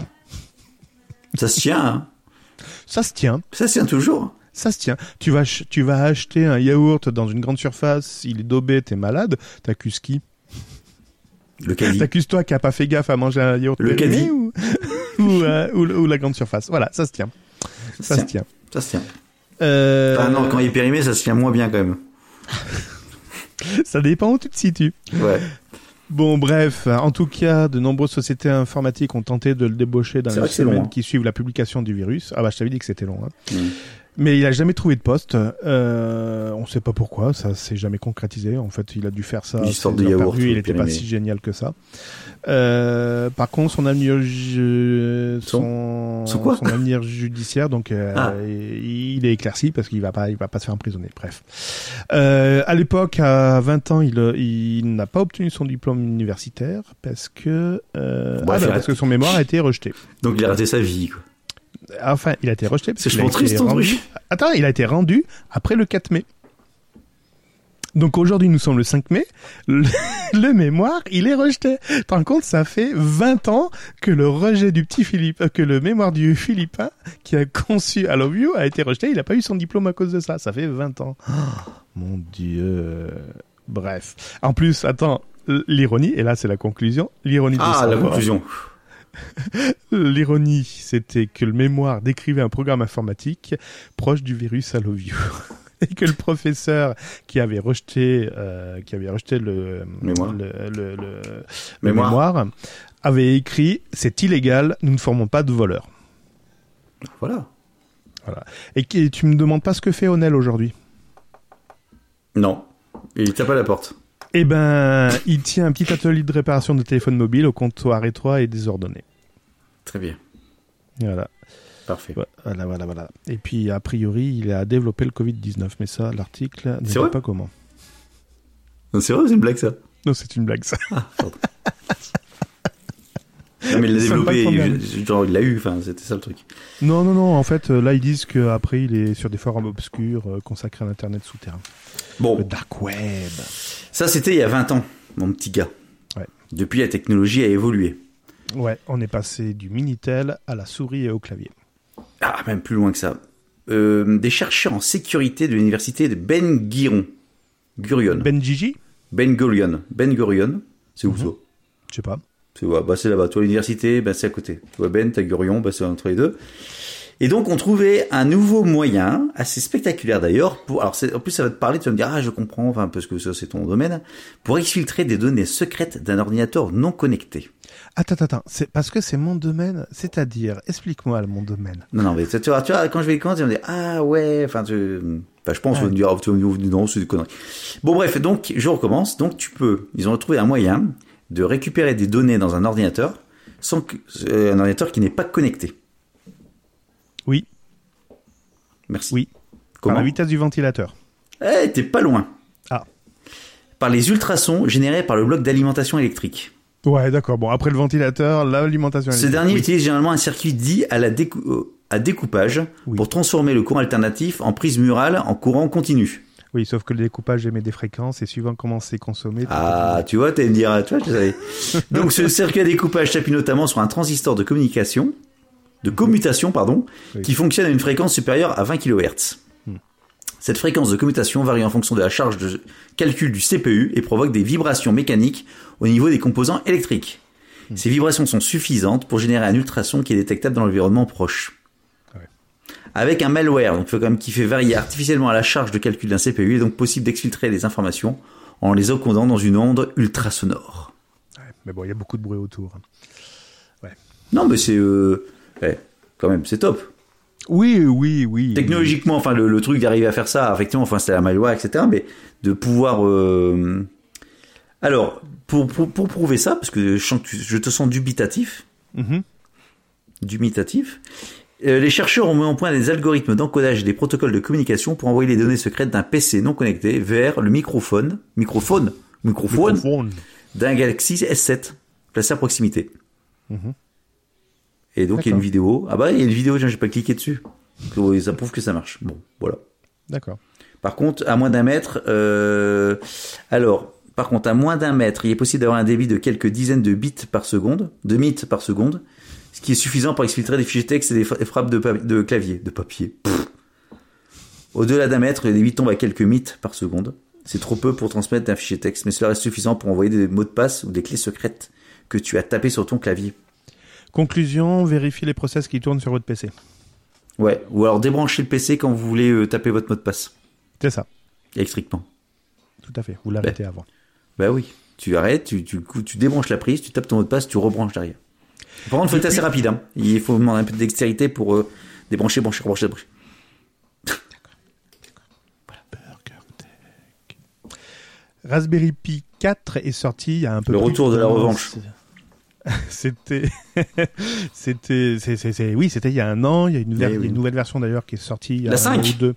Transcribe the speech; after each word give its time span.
Ça 1.35 1.47
se 1.47 1.59
tient, 1.59 1.85
hein. 1.85 2.07
Ça 2.85 3.03
se 3.03 3.11
tient, 3.13 3.41
Ça 3.51 3.67
se 3.67 3.73
tient 3.73 3.85
toujours. 3.85 4.33
Ça 4.53 4.71
se 4.71 4.79
tient. 4.79 4.97
Tu 5.19 5.31
vas, 5.31 5.43
tu 5.43 5.81
vas 5.81 6.03
acheter 6.03 6.45
un 6.45 6.59
yaourt 6.59 7.09
dans 7.09 7.27
une 7.27 7.41
grande 7.41 7.57
surface, 7.57 8.21
il 8.23 8.39
est 8.39 8.43
daubé, 8.43 8.81
t'es 8.81 8.95
malade, 8.95 9.35
t'accuses 9.63 9.99
qui? 9.99 10.21
Le 11.65 11.75
caddie. 11.75 11.97
T'accuses 11.99 12.27
toi 12.27 12.43
qui 12.43 12.53
a 12.53 12.59
pas 12.59 12.71
fait 12.71 12.87
gaffe 12.87 13.09
à 13.09 13.17
manger 13.17 13.41
un 13.41 13.57
yaourt 13.57 13.79
Le 13.79 13.93
caddie. 13.95 14.29
ou, 14.29 14.51
ou, 15.19 15.43
euh, 15.43 15.69
ou 15.73 15.85
ou 15.85 16.07
la 16.07 16.17
grande 16.17 16.35
surface. 16.35 16.69
Voilà, 16.69 16.89
ça 16.91 17.05
se 17.05 17.11
tient. 17.11 17.29
Ça 17.99 18.17
se 18.17 18.25
tient. 18.25 18.43
Ça 18.71 18.81
se 18.81 18.89
tient. 18.91 19.03
Euh, 19.61 20.17
Ah 20.19 20.29
non, 20.29 20.49
quand 20.49 20.59
il 20.59 20.67
est 20.67 20.71
périmé, 20.71 21.01
ça 21.01 21.13
se 21.13 21.23
tient 21.23 21.35
moins 21.35 21.51
bien 21.51 21.69
quand 21.69 21.77
même. 21.77 21.97
Ça 23.85 24.01
dépend 24.01 24.31
où 24.31 24.37
tu 24.37 24.49
te 24.49 24.57
situes. 24.57 24.93
Ouais. 25.13 25.39
Bon, 26.09 26.37
bref, 26.37 26.87
en 26.87 27.11
tout 27.11 27.27
cas, 27.27 27.67
de 27.69 27.79
nombreuses 27.79 28.11
sociétés 28.11 28.49
informatiques 28.49 29.15
ont 29.15 29.21
tenté 29.23 29.55
de 29.55 29.65
le 29.65 29.75
débaucher 29.75 30.21
dans 30.21 30.31
les 30.33 30.41
long, 30.41 30.47
semaines 30.47 30.77
hein. 30.83 30.87
qui 30.91 31.01
suivent 31.01 31.23
la 31.23 31.31
publication 31.31 31.81
du 31.81 31.93
virus. 31.93 32.33
Ah 32.35 32.41
bah, 32.43 32.49
je 32.51 32.57
t'avais 32.57 32.69
dit 32.69 32.77
que 32.79 32.85
c'était 32.85 33.05
long. 33.05 33.21
Hein. 33.25 33.29
Mm. 33.53 33.57
Mais 34.15 34.37
il 34.37 34.45
a 34.45 34.51
jamais 34.51 34.73
trouvé 34.73 34.95
de 34.95 35.01
poste. 35.01 35.35
Euh, 35.65 36.51
on 36.51 36.65
sait 36.67 36.81
pas 36.81 36.93
pourquoi, 36.93 37.33
ça 37.33 37.55
s'est 37.55 37.75
jamais 37.75 37.97
concrétisé. 37.97 38.57
En 38.57 38.69
fait, 38.69 38.95
il 38.95 39.07
a 39.07 39.11
dû 39.11 39.23
faire 39.23 39.43
ça. 39.45 39.59
Une 39.59 39.65
histoire 39.69 39.93
de 39.95 40.03
yaourt, 40.03 40.35
Il 40.39 40.57
était 40.57 40.73
pas 40.73 40.87
si 40.87 41.05
génial 41.05 41.41
que 41.41 41.51
ça. 41.51 41.73
Euh, 42.47 43.29
par 43.29 43.49
contre, 43.49 43.73
son 43.73 43.85
avenir, 43.85 44.21
ju- 44.21 45.39
son, 45.41 46.25
son 46.25 46.39
quoi 46.39 46.57
avenir 46.65 47.01
judiciaire, 47.01 47.69
donc 47.69 47.91
euh, 47.91 48.13
Ah. 48.15 48.33
il 48.45 49.25
est 49.25 49.33
éclairci 49.33 49.71
parce 49.71 49.87
qu'il 49.89 50.01
va 50.01 50.11
pas, 50.11 50.29
il 50.29 50.35
va 50.35 50.47
pas 50.47 50.59
se 50.59 50.65
faire 50.65 50.73
emprisonner. 50.75 51.09
Bref. 51.15 51.43
Euh, 52.11 52.63
à 52.67 52.75
l'époque, 52.75 53.19
à 53.19 53.59
20 53.61 53.91
ans, 53.91 54.01
il, 54.01 54.17
il 54.37 54.95
n'a 54.95 55.07
pas 55.07 55.21
obtenu 55.21 55.49
son 55.49 55.65
diplôme 55.65 56.03
universitaire 56.03 56.81
parce 57.01 57.29
que, 57.29 57.81
euh, 57.97 58.41
Bref, 58.43 58.61
ah, 58.63 58.67
bah, 58.67 58.73
parce 58.73 58.87
que 58.87 58.95
son 58.95 59.05
mémoire 59.05 59.35
a 59.35 59.41
été 59.41 59.59
rejeté. 59.59 59.93
Donc 60.21 60.35
il 60.37 60.45
a 60.45 60.49
raté 60.49 60.65
sa 60.65 60.79
vie. 60.79 61.07
Quoi. 61.09 61.21
Enfin, 62.01 62.33
il 62.41 62.49
a 62.49 62.53
été 62.53 62.67
rejeté. 62.67 62.93
C'est 62.95 63.13
été 63.13 63.29
triste, 63.29 63.57
ton 63.57 63.67
rendu- 63.67 63.87
truc. 63.97 64.01
Attends, 64.29 64.51
il 64.51 64.65
a 64.65 64.69
été 64.69 64.85
rendu 64.85 65.25
après 65.51 65.75
le 65.75 65.85
4 65.85 66.11
mai. 66.11 66.25
Donc 67.95 68.17
aujourd'hui, 68.17 68.49
nous 68.49 68.57
sommes 68.57 68.77
le 68.77 68.83
5 68.83 69.11
mai. 69.11 69.25
Le, 69.67 69.83
le 70.33 70.51
mémoire, 70.53 71.01
il 71.11 71.27
est 71.27 71.35
rejeté. 71.35 71.77
Tu 71.87 72.03
te 72.03 72.13
rends 72.13 72.23
compte, 72.23 72.43
ça 72.43 72.65
fait 72.65 72.91
20 72.93 73.47
ans 73.49 73.69
que 74.01 74.09
le 74.09 74.27
rejet 74.27 74.71
du 74.71 74.83
petit 74.83 75.03
Philippe, 75.03 75.41
euh, 75.41 75.47
que 75.47 75.61
le 75.61 75.79
mémoire 75.79 76.11
du 76.11 76.35
Philippin 76.35 76.89
qui 77.23 77.35
a 77.35 77.45
conçu 77.45 78.01
I 78.01 78.17
Love 78.17 78.35
You 78.37 78.53
a 78.55 78.65
été 78.65 78.81
rejeté. 78.81 79.09
Il 79.09 79.15
n'a 79.17 79.23
pas 79.23 79.35
eu 79.35 79.43
son 79.43 79.55
diplôme 79.55 79.85
à 79.85 79.93
cause 79.93 80.11
de 80.11 80.19
ça. 80.19 80.39
Ça 80.39 80.51
fait 80.51 80.67
20 80.67 81.01
ans. 81.01 81.15
Oh, 81.95 81.99
mon 81.99 82.19
Dieu. 82.31 83.07
Bref. 83.67 84.15
En 84.41 84.53
plus, 84.53 84.83
attends, 84.83 85.21
l'ironie, 85.67 86.11
et 86.15 86.23
là 86.23 86.35
c'est 86.35 86.47
la 86.47 86.57
conclusion, 86.57 87.11
l'ironie 87.23 87.57
de 87.57 87.61
Ah, 87.63 87.85
la 87.87 87.97
conclusion. 87.97 88.41
L'ironie, 89.91 90.63
c'était 90.63 91.27
que 91.27 91.45
le 91.45 91.53
mémoire 91.53 92.01
décrivait 92.01 92.41
un 92.41 92.49
programme 92.49 92.81
informatique 92.81 93.55
proche 93.97 94.23
du 94.23 94.35
virus 94.35 94.73
I 94.73 94.77
Love 94.83 95.01
You. 95.01 95.15
Et 95.81 95.87
que 95.95 96.05
le 96.05 96.13
professeur 96.13 96.95
qui 97.27 97.39
avait 97.41 97.59
rejeté, 97.59 98.29
euh, 98.37 98.79
qui 98.81 98.95
avait 98.95 99.09
rejeté 99.09 99.37
le 99.37 99.85
Mémoire. 100.01 100.31
le, 100.33 100.45
le- 100.69 100.95
le- 100.95 100.95
le 100.95 101.43
Mémoire. 101.81 102.09
mémoire 102.09 102.47
avait 103.03 103.35
écrit 103.35 103.81
c'est 103.91 104.23
illégal, 104.23 104.77
nous 104.81 104.93
ne 104.93 104.97
formons 104.97 105.27
pas 105.27 105.43
de 105.43 105.51
voleurs. 105.51 105.89
Voilà. 107.19 107.47
Voilà. 108.25 108.45
Et 108.77 108.85
qui- 108.85 109.11
tu 109.11 109.25
me 109.25 109.35
demandes 109.35 109.61
pas 109.61 109.73
ce 109.73 109.81
que 109.81 109.91
fait 109.91 110.07
Onel 110.07 110.35
aujourd'hui? 110.35 110.73
Non. 112.35 112.63
Il 113.17 113.33
tape 113.33 113.49
à 113.49 113.55
la 113.55 113.65
porte. 113.65 113.93
Eh 114.35 114.45
ben, 114.45 115.09
il 115.27 115.41
tient 115.41 115.65
un 115.65 115.71
petit 115.71 115.91
atelier 115.93 116.23
de 116.23 116.31
réparation 116.31 116.73
de 116.73 116.81
téléphone 116.81 117.17
mobile 117.17 117.45
au 117.45 117.53
comptoir 117.53 118.03
étroit 118.05 118.41
et 118.41 118.47
désordonné. 118.47 119.03
Très 119.85 119.99
bien. 119.99 120.17
Voilà. 120.99 121.29
Parfait. 121.85 122.15
Voilà, 122.43 122.65
voilà, 122.65 122.85
voilà. 122.85 123.09
Et 123.27 123.37
puis, 123.37 123.69
a 123.69 123.79
priori, 123.79 124.37
il 124.37 124.51
a 124.51 124.65
développé 124.65 125.05
le 125.05 125.11
Covid-19, 125.11 125.69
mais 125.79 125.85
ça, 125.85 126.11
l'article 126.13 126.79
ne 126.81 126.87
vrai 126.87 127.11
pas 127.11 127.21
comment. 127.21 127.49
C'est 128.99 129.13
vrai, 129.13 129.27
c'est 129.27 129.33
une 129.33 129.39
blague 129.39 129.57
ça? 129.57 129.71
Non, 130.05 130.13
c'est 130.13 130.35
une 130.35 130.45
blague, 130.45 130.63
ça. 130.63 130.77
Non, 133.71 133.79
mais 133.79 133.87
il 133.87 133.95
l'a 133.95 134.01
développé, 134.01 135.05
genre 135.05 135.25
il 135.25 135.31
l'a 135.31 135.39
eu, 135.41 135.57
enfin 135.57 135.79
c'était 135.81 136.03
ça 136.03 136.15
le 136.15 136.21
truc. 136.21 136.37
Non, 136.81 137.03
non, 137.03 137.13
non, 137.13 137.35
en 137.35 137.43
fait, 137.43 137.71
euh, 137.71 137.81
là, 137.81 137.93
ils 137.93 138.01
disent 138.01 138.25
qu'après, 138.25 138.83
il 138.83 138.95
est 138.95 139.13
sur 139.13 139.29
des 139.29 139.37
forums 139.37 139.65
obscurs 139.65 140.27
euh, 140.27 140.39
consacrés 140.41 140.83
à 140.83 140.87
l'Internet 140.89 141.23
souterrain. 141.23 141.59
Bon, 142.19 142.37
Le 142.37 142.43
dark 142.43 142.81
web. 142.81 143.31
ça 143.91 144.07
c'était 144.07 144.31
il 144.31 144.37
y 144.37 144.41
a 144.41 144.47
20 144.47 144.71
ans, 144.71 144.85
mon 145.17 145.31
petit 145.33 145.49
gars. 145.51 145.69
Ouais. 146.15 146.27
Depuis 146.51 146.79
la 146.79 146.87
technologie 146.87 147.43
a 147.43 147.47
évolué. 147.47 147.97
Ouais, 148.55 148.77
on 148.87 149.01
est 149.01 149.07
passé 149.07 149.53
du 149.53 149.69
Minitel 149.69 150.37
à 150.47 150.55
la 150.55 150.65
souris 150.65 151.05
et 151.05 151.09
au 151.09 151.19
clavier. 151.19 151.49
Ah, 152.21 152.43
même 152.47 152.61
plus 152.61 152.75
loin 152.75 152.91
que 152.91 152.97
ça. 152.97 153.19
Euh, 153.69 154.17
des 154.19 154.29
chercheurs 154.29 154.73
en 154.73 154.79
sécurité 154.79 155.47
de 155.47 155.55
l'université 155.55 156.07
de 156.09 156.15
Ben 156.15 156.57
Gurion. 156.69 157.05
Gurion. 157.79 158.15
Ben 158.15 158.41
Gigi 158.41 158.75
Ben 159.11 159.35
Gurion. 159.35 159.81
Ben 159.89 160.13
Gurion. 160.13 160.61
C'est 160.95 161.07
où 161.07 161.11
Mhm. 161.11 161.17
ça 161.17 161.25
Je 161.89 161.95
sais 161.95 162.01
pas. 162.01 162.19
C'est 162.59 162.65
ouais, 162.67 162.81
bah, 162.83 162.95
là-bas. 163.03 163.29
Toi, 163.29 163.41
l'université, 163.41 164.01
bah, 164.01 164.13
c'est 164.13 164.27
à 164.27 164.29
côté. 164.29 164.59
Tu 164.59 164.77
vois, 164.77 164.89
Ben, 164.89 165.11
t'as 165.11 165.23
Gurion, 165.23 165.59
bah, 165.59 165.71
c'est 165.71 165.83
entre 165.85 166.09
les 166.09 166.15
deux. 166.15 166.37
Et 167.23 167.29
donc, 167.29 167.47
on 167.47 167.55
trouvait 167.55 168.09
un 168.11 168.25
nouveau 168.25 168.65
moyen, 168.65 169.29
assez 169.33 169.61
spectaculaire 169.61 170.19
d'ailleurs, 170.19 170.57
pour, 170.65 170.81
alors 170.81 170.93
c'est, 170.93 171.13
en 171.13 171.21
plus, 171.21 171.31
ça 171.31 171.43
va 171.43 171.49
te 171.49 171.55
parler, 171.55 171.79
tu 171.79 171.85
vas 171.85 171.93
me 171.93 171.95
dire, 171.95 172.09
ah, 172.11 172.21
je 172.21 172.29
comprends, 172.29 172.67
enfin, 172.67 172.89
parce 172.89 173.07
que 173.07 173.17
ça, 173.17 173.33
c'est 173.33 173.47
ton 173.47 173.65
domaine, 173.65 174.01
pour 174.43 174.57
exfiltrer 174.57 175.05
des 175.05 175.17
données 175.17 175.45
secrètes 175.45 176.03
d'un 176.03 176.19
ordinateur 176.19 176.73
non 176.73 176.91
connecté. 176.91 177.49
Attends, 177.95 178.15
attends, 178.15 178.25
attends. 178.25 178.43
C'est 178.45 178.69
parce 178.69 178.91
que 178.91 178.99
c'est 178.99 179.15
mon 179.15 179.35
domaine, 179.35 179.85
c'est-à-dire, 179.89 180.59
explique-moi 180.67 181.21
mon 181.25 181.43
domaine. 181.43 181.85
Non, 181.93 182.03
non, 182.03 182.13
mais 182.13 182.25
tu 182.25 182.49
vois, 182.49 182.61
tu 182.61 182.73
vois, 182.73 182.89
quand 182.89 183.01
je 183.01 183.07
vais 183.07 183.17
tu 183.17 183.25
vas 183.25 183.35
me 183.35 183.51
dire, 183.51 183.61
ah, 183.63 184.03
ouais, 184.03 184.41
enfin, 184.43 184.65
tu, 184.65 184.99
enfin, 185.45 185.53
je 185.53 185.61
pense, 185.61 185.77
on 185.81 185.85
me 185.85 185.91
dire, 185.91 186.13
non, 186.27 186.87
c'est 186.87 186.99
des 186.99 187.07
conneries. 187.07 187.29
Bon, 187.85 187.95
bref, 187.95 188.19
donc, 188.19 188.51
je 188.53 188.67
recommence. 188.67 189.15
Donc, 189.15 189.37
tu 189.37 189.49
peux, 189.49 189.87
ils 189.95 190.09
ont 190.09 190.17
trouvé 190.17 190.39
un 190.39 190.45
moyen 190.45 190.87
de 191.31 191.43
récupérer 191.43 191.95
des 191.95 192.05
données 192.05 192.37
dans 192.37 192.55
un 192.55 192.65
ordinateur 192.65 193.13
sans 193.61 193.79
que, 193.79 193.95
euh, 194.27 194.51
un 194.53 194.59
ordinateur 194.59 194.91
qui 194.91 194.99
n'est 194.99 195.09
pas 195.09 195.23
connecté. 195.23 195.79
Oui. 197.27 197.45
Merci. 198.89 199.13
Oui. 199.13 199.27
Comment 199.81 199.95
Par 199.95 200.03
la 200.03 200.05
vitesse 200.07 200.27
du 200.27 200.37
ventilateur. 200.37 200.95
Eh, 201.41 201.71
t'es 201.71 201.83
pas 201.83 202.01
loin. 202.01 202.27
Ah. 202.69 202.85
Par 203.79 203.89
les 203.89 204.09
ultrasons 204.09 204.67
générés 204.67 205.03
par 205.03 205.15
le 205.17 205.25
bloc 205.25 205.43
d'alimentation 205.43 205.99
électrique. 205.99 206.51
Ouais, 206.85 207.11
d'accord. 207.11 207.37
Bon, 207.37 207.49
après 207.49 207.69
le 207.69 207.77
ventilateur, 207.77 208.45
l'alimentation. 208.45 209.11
Ce 209.11 209.17
électrique. 209.17 209.31
dernier 209.31 209.53
Oui. 209.53 209.59
utilise 209.59 209.83
généralement 209.83 210.11
un 210.11 210.17
circuit 210.17 210.53
dit 210.53 210.85
à, 210.89 210.99
la 210.99 211.09
décou- 211.09 211.41
euh, 211.49 211.73
à 211.89 211.99
découpage 211.99 212.61
pour 212.95 213.07
transformer 213.09 213.53
le 213.53 213.61
courant 213.63 213.79
alternatif 213.79 214.41
en 214.41 214.53
prise 214.53 214.77
murale 214.79 215.21
en 215.25 215.33
courant 215.35 215.67
continu. 215.69 216.23
Oui, 216.53 216.65
sauf 216.67 216.83
que 216.83 216.93
le 216.93 216.99
découpage 216.99 217.47
émet 217.47 217.61
des 217.61 217.71
fréquences 217.71 218.21
et 218.21 218.25
suivant 218.27 218.53
comment 218.53 218.79
c'est 218.79 218.99
consommé. 218.99 219.45
Ah, 219.49 220.03
tu 220.05 220.17
vois, 220.17 220.31
t'allais 220.31 220.49
me 220.49 220.53
dire, 220.53 220.83
tu 220.85 220.95
vois, 220.95 221.03
je 221.05 221.11
savais. 221.11 221.35
Donc, 221.91 222.11
ce 222.11 222.27
circuit 222.27 222.59
à 222.59 222.63
découpage 222.63 223.11
s'appuie 223.11 223.31
notamment 223.31 223.65
sur 223.65 223.79
un 223.79 223.87
transistor 223.87 224.35
de 224.35 224.43
communication, 224.43 225.13
de 225.83 225.89
commutation, 225.89 226.51
pardon, 226.51 226.85
Oui. 227.15 227.21
qui 227.21 227.33
fonctionne 227.33 227.65
à 227.65 227.69
une 227.69 227.79
fréquence 227.79 228.13
supérieure 228.13 228.57
à 228.57 228.63
20 228.63 228.77
kHz. 228.77 229.39
Hmm. 229.67 229.75
Cette 230.39 230.57
fréquence 230.57 230.89
de 230.89 230.95
commutation 230.95 231.43
varie 231.43 231.63
en 231.63 231.69
fonction 231.69 231.95
de 231.95 231.99
la 232.01 232.09
charge 232.09 232.37
de 232.37 232.61
calcul 232.97 233.31
du 233.31 233.39
CPU 233.39 233.91
et 233.95 234.01
provoque 234.01 234.31
des 234.31 234.43
vibrations 234.43 234.91
mécaniques 234.91 235.45
au 235.79 235.87
niveau 235.87 236.09
des 236.09 236.19
composants 236.19 236.61
électriques. 236.65 237.19
Hmm. 237.69 237.75
Ces 237.75 237.89
vibrations 237.89 238.25
sont 238.25 238.39
suffisantes 238.39 239.07
pour 239.07 239.19
générer 239.19 239.45
un 239.45 239.53
ultrason 239.53 240.03
qui 240.03 240.13
est 240.13 240.17
détectable 240.17 240.55
dans 240.55 240.65
l'environnement 240.65 241.05
proche. 241.05 241.59
Ouais. 242.15 242.27
Avec 242.95 243.21
un 243.21 243.29
malware, 243.29 243.75
donc, 243.77 243.91
même, 243.93 244.17
qui 244.17 244.31
fait 244.31 244.45
varier 244.45 244.75
artificiellement 244.75 245.31
la 245.31 245.43
charge 245.43 245.71
de 245.71 245.77
calcul 245.77 246.09
d'un 246.09 246.17
CPU, 246.17 246.51
il 246.51 246.55
est 246.55 246.59
donc 246.59 246.75
possible 246.75 247.05
d'exfiltrer 247.05 247.49
les 247.49 247.65
informations 247.65 248.17
en 248.61 248.73
les 248.73 248.91
encodant 248.91 249.27
dans 249.27 249.37
une 249.37 249.57
onde 249.57 249.91
ultrasonore. 249.97 250.93
Ouais, 251.37 251.43
mais 251.65 251.73
bon, 251.73 251.83
il 251.83 251.89
y 251.89 251.91
a 251.91 251.95
beaucoup 251.95 252.15
de 252.17 252.21
bruit 252.21 252.37
autour. 252.37 252.77
Non, 254.31 254.47
mais 254.47 254.57
c'est... 254.57 254.75
Euh, 254.75 255.27
ouais, 255.61 255.79
quand 256.17 256.29
même, 256.29 256.45
c'est 256.45 256.59
top. 256.59 256.81
Oui, 257.49 257.83
oui, 257.85 258.25
oui. 258.25 258.53
Technologiquement, 258.53 259.15
enfin, 259.17 259.33
le, 259.33 259.47
le 259.49 259.61
truc 259.61 259.79
d'arriver 259.81 260.07
à 260.07 260.11
faire 260.13 260.27
ça, 260.29 260.51
effectivement, 260.53 260.83
enfin, 260.83 260.97
c'était 260.99 261.11
la 261.11 261.21
malware, 261.21 261.53
etc., 261.53 261.85
mais 261.89 262.05
de 262.43 262.53
pouvoir... 262.53 263.05
euh, 263.05 263.85
Alors, 264.81 265.21
pour, 265.47 265.67
pour, 265.67 265.89
pour 265.91 266.07
prouver 266.07 266.37
ça, 266.37 266.55
parce 266.55 266.69
que 266.69 266.95
je, 266.97 267.57
te 267.57 267.69
sens 267.69 267.89
dubitatif, 267.89 268.65
Mhm. 268.95 269.23
dubitatif, 270.21 271.01
euh, 271.65 271.79
les 271.79 271.89
chercheurs 271.89 272.27
ont 272.27 272.35
mis 272.35 272.43
en 272.43 272.55
point 272.55 272.71
des 272.71 272.89
algorithmes 272.89 273.35
d'encodage 273.35 273.81
et 273.81 273.83
des 273.83 273.93
protocoles 273.93 274.31
de 274.31 274.39
communication 274.39 274.95
pour 274.95 275.09
envoyer 275.09 275.29
les 275.29 275.37
données 275.37 275.57
secrètes 275.57 275.89
d'un 275.89 276.03
PC 276.03 276.41
non 276.41 276.53
connecté 276.53 276.99
vers 276.99 277.41
le 277.41 277.49
microphone, 277.49 278.19
microphone, 278.37 278.93
microphone, 279.23 279.73
Microphone. 279.75 280.09
d'un 280.55 280.75
Galaxy 280.75 281.15
S7 281.15 281.73
placé 282.13 282.33
à 282.33 282.37
proximité. 282.37 282.89
Mhm. 283.49 283.73
Et 284.95 285.07
donc 285.07 285.25
il 285.25 285.29
y 285.29 285.31
a 285.31 285.35
une 285.35 285.41
vidéo. 285.41 285.87
Ah 285.89 285.97
bah 285.97 286.11
il 286.11 286.19
y 286.19 286.21
a 286.21 286.25
une 286.25 286.31
vidéo, 286.31 286.57
j'ai 286.57 286.77
pas 286.77 286.87
cliqué 286.87 287.13
dessus. 287.13 287.41
Ça 288.21 288.33
prouve 288.33 288.51
que 288.51 288.61
ça 288.61 288.73
marche. 288.73 288.99
Bon, 289.01 289.17
voilà. 289.39 289.57
D'accord. 290.09 290.37
Par 290.81 290.95
contre, 290.95 291.23
à 291.27 291.35
moins 291.35 291.49
d'un 291.49 291.63
mètre, 291.63 292.01
euh, 292.07 292.97
alors, 293.49 293.93
par 294.15 294.29
contre, 294.29 294.49
à 294.49 294.53
moins 294.53 294.77
d'un 294.77 294.93
mètre, 294.93 295.25
il 295.25 295.31
est 295.31 295.35
possible 295.35 295.61
d'avoir 295.61 295.79
un 295.79 295.83
débit 295.83 296.07
de 296.07 296.17
quelques 296.17 296.47
dizaines 296.47 296.81
de 296.81 296.93
bits 296.93 297.15
par 297.31 297.45
seconde, 297.45 297.89
de 298.03 298.17
bits 298.17 298.35
par 298.47 298.61
seconde, 298.61 299.01
ce 299.53 299.61
qui 299.61 299.71
est 299.71 299.75
suffisant 299.75 300.13
pour 300.13 300.23
exfiltrer 300.25 300.57
des 300.57 300.63
fichiers 300.63 300.85
texte 300.85 301.11
et 301.11 301.15
des 301.15 301.23
fra- 301.23 301.37
frappes 301.45 301.69
de, 301.69 301.79
de 301.79 302.21
clavier, 302.21 302.55
de 302.59 302.69
papier. 302.69 303.15
Au-delà 304.73 305.07
d'un 305.07 305.19
mètre, 305.19 305.47
le 305.47 305.53
débit 305.53 305.73
tombe 305.73 305.89
à 305.89 305.95
quelques 305.95 306.23
bits 306.25 306.43
par 306.61 306.73
seconde. 306.75 307.15
C'est 307.45 307.59
trop 307.59 307.75
peu 307.75 307.95
pour 307.95 308.09
transmettre 308.09 308.49
un 308.51 308.55
fichier 308.55 308.79
texte, 308.79 309.05
mais 309.05 309.11
cela 309.11 309.29
reste 309.29 309.41
suffisant 309.41 309.75
pour 309.75 309.89
envoyer 309.89 310.09
des 310.09 310.27
mots 310.27 310.43
de 310.43 310.49
passe 310.49 310.83
ou 310.83 310.91
des 310.91 311.03
clés 311.03 311.17
secrètes 311.17 311.71
que 312.09 312.17
tu 312.17 312.37
as 312.37 312.43
tapées 312.43 312.69
sur 312.69 312.85
ton 312.85 312.97
clavier. 312.97 313.33
Conclusion, 314.13 314.85
vérifiez 314.85 315.25
les 315.25 315.33
process 315.33 315.67
qui 315.67 315.81
tournent 315.81 315.99
sur 315.99 316.11
votre 316.11 316.23
PC. 316.23 316.51
Ouais, 317.39 317.63
ou 317.71 317.83
alors 317.83 317.99
débranchez 317.99 318.43
le 318.43 318.47
PC 318.47 318.77
quand 318.77 318.91
vous 318.91 319.07
voulez 319.07 319.29
euh, 319.29 319.47
taper 319.47 319.71
votre 319.71 319.89
mot 319.89 319.95
de 319.95 320.01
passe. 320.01 320.35
C'est 320.79 320.91
ça. 320.91 321.07
Électriquement. 321.55 322.03
Tout 322.83 322.93
à 322.95 323.01
fait, 323.01 323.17
vous 323.25 323.31
l'arrêtez 323.31 323.63
bah. 323.63 323.69
avant. 323.69 323.85
Bah 324.37 324.51
oui, 324.51 324.71
tu 324.97 325.17
arrêtes, 325.17 325.45
tu, 325.45 326.17
débranches 326.17 326.49
la 326.49 326.57
prise, 326.57 326.81
tu 326.81 326.91
tapes 326.91 327.07
ton 327.07 327.17
mot 327.17 327.23
de 327.23 327.27
passe, 327.27 327.47
tu 327.47 327.57
rebranches 327.57 327.93
derrière. 327.93 328.15
Par 328.89 328.99
contre, 328.99 329.05
il 329.05 329.09
faut 329.09 329.17
être 329.17 329.25
assez 329.25 329.41
rapide. 329.41 329.67
Hein. 329.67 329.81
Il 329.95 330.21
faut 330.21 330.37
demander 330.37 330.61
un 330.61 330.63
peu 330.63 330.73
de 330.73 330.77
dextérité 330.77 331.27
pour 331.27 331.55
euh, 331.55 331.67
débrancher, 332.11 332.39
brancher, 332.41 332.63
brancher, 332.63 332.87
brancher. 332.87 333.07
Raspberry 338.45 338.91
Pi 338.91 339.23
4 339.39 339.77
est 339.77 339.91
sorti 339.93 340.35
il 340.35 340.41
y 340.41 340.45
a 340.45 340.55
un 340.55 340.61
peu 340.61 340.73
Le 340.73 340.77
retour 340.77 341.09
de 341.11 341.17
la 341.17 341.25
revanche. 341.25 341.75
C'était, 342.89 343.43
c'était, 344.53 345.17
c'est, 345.19 345.35
c'est, 345.35 345.51
c'est- 345.51 345.75
oui, 345.75 345.89
c'était 345.89 346.09
il 346.09 346.15
y 346.15 346.21
a 346.21 346.29
un 346.29 346.43
an. 346.43 346.67
Il 346.67 346.73
y 346.75 346.77
a 346.77 346.79
une, 346.79 346.93
ver- 346.95 347.11
Eh 347.13 347.17
oui. 347.17 347.27
une 347.27 347.33
nouvelle 347.33 347.53
version 347.55 347.79
d'ailleurs 347.79 348.05
qui 348.05 348.15
est 348.15 348.17
sortie 348.17 348.55
il 348.55 348.63
y 348.63 348.67
a 348.67 348.71
La 348.71 348.77
un 348.77 348.95
mois 348.95 349.03
5. 349.03 349.09
ou 349.15 349.17
deux. 349.19 349.35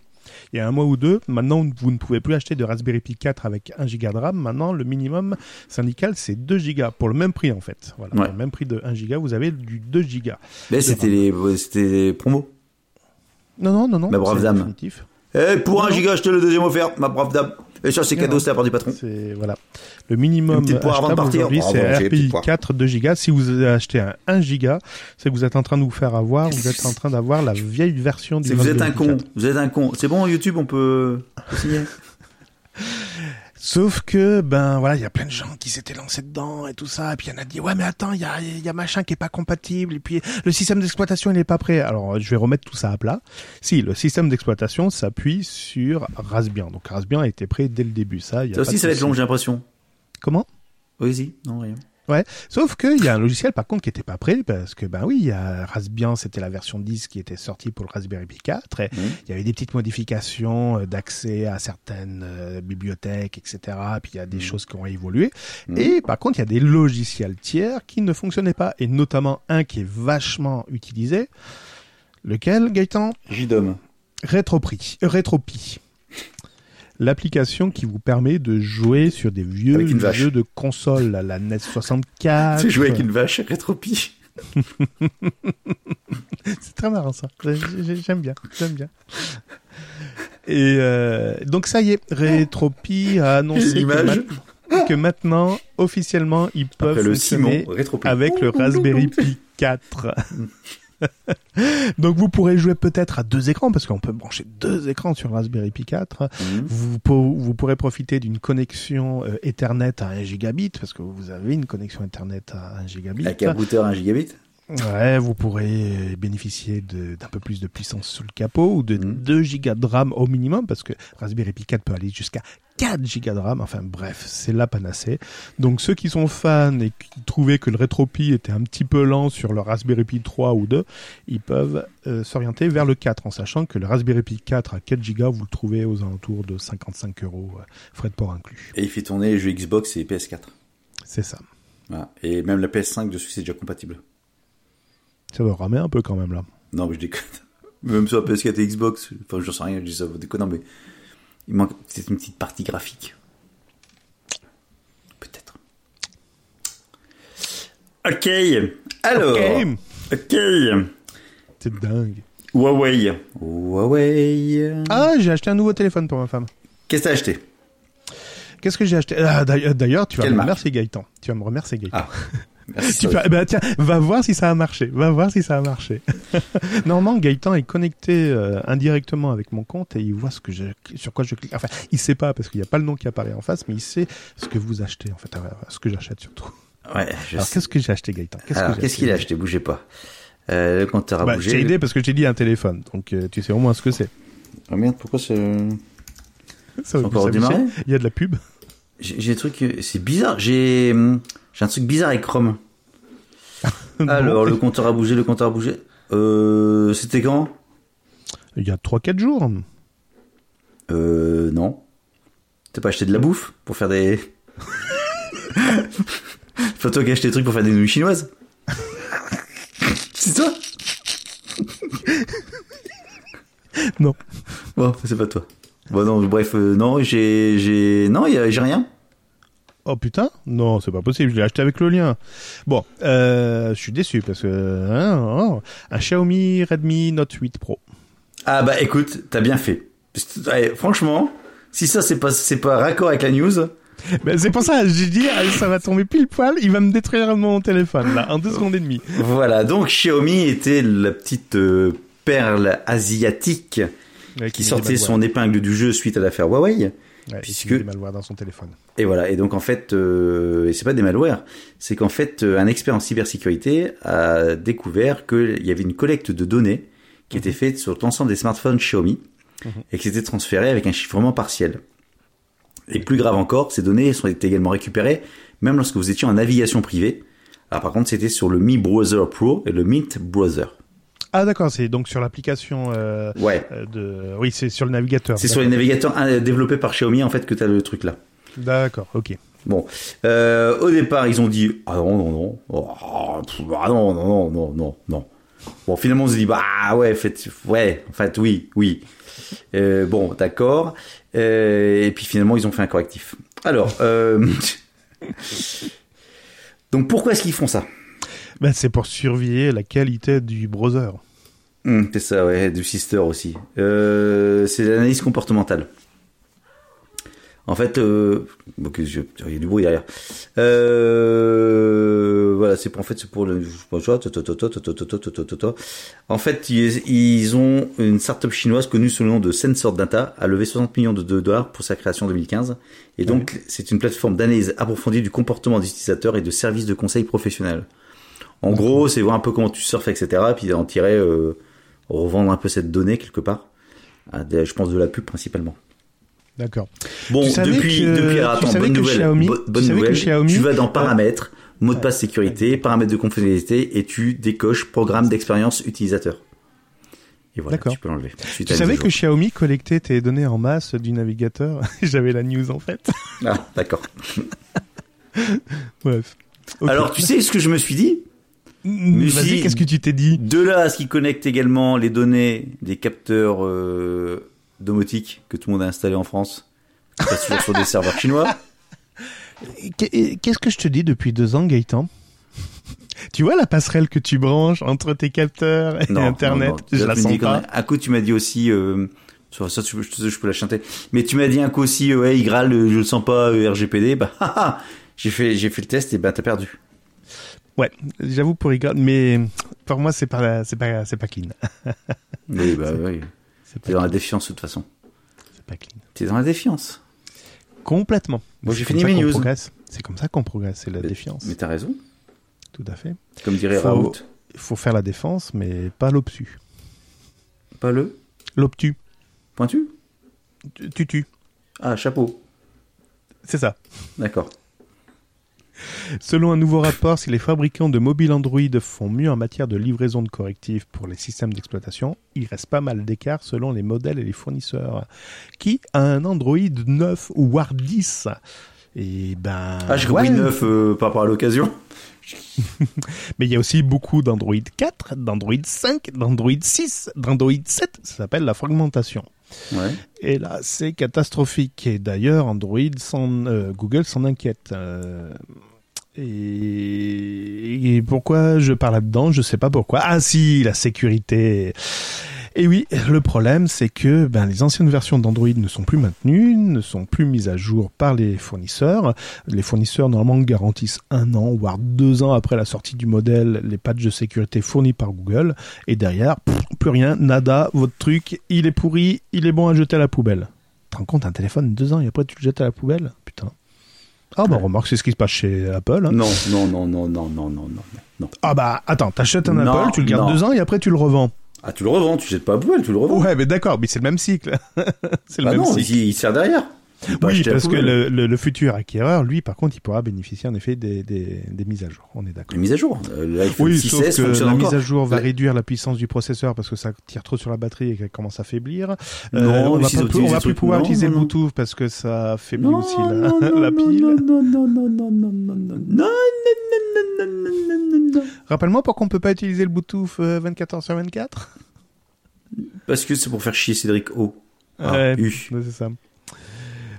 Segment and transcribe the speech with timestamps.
[0.53, 1.21] Il y a un mois ou deux.
[1.29, 4.37] Maintenant, vous ne pouvez plus acheter de Raspberry Pi 4 avec 1 giga de RAM.
[4.37, 5.37] Maintenant, le minimum
[5.69, 7.95] syndical, c'est 2 gigas pour le même prix en fait.
[7.99, 8.23] Voilà, Ouais.
[8.23, 10.39] pour le même prix de 1 giga, vous avez du 2 gigas.
[10.71, 12.49] Mais c'était les, promos.
[13.59, 14.11] Non, non, non, non.
[14.11, 14.57] Ma brave dame.
[14.57, 15.05] définitif.
[15.35, 15.95] Eh, pour un Non.
[15.97, 17.53] giga, je te le deuxième offert, ma brave dame.
[17.87, 18.93] Et ça, c'est cadeau, c'est la part du patron.
[18.99, 19.55] C'est voilà.
[20.09, 22.43] Le minimum achetable aujourd'hui, c'est RPI poire.
[22.43, 23.15] 4 2 gigas.
[23.15, 24.79] Si vous achetez un 1 giga,
[25.17, 26.51] c'est que vous êtes en train de vous faire avoir.
[26.51, 29.17] Vous êtes en train d'avoir la vieille version du vous êtes un con.
[29.17, 29.31] Pi 4.
[29.37, 29.93] Vous êtes un con.
[29.97, 31.21] C'est bon, YouTube, on peut
[31.57, 31.81] signer.
[33.67, 36.75] Sauf que, ben voilà, il y a plein de gens qui s'étaient lancés dedans et
[36.75, 37.13] tout ça.
[37.13, 38.73] Et puis il y en a dit, ouais, mais attends, il y a, y a
[38.73, 39.95] machin qui est pas compatible.
[39.95, 41.81] Et puis le système d'exploitation, il est pas prêt.
[41.81, 43.23] Alors je vais remettre tout ça à plat.
[43.61, 46.71] Si, le système d'exploitation s'appuie sur Raspbian.
[46.71, 48.21] Donc Raspbian a été prêt dès le début.
[48.21, 49.61] Ça, y a Ça pas aussi, de ça va être long, j'ai l'impression.
[50.21, 50.47] Comment?
[51.01, 51.35] Oui, si.
[51.45, 51.75] Non, rien.
[52.09, 54.87] Ouais, sauf qu'il y a un logiciel par contre qui était pas prêt parce que
[54.87, 57.91] ben oui, il y a Raspbian, c'était la version 10 qui était sortie pour le
[57.93, 58.91] Raspberry Pi 4 et
[59.25, 63.77] il y avait des petites modifications euh, d'accès à certaines euh, bibliothèques, etc.
[64.03, 65.31] Puis il y a des choses qui ont évolué.
[65.69, 65.79] Mhm.
[65.79, 69.41] Et par contre, il y a des logiciels tiers qui ne fonctionnaient pas et notamment
[69.49, 71.29] un qui est vachement utilisé.
[72.25, 73.13] Lequel, Gaëtan?
[73.31, 73.77] JDOM.
[74.25, 74.99] Retropri.
[75.03, 75.79] euh, Retropie.
[76.99, 80.17] L'application qui vous permet de jouer sur des vieux vache.
[80.17, 82.61] jeux de console, la- NES 64.
[82.61, 84.13] C'est jouer avec une vache, rétropie.
[86.61, 87.29] C'est très marrant ça.
[87.43, 88.89] J'ai- j'ai- J'aime bien, j'aime bien.
[90.47, 94.23] Et euh, donc ça y est, Retropie a annoncé que, L'image.
[94.71, 97.65] ma- que maintenant, officiellement, ils peuvent Après le Simon,
[98.05, 100.15] avec le Raspberry Pi 4.
[101.99, 105.31] Donc vous pourrez jouer peut-être à deux écrans parce qu'on peut brancher deux écrans sur
[105.33, 106.23] Raspberry Pi 4.
[106.23, 106.65] Mhm.
[106.67, 106.99] Vous,
[107.41, 111.67] vous pourrez profiter d'une connexion euh, Ethernet à 1 gigabit parce que vous avez une
[111.67, 113.27] connexion Ethernet à 1 gigabit.
[113.27, 114.29] Avec un routeur 1 gigabit?
[114.69, 119.15] Ouais, vous pourrez bénéficier d'un peu plus de puissance sous le capot ou de Mhm.
[119.15, 122.43] 2 gigas de RAM au minimum parce que Raspberry Pi 4 peut aller jusqu'à
[122.77, 123.61] 4 gigas de RAM.
[123.61, 125.19] Enfin bref, c'est la panacée.
[125.59, 129.05] Donc ceux qui sont fans et qui trouvaient que le RetroPie était un petit peu
[129.05, 130.85] lent sur le Raspberry Pi 3 ou 2,
[131.29, 134.81] ils peuvent euh, s'orienter vers le 4 en sachant que le Raspberry Pi 4 à
[134.81, 137.63] 4 gigas, vous le trouvez aux alentours de 55 euros, euh,
[137.93, 138.73] frais de port inclus.
[138.77, 140.41] Et il fait tourner les jeux Xbox et PS4.
[141.05, 141.39] C'est ça.
[141.89, 142.13] Voilà.
[142.23, 144.01] Et même la PS5 dessus, c'est déjà compatible.
[145.33, 146.45] Ça doit ramer un peu quand même là.
[146.73, 147.23] Non, mais je déconne.
[147.83, 150.47] Même sur la PS4 et Xbox, enfin, j'en sais rien, je dis ça, vous déconnez,
[150.47, 150.61] mais
[151.49, 153.15] il manque peut-être une petite partie graphique.
[155.21, 155.55] Peut-être.
[158.09, 158.29] Ok.
[159.03, 159.37] Alors.
[159.37, 159.79] Ok.
[160.13, 160.37] Ok.
[161.59, 162.23] C'est dingue.
[162.55, 163.13] Huawei.
[163.41, 164.73] Huawei.
[164.89, 166.47] Ah, j'ai acheté un nouveau téléphone pour ma femme.
[166.89, 167.39] Qu'est-ce que t'as acheté?
[168.61, 169.17] Qu'est-ce que j'ai acheté?
[169.19, 171.05] Ah, d'ailleurs- tu vas Quelle me remercier Gaëtan.
[171.21, 171.97] Tu vas me remercier Gaëtan.
[171.99, 172.09] Ah.
[172.75, 172.99] Merci.
[172.99, 174.87] Tu vas- bah, tiens, va voir si ça a marché.
[174.87, 176.03] Va voir si ça a marché.
[176.87, 180.65] Normalement, Gaëtan est connecté euh, indirectement avec mon compte et il voit ce que je,
[180.97, 181.55] sur quoi je clique.
[181.55, 183.69] Enfin, il sait pas parce qu'il n'y a pas le nom qui apparaît en face,
[183.69, 186.51] mais il sait ce que vous achetez en fait, euh, ce que j'achète surtout.
[186.95, 188.39] Ouais, je Alors, qu'est-ce que j'ai acheté, Gaëtan?
[188.47, 189.35] Qu'est-ce que Alors, qu'est-ce qu'il a acheté?
[189.37, 189.85] Bougez pas.
[190.51, 191.51] Euh, le compteur a Bah, bougé.
[191.51, 193.83] J'ai aidé parce que j'ai dit un téléphone, donc euh, tu sais au moins ce
[193.83, 194.09] que c'est.
[194.71, 195.35] Oh merde, pourquoi c'est.
[196.85, 197.57] Ça encore démarré
[197.87, 198.37] Il y a de la pub.
[199.01, 199.63] J'ai j'ai des trucs.
[199.63, 200.39] euh, C'est bizarre.
[200.39, 201.21] J'ai hum,
[201.57, 202.59] j'ai un truc bizarre avec Chrome.
[203.99, 205.81] Alors, le compteur a bougé, le compteur a bougé.
[206.13, 207.49] Euh, c'était quand?
[208.57, 209.51] Il y a 3-4 jours.
[210.91, 211.81] Euh, non.
[212.75, 214.21] T'as pas acheté de la bouffe pour faire des.
[216.79, 218.31] Faut toi qui acheté des trucs pour faire des nouilles chinoises.
[220.13, 220.53] C'est toi
[223.99, 224.15] Non.
[224.77, 225.47] Bon, c'est pas toi.
[225.91, 228.87] Bon, non, bref, euh, non, j'ai, j'ai, non, j'ai rien.
[229.89, 232.17] Oh putain Non, c'est pas possible, je l'ai acheté avec le lien.
[232.67, 234.49] Bon, euh, je suis déçu parce que...
[234.91, 235.63] hein, oh,
[235.93, 237.79] un Xiaomi Redmi Note 8 Pro.
[238.47, 239.83] Ah bah écoute, t'as bien fait.
[240.47, 241.31] Ouais, franchement,
[241.71, 243.53] si ça c'est pas, c'est pas raccord avec la news,
[244.25, 246.93] Ben, c'est pour ça, j'ai dit, ah, ça va tomber pile poil, il va me
[246.93, 249.01] détruire mon téléphone, là, en deux secondes et demie.
[249.21, 249.63] voilà.
[249.65, 251.93] Donc Xiaomi était la petite euh,
[252.25, 253.81] perle asiatique
[254.41, 256.93] Ouais, qui met sortait son épingle du jeu suite à l'affaire Huawei.
[257.33, 258.69] Ouais, puisque- qui met des malwares dans son téléphone.
[258.99, 259.29] Et voilà.
[259.31, 261.45] Et donc en fait, euh, et c'est pas des malwares,
[261.79, 266.31] c'est qu'en fait, euh, un expert en cybersécurité a découvert qu'il y avait une collecte
[266.31, 266.89] de données
[267.29, 269.19] qui était faite sur l'ensemble des smartphones Xiaomi
[269.65, 269.71] Mhm.
[269.93, 271.81] et qui était transférée avec un chiffrement partiel.
[272.89, 275.23] Et plus grave encore, ces données sont également récupérées
[275.63, 277.25] même lorsque vous étiez en navigation privée.
[277.73, 280.67] Alors par contre, c'était sur le Mi Browser Pro et le Mint Browser.
[281.33, 283.67] Ah d'accord, c'est donc sur l'application euh, Ouais.
[283.73, 284.35] euh, de...
[284.39, 285.39] Oui, c'est sur le navigateur.
[285.39, 288.05] C'est sur les navigateurs euh, développés par Xiaomi en fait que tu as le truc
[288.05, 288.17] là.
[288.57, 289.37] D'accord, ok.
[289.67, 289.85] Bon,
[290.25, 293.43] euh, au départ, ils ont dit ah non non non, oh, ah
[293.89, 295.27] non non non non non non.
[295.87, 296.63] Bon, finalement, on se dit bah
[296.95, 299.03] ouais, fait, ouais, en fait oui oui.
[299.75, 300.95] Euh, bon, d'accord.
[301.35, 303.35] Et puis finalement, ils ont fait un correctif.
[303.65, 303.95] Alors,
[306.93, 307.85] donc pourquoi est-ce qu'ils font ça?
[308.61, 311.11] Ben, c'est pour surveiller la qualité du browser.
[311.85, 313.55] Hmm, c'est ça, ouais, du sister aussi.
[313.79, 315.89] Euh, c'est l'analyse comportementale.
[317.69, 318.47] En fait, euh,
[318.79, 320.05] il y a du bruit derrière.
[320.57, 323.61] Euh, voilà, c'est pour en fait c'est pour le
[326.29, 330.47] En fait, ils, ont une startup chinoise connue sous le nom de Sensor Data a
[330.47, 332.77] levé 60 millions de dollars pour sa création en 2015
[333.19, 336.95] et donc c'est une plateforme d'analyse approfondie du comportement des utilisateurs et de services de
[336.95, 337.85] conseil professionnel.
[338.63, 340.43] En gros, c'est voir un peu comment tu surfes, etc.
[340.51, 341.57] Et puis en tirer, euh,
[342.09, 343.69] revendre un peu cette donnée quelque part.
[344.33, 345.77] Je pense de la pub principalement.
[346.59, 346.89] D'accord.
[347.31, 350.15] Bon, Tu depuis, que- depuis, tu attends, bonne nouvelle, Xiaomi- bo- tu bonne que nouvelle,
[350.15, 354.87] Xiaomi- tu vas dans paramètres, mot de passe sécurité, paramètres de confidentialité, et tu décoches
[354.91, 356.41] programme d'expérience utilisateur.
[357.57, 358.33] Et voilà, tu peux l'enlever.
[358.57, 359.09] Tu savais que.
[359.09, 363.07] Xiaomi collectait tes données en masse du navigateur J'avais la news en fait.
[363.45, 364.01] Ah, d'accord.
[366.05, 366.37] Bref.
[366.87, 368.21] Alors, tu sais ce que je me suis dit?
[368.87, 372.69] Vas-y, qu'est-ce que tu t'es dit De là à ce qui connecte également les données
[372.83, 373.59] des capteurs
[374.81, 376.69] domotiques que tout le monde a installés en France,
[377.19, 378.57] toujours sur des serveurs chinois.
[379.97, 382.09] Qu'est- Qu'est-ce que je te dis depuis deux ans, Gaëtan
[383.33, 386.77] Tu vois la passerelle que tu branches entre tes capteurs et Internet non.
[386.93, 387.63] Je la sens pas.
[387.73, 389.07] Un coup, tu m'as dit aussi, euh,
[389.51, 390.83] ça, tu- je, peux la chanter.
[391.13, 394.15] Mais tu m'as dit un coup aussi, ouais, Igral, euh, je le sens pas, RGPD.
[394.17, 394.79] Bah,
[395.17, 396.79] j'ai fait, le test et bah, t'as perdu.
[397.77, 399.41] Ouais, j'avoue pour rigoler, mais
[399.85, 401.49] pour moi c'est pas c'est pas c'est pas clean.
[402.49, 403.21] Oui, bah, oui.
[403.65, 404.85] C'est T'es dans la défiance, de toute façon.
[405.55, 405.99] c'est pas clean.
[406.15, 407.03] T'es dans la défiance.
[407.83, 408.41] Complètement.
[408.63, 409.31] Moi, j'ai fini mes news.
[409.31, 409.73] progresse.
[409.91, 411.45] C'est comme ça qu'on progresse, c'est la défiance.
[411.47, 411.93] Mais t'as raison.
[412.73, 413.15] Tout à fait.
[413.45, 414.13] Comme dirait Faut- Raoult.
[414.55, 416.59] Il faut faire la défense, mais pas l'obtus.
[417.81, 418.17] Pas le
[418.57, 418.95] L'obtus.
[419.57, 419.89] pointu?
[420.75, 421.27] Tu- Tu tues.
[421.81, 422.41] Ah, chapeau.
[423.45, 423.77] C'est ça.
[424.19, 424.49] D'accord.
[426.21, 429.77] Selon un nouveau rapport, si les fabricants de mobiles Android font mieux en matière de
[429.77, 434.19] livraison de correctifs pour les systèmes d'exploitation, il reste pas mal d'écart selon les modèles
[434.19, 435.07] et les fournisseurs.
[435.59, 438.29] Qui a un Android 9 ou voire 10
[438.97, 439.79] Et ben.
[439.89, 440.27] Ah, j'ai ouais.
[440.27, 441.71] compris neuf euh, par rapport à l'occasion.
[443.39, 447.91] Mais il y a aussi beaucoup d'Android 4, d'Android 5, d'Android 6, d'Android 7.
[448.03, 449.25] Ça s'appelle la fragmentation.
[449.73, 449.95] Ouais.
[450.21, 451.87] Et là, c'est catastrophique.
[451.87, 454.71] Et d'ailleurs, Android, s'en- euh, Google s'en inquiète.
[454.73, 455.33] Euh,
[456.19, 458.03] et...
[458.07, 459.33] pourquoi je parle là-dedans?
[459.33, 460.01] Je sais pas pourquoi.
[460.03, 461.73] Ah si, la sécurité.
[462.59, 466.57] Et oui, le problème, c'est que ben, les anciennes versions d'Android ne sont plus maintenues,
[466.57, 469.15] ne sont plus mises à jour par les fournisseurs.
[469.47, 473.77] Les fournisseurs, normalement, garantissent un an, voire deux ans après la sortie du modèle, les
[473.77, 475.55] patchs de sécurité fournis par Google.
[475.87, 476.37] Et derrière,
[476.79, 480.09] plus rien, nada, votre truc, il est pourri, il est bon à jeter à la
[480.09, 480.49] poubelle.
[480.91, 483.13] Tu rends compte, un téléphone, deux ans, et après tu le jettes à la poubelle?
[483.27, 483.53] Putain.
[484.37, 486.07] Ah bah remarque, c'est ce qui se passe chez Apple.
[486.07, 486.13] Hein.
[486.13, 487.69] Non, non, non, non, non, non, non,
[488.21, 490.91] non, Ah bah attends, t'achètes un Apple, tu le gardes deux ans et après tu
[490.91, 491.31] le revends.
[491.63, 493.21] Ah tu le revends, tu jettes pas à poubelle, tu le revends.
[493.21, 494.57] Ouais mais d'accord, mais c'est le même cycle.
[495.27, 495.91] c'est le bah même non, cycle.
[495.93, 496.63] Il, il sert derrière.
[497.23, 500.55] Oui, parce que le, le- le futur acquéreur, lui, par contre, il pourra bénéficier en
[500.55, 502.09] effet des, des, des mises à jour.
[502.15, 502.55] On est d'accord.
[502.55, 503.01] Les mises à jour.
[503.11, 504.59] Euh, Oui, 6S sauf que la encore.
[504.59, 507.51] mise à jour va réduire la puissance du processeur parce que ça tire trop sur
[507.51, 508.89] la batterie et qu'elle commence à faiblir.
[509.33, 511.19] Non, Euh, on va, pas on va plus pouvoir non, utiliser non.
[511.19, 514.01] Bluetooth parce que ça affaiblit Non, aussi la, non, non, la non, pile.
[514.03, 516.07] Non, non, non, non, non, non, non, non, non, non, non,
[517.19, 517.27] non, non,
[517.69, 518.23] non, non, non.
[518.47, 521.59] Rappelle-moi pourquoi on peut pas utiliser le Bluetooth euh, 24 heures sur 24
[522.87, 524.35] Parce que c'est pour faire chier Cédric O.
[524.79, 525.17] Ah, ouais,
[525.63, 525.89] c'est ça.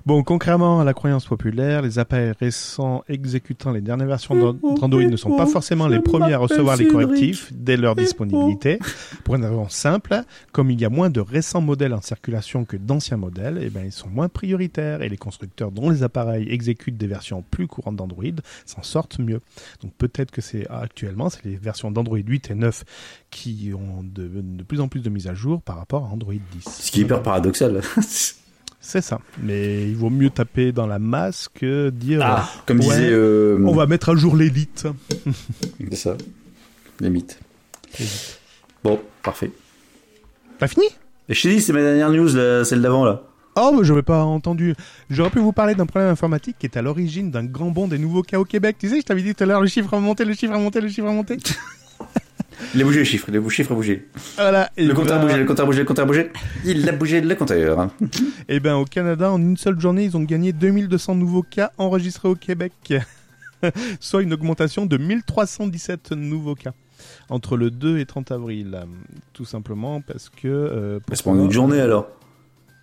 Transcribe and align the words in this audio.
Bon, 0.07 0.23
contrairement 0.23 0.79
à 0.79 0.85
la 0.85 0.93
croyance 0.93 1.25
populaire, 1.25 1.81
les 1.81 1.99
appareils 1.99 2.31
récents 2.39 3.03
exécutant 3.09 3.73
les 3.73 3.81
dernières 3.81 4.07
versions 4.07 4.35
d'An- 4.35 4.53
d'Android 4.53 5.03
ne 5.03 5.17
sont 5.17 5.35
pas 5.35 5.47
forcément 5.47 5.89
les 5.89 5.99
premiers 5.99 6.31
à 6.31 6.37
recevoir 6.37 6.77
les 6.77 6.87
correctifs 6.87 7.51
dès 7.53 7.75
leur 7.75 7.93
disponibilité. 7.93 8.79
Pour 9.25 9.35
une 9.35 9.43
raison 9.43 9.67
simple, 9.67 10.21
comme 10.53 10.71
il 10.71 10.79
y 10.79 10.85
a 10.85 10.89
moins 10.89 11.09
de 11.09 11.19
récents 11.19 11.59
modèles 11.59 11.93
en 11.93 11.99
circulation 11.99 12.63
que 12.63 12.77
d'anciens 12.77 13.17
modèles, 13.17 13.59
eh 13.61 13.69
ben, 13.69 13.83
ils 13.83 13.91
sont 13.91 14.07
moins 14.07 14.29
prioritaires 14.29 15.01
et 15.01 15.09
les 15.09 15.17
constructeurs 15.17 15.71
dont 15.71 15.89
les 15.89 16.03
appareils 16.03 16.47
exécutent 16.49 16.95
des 16.95 17.07
versions 17.07 17.41
plus 17.41 17.67
courantes 17.67 17.97
d'Android 17.97 18.23
s'en 18.65 18.83
sortent 18.83 19.19
mieux. 19.19 19.41
Donc 19.83 19.91
peut-être 19.97 20.31
que 20.31 20.39
c'est 20.39 20.69
actuellement, 20.69 21.29
c'est 21.29 21.43
les 21.43 21.57
versions 21.57 21.91
d'Android 21.91 22.17
8 22.17 22.51
et 22.51 22.55
9 22.55 22.85
qui 23.29 23.73
ont 23.75 24.03
de, 24.03 24.29
de 24.41 24.63
plus 24.63 24.79
en 24.79 24.87
plus 24.87 25.01
de 25.01 25.09
mises 25.09 25.27
à 25.27 25.33
jour 25.33 25.61
par 25.61 25.75
rapport 25.75 26.05
à 26.05 26.07
Android 26.07 26.31
10. 26.33 26.63
Ce 26.63 26.91
qui 26.91 27.01
est 27.01 27.03
hyper 27.03 27.21
paradoxal. 27.21 27.81
C'est 28.79 29.01
ça. 29.01 29.19
Mais 29.41 29.83
il 29.89 29.95
vaut 29.95 30.09
mieux 30.09 30.29
taper 30.29 30.71
dans 30.71 30.87
la 30.87 30.99
masse 30.99 31.49
que 31.53 31.89
dire 31.89 32.21
Ah, 32.23 32.49
comme 32.65 32.79
Ouais, 32.79 32.85
disait. 32.85 33.09
euh, 33.11 33.57
on 33.65 33.73
va 33.73 33.85
mettre 33.87 34.09
à 34.09 34.15
jour 34.15 34.35
l'élite. 34.35 34.87
C'est 35.89 35.95
ça. 35.95 36.15
Les 36.99 37.09
mythes. 37.09 37.39
Bon, 38.83 38.99
parfait. 39.23 39.51
T'as 40.59 40.67
fini? 40.67 40.85
Et 41.29 41.33
je 41.33 41.41
t'ai 41.41 41.49
dit, 41.55 41.61
c'est 41.61 41.73
ma 41.73 41.81
dernière 41.81 42.09
news, 42.09 42.33
là, 42.35 42.63
celle 42.63 42.81
d'avant, 42.81 43.03
là. 43.03 43.21
Oh, 43.55 43.73
mais 43.77 43.83
j'avais 43.83 44.01
pas 44.03 44.23
entendu. 44.23 44.75
J'aurais 45.09 45.29
pu 45.31 45.39
vous 45.39 45.51
parler 45.51 45.75
d'un 45.75 45.85
problème 45.85 46.09
informatique 46.11 46.55
qui 46.59 46.67
est 46.67 46.77
à 46.77 46.81
l'origine 46.81 47.31
d'un 47.31 47.43
grand 47.43 47.69
bond 47.71 47.87
des 47.87 47.97
nouveaux 47.97 48.21
cas 48.23 48.39
au 48.39 48.45
Québec. 48.45 48.77
Tu 48.79 48.87
sais, 48.89 48.97
je 49.01 49.05
t'avais 49.05 49.21
dit 49.23 49.33
tout 49.35 49.43
à 49.43 49.47
l'heure, 49.47 49.61
le 49.61 49.67
chiffre 49.67 49.93
a 49.93 49.99
monté, 49.99 50.25
le 50.25 50.33
chiffre 50.33 50.53
a 50.53 50.59
monté, 50.59 50.79
le 50.79 50.87
chiffre 50.89 51.07
a 51.07 51.11
monté. 51.11 51.37
Il 52.73 52.81
a 52.81 52.83
bougé 52.83 52.99
le 52.99 53.05
chiffre, 53.05 53.29
le 53.31 53.49
chiffre 53.49 53.71
a 53.71 53.75
bougé. 53.75 54.07
Voilà. 54.35 54.69
Le 54.77 54.93
compteur 54.93 55.17
a 55.17 55.19
bougé, 55.19 55.37
le 55.37 55.45
compteur 55.45 55.63
a 55.63 55.67
bougé, 55.67 55.79
le 55.79 55.85
compteur 55.85 56.03
a 56.03 56.07
bougé. 56.07 56.31
Il 56.65 56.87
a 56.87 56.91
bougé 56.91 57.21
le 57.21 57.35
compteur. 57.35 57.89
Et 58.49 58.59
ben 58.59 58.75
au 58.75 58.85
Canada, 58.85 59.31
en 59.31 59.39
une 59.39 59.57
seule 59.57 59.79
journée, 59.79 60.03
ils 60.05 60.17
ont 60.17 60.23
gagné 60.23 60.53
2200 60.53 61.15
nouveaux 61.15 61.43
cas 61.43 61.71
enregistrés 61.77 62.29
au 62.29 62.35
Québec, 62.35 62.73
soit 63.99 64.21
une 64.23 64.33
augmentation 64.33 64.85
de 64.85 64.97
1317 64.97 66.11
nouveaux 66.11 66.55
cas 66.55 66.73
entre 67.29 67.57
le 67.57 67.69
2 67.69 67.99
et 67.99 68.05
30 68.05 68.31
avril, 68.31 68.77
tout 69.33 69.45
simplement 69.45 70.01
parce 70.01 70.29
que. 70.29 70.47
euh, 70.47 70.99
C'est 71.13 71.23
pendant 71.23 71.45
une 71.45 71.51
journée 71.51 71.79
alors. 71.79 72.07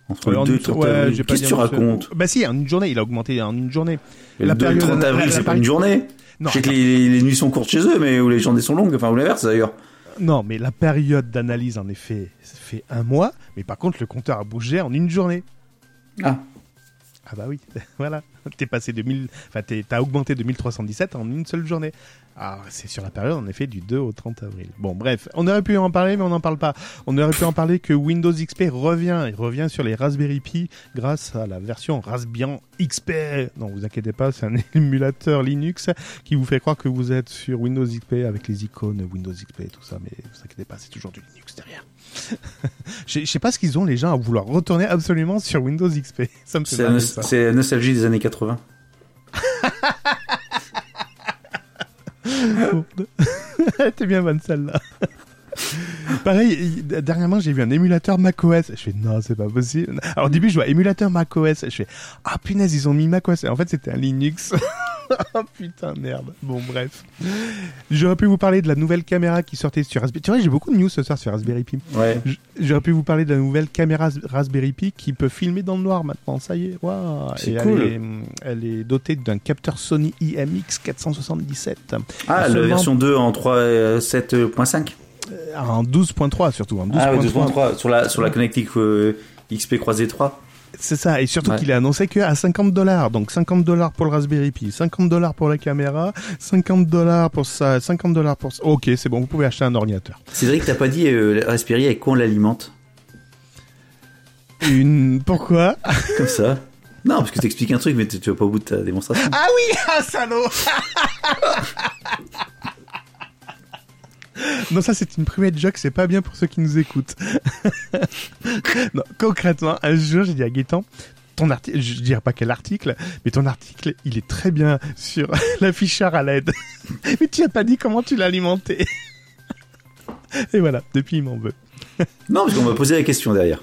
Entre 0.07 0.29
Ouais, 0.29 0.35
en 0.37 0.41
le 0.43 0.47
2 0.47 0.53
et 0.53 0.57
une- 0.57 0.61
30 0.63 0.77
ouais, 0.83 1.11
Qu'est-ce 1.25 1.41
que 1.43 1.47
tu 1.47 1.53
racontes 1.55 2.09
Bah 2.15 2.27
si, 2.27 2.45
en 2.45 2.53
une 2.53 2.67
journée, 2.67 2.89
il 2.91 2.99
a 2.99 3.03
augmenté 3.03 3.41
en 3.41 3.55
une 3.55 3.71
journée. 3.71 3.97
La 4.39 4.53
2 4.53 4.65
et 4.67 4.69
le 4.73 4.77
période- 4.77 4.89
30 4.99 5.03
avril, 5.03 5.31
c'est 5.31 5.43
pas 5.43 5.55
une 5.55 5.63
journée. 5.63 6.03
Non, 6.39 6.49
Je 6.49 6.53
sais 6.55 6.61
que 6.61 6.69
les, 6.69 7.09
les 7.09 7.21
nuits 7.23 7.35
sont 7.35 7.49
courtes 7.49 7.69
chez 7.69 7.79
eux, 7.79 7.97
mais 7.99 8.19
où 8.19 8.29
les 8.29 8.39
journées 8.39 8.61
sont 8.61 8.75
longues, 8.75 8.93
enfin, 8.93 9.09
ou 9.09 9.15
l'inverse 9.15 9.45
d'ailleurs. 9.45 9.71
Non, 10.19 10.43
mais 10.43 10.57
la 10.57 10.71
période 10.71 11.31
d'analyse, 11.31 11.77
en 11.77 11.87
effet, 11.87 12.29
ça 12.43 12.55
fait 12.57 12.83
un 12.89 13.03
mois. 13.03 13.31
Mais 13.57 13.63
par 13.63 13.77
contre, 13.77 13.97
le 14.01 14.05
compteur 14.05 14.39
a 14.39 14.43
bougé 14.43 14.79
en 14.81 14.93
une 14.93 15.09
journée. 15.09 15.43
Ah. 16.23 16.37
Ah 17.27 17.33
bah 17.35 17.45
oui, 17.47 17.59
voilà. 17.97 18.21
T'es 18.57 18.65
passé 18.67 18.93
de 18.93 19.01
1000... 19.01 19.27
Enfin, 19.49 19.61
t'as 19.87 19.99
augmenté 20.01 20.35
de 20.35 20.43
1317 20.43 21.15
en 21.15 21.25
une 21.25 21.45
seule 21.45 21.65
journée. 21.65 21.91
Ah, 22.37 22.59
c'est 22.69 22.89
sur 22.89 23.01
la 23.01 23.11
période, 23.11 23.37
en 23.37 23.47
effet, 23.47 23.65
du 23.65 23.79
2 23.79 23.97
au 23.97 24.11
30 24.11 24.43
avril. 24.43 24.67
Bon, 24.77 24.93
bref, 24.93 25.29
on 25.35 25.47
aurait 25.47 25.61
pu 25.61 25.77
en 25.77 25.89
parler, 25.89 26.17
mais 26.17 26.23
on 26.23 26.29
n'en 26.29 26.41
parle 26.41 26.57
pas. 26.57 26.73
On 27.07 27.17
aurait 27.17 27.31
pu 27.31 27.45
en 27.45 27.53
parler 27.53 27.79
que 27.79 27.93
Windows 27.93 28.33
XP 28.33 28.65
revient. 28.69 29.25
Il 29.29 29.35
revient 29.35 29.67
sur 29.69 29.83
les 29.83 29.95
Raspberry 29.95 30.41
Pi 30.41 30.69
grâce 30.95 31.33
à 31.33 31.47
la 31.47 31.59
version 31.59 32.01
Raspbian 32.01 32.61
XP. 32.81 33.11
Non, 33.55 33.67
vous 33.67 33.85
inquiétez 33.85 34.11
pas, 34.11 34.33
c'est 34.33 34.45
un 34.47 34.55
émulateur 34.73 35.43
Linux 35.43 35.89
qui 36.25 36.35
vous 36.35 36.43
fait 36.43 36.59
croire 36.59 36.75
que 36.75 36.89
vous 36.89 37.13
êtes 37.13 37.29
sur 37.29 37.61
Windows 37.61 37.85
XP 37.85 38.25
avec 38.27 38.49
les 38.49 38.65
icônes 38.65 39.07
Windows 39.13 39.31
XP 39.31 39.61
et 39.61 39.67
tout 39.67 39.83
ça, 39.83 39.97
mais 40.03 40.11
vous 40.17 40.39
inquiétez 40.43 40.65
pas, 40.65 40.75
c'est 40.77 40.89
toujours 40.89 41.11
du 41.11 41.21
Linux 41.31 41.55
derrière. 41.55 41.85
Je 43.07 43.23
sais 43.23 43.39
pas 43.39 43.53
ce 43.53 43.59
qu'ils 43.59 43.79
ont 43.79 43.85
les 43.85 43.95
gens 43.95 44.11
à 44.11 44.17
vouloir 44.17 44.45
retourner 44.45 44.85
absolument 44.85 45.39
sur 45.39 45.63
Windows 45.63 45.89
XP. 45.89 46.23
Ça 46.45 46.59
me 46.59 46.65
fait 46.65 46.99
c'est 46.99 47.45
la 47.45 47.53
nostalgie 47.53 47.93
des 47.93 48.03
années 48.03 48.19
80. 48.19 48.59
T'es 53.95 54.05
bien 54.05 54.21
bonne 54.21 54.39
celle-là. 54.39 54.79
Pareil, 56.23 56.57
il- 56.77 56.83
dernièrement 57.01 57.39
j'ai 57.39 57.53
vu 57.53 57.61
un 57.61 57.69
émulateur 57.69 58.17
macOS. 58.17 58.71
Je 58.71 58.75
fais 58.75 58.93
non, 58.95 59.19
c'est 59.21 59.35
pas 59.35 59.47
possible. 59.49 59.99
Alors 60.15 60.27
au 60.27 60.29
début 60.29 60.49
je 60.49 60.55
vois 60.55 60.67
émulateur 60.67 61.09
macOS. 61.09 61.65
Je 61.65 61.69
fais 61.69 61.87
ah 62.23 62.37
punaise 62.37 62.73
ils 62.73 62.87
ont 62.89 62.93
mis 62.93 63.07
macOS. 63.07 63.43
Et 63.43 63.49
en 63.49 63.55
fait 63.55 63.69
c'était 63.69 63.91
un 63.91 63.97
Linux. 63.97 64.53
oh 65.35 65.41
putain 65.57 65.93
merde. 65.99 66.33
Bon 66.41 66.59
bref. 66.67 67.03
J'aurais 67.91 68.15
pu 68.15 68.25
vous 68.25 68.37
parler 68.37 68.61
de 68.61 68.67
la 68.67 68.75
nouvelle 68.75 69.03
caméra 69.03 69.43
qui 69.43 69.55
sortait 69.55 69.83
sur 69.83 70.01
Raspberry. 70.01 70.21
Tu 70.21 70.31
vois 70.31 70.39
j'ai 70.39 70.49
beaucoup 70.49 70.71
de 70.73 70.77
news 70.77 70.89
ce 70.89 71.03
soir 71.03 71.17
sur 71.17 71.31
Raspberry 71.31 71.63
Pi. 71.63 71.77
Ouais. 71.93 72.19
J'aurais 72.59 72.81
pu 72.81 72.91
vous 72.91 73.03
parler 73.03 73.25
de 73.25 73.33
la 73.33 73.39
nouvelle 73.39 73.67
caméra 73.67 74.09
Raspberry 74.29 74.71
Pi 74.71 74.91
qui 74.91 75.13
peut 75.13 75.29
filmer 75.29 75.61
dans 75.63 75.77
le 75.77 75.83
noir 75.83 76.03
maintenant. 76.03 76.39
Ça 76.39 76.55
y 76.55 76.65
est, 76.71 76.77
waouh. 76.81 77.31
C'est 77.37 77.55
cool. 77.61 77.81
Elle 77.81 77.87
est, 77.93 77.99
elle 78.41 78.65
est 78.65 78.83
dotée 78.83 79.15
d'un 79.15 79.37
capteur 79.37 79.77
Sony 79.77 80.13
IMX 80.21 80.79
477. 80.83 81.95
Ah, 82.27 82.47
la 82.47 82.61
version 82.61 82.95
2 82.95 83.15
en 83.15 83.31
3.7.5 83.31 84.93
En 85.57 85.83
12.3 85.83 86.51
surtout. 86.51 86.79
En 86.79 86.87
12.3. 86.87 86.97
Ah, 86.99 87.11
oui, 87.13 87.27
2.3 87.27 87.77
sur 87.77 87.89
la, 87.89 88.09
sur 88.09 88.21
la 88.21 88.29
connectique 88.29 88.69
euh, 88.77 89.17
XP 89.53 89.77
croisée 89.79 90.07
3. 90.07 90.41
C'est 90.77 90.97
ça, 90.97 91.21
et 91.21 91.25
surtout 91.25 91.51
Ouais. 91.51 91.57
qu'il 91.57 91.71
a 91.71 91.77
annoncé 91.77 92.05
que 92.07 92.19
à 92.19 92.35
50 92.35 92.73
dollars, 92.73 93.09
donc 93.09 93.31
50 93.31 93.63
dollars 93.63 93.93
pour 93.93 94.05
le 94.07 94.11
Raspberry 94.11 94.51
Pi, 94.51 94.73
50 94.73 95.07
dollars 95.07 95.33
pour 95.33 95.47
la 95.47 95.57
caméra, 95.57 96.11
50 96.37 96.87
dollars 96.87 97.29
pour 97.31 97.45
ça, 97.45 97.79
50 97.79 98.13
dollars 98.13 98.35
pour 98.35 98.51
ça. 98.51 98.61
Ok, 98.65 98.89
c'est 98.97 99.07
bon, 99.07 99.21
vous 99.21 99.25
pouvez 99.27 99.45
acheter 99.45 99.63
un 99.63 99.73
ordinateur. 99.73 100.19
Cédric, 100.33 100.65
t'as 100.65 100.75
pas 100.75 100.89
dit 100.89 101.07
euh, 101.07 101.41
Raspberry 101.47 101.85
avec 101.85 102.01
quoi 102.01 102.13
on 102.13 102.15
l'alimente? 102.17 102.73
Une, 104.69 105.21
pourquoi? 105.25 105.77
Comme 106.17 106.27
ça 106.27 106.57
Non, 107.05 107.19
parce 107.19 107.31
que 107.31 107.39
t'expliques 107.39 107.71
un 107.71 107.77
truc, 107.77 107.95
mais 107.95 108.05
tu 108.07 108.19
tu 108.19 108.29
vas 108.31 108.35
pas 108.35 108.43
au 108.45 108.49
bout 108.49 108.59
de 108.59 108.65
ta 108.65 108.77
démonstration. 108.77 109.29
Ah 109.31 109.47
oui, 109.55 109.77
ah 109.97 110.01
salaud 110.03 110.43
Non, 114.71 114.81
ça 114.81 114.93
c'est 114.93 115.17
une 115.17 115.25
private 115.25 115.57
joke, 115.57 115.77
c'est 115.77 115.91
pas 115.91 116.07
bien 116.07 116.21
pour 116.21 116.35
ceux 116.35 116.47
qui 116.47 116.59
nous 116.59 116.77
écoutent. 116.77 117.15
non, 118.93 119.03
concrètement, 119.17 119.77
un 119.83 119.95
jour 119.95 120.23
j'ai 120.23 120.33
dit 120.33 120.43
à 120.43 120.49
Gaëtan, 120.49 120.83
ton 121.35 121.49
article, 121.49 121.79
je 121.79 122.01
dirais 122.01 122.21
pas 122.21 122.33
quel 122.33 122.51
article, 122.51 122.95
mais 123.23 123.31
ton 123.31 123.45
article, 123.45 123.95
il 124.05 124.17
est 124.17 124.27
très 124.27 124.51
bien 124.51 124.79
sur 124.95 125.29
l'afficheur 125.61 126.15
à 126.15 126.23
LED. 126.23 126.51
mais 127.19 127.27
tu 127.27 127.43
as 127.43 127.49
pas 127.49 127.63
dit 127.63 127.77
comment 127.77 128.03
tu 128.03 128.15
l'as 128.15 128.25
alimenté. 128.25 128.85
Et 130.53 130.59
voilà, 130.59 130.81
depuis 130.93 131.17
il 131.17 131.23
m'en 131.23 131.37
veut. 131.37 131.53
Non, 132.29 132.45
parce 132.45 132.55
qu'on 132.55 132.63
m'a 132.63 132.73
posé 132.73 132.95
la 132.95 133.03
question 133.03 133.33
derrière. 133.33 133.61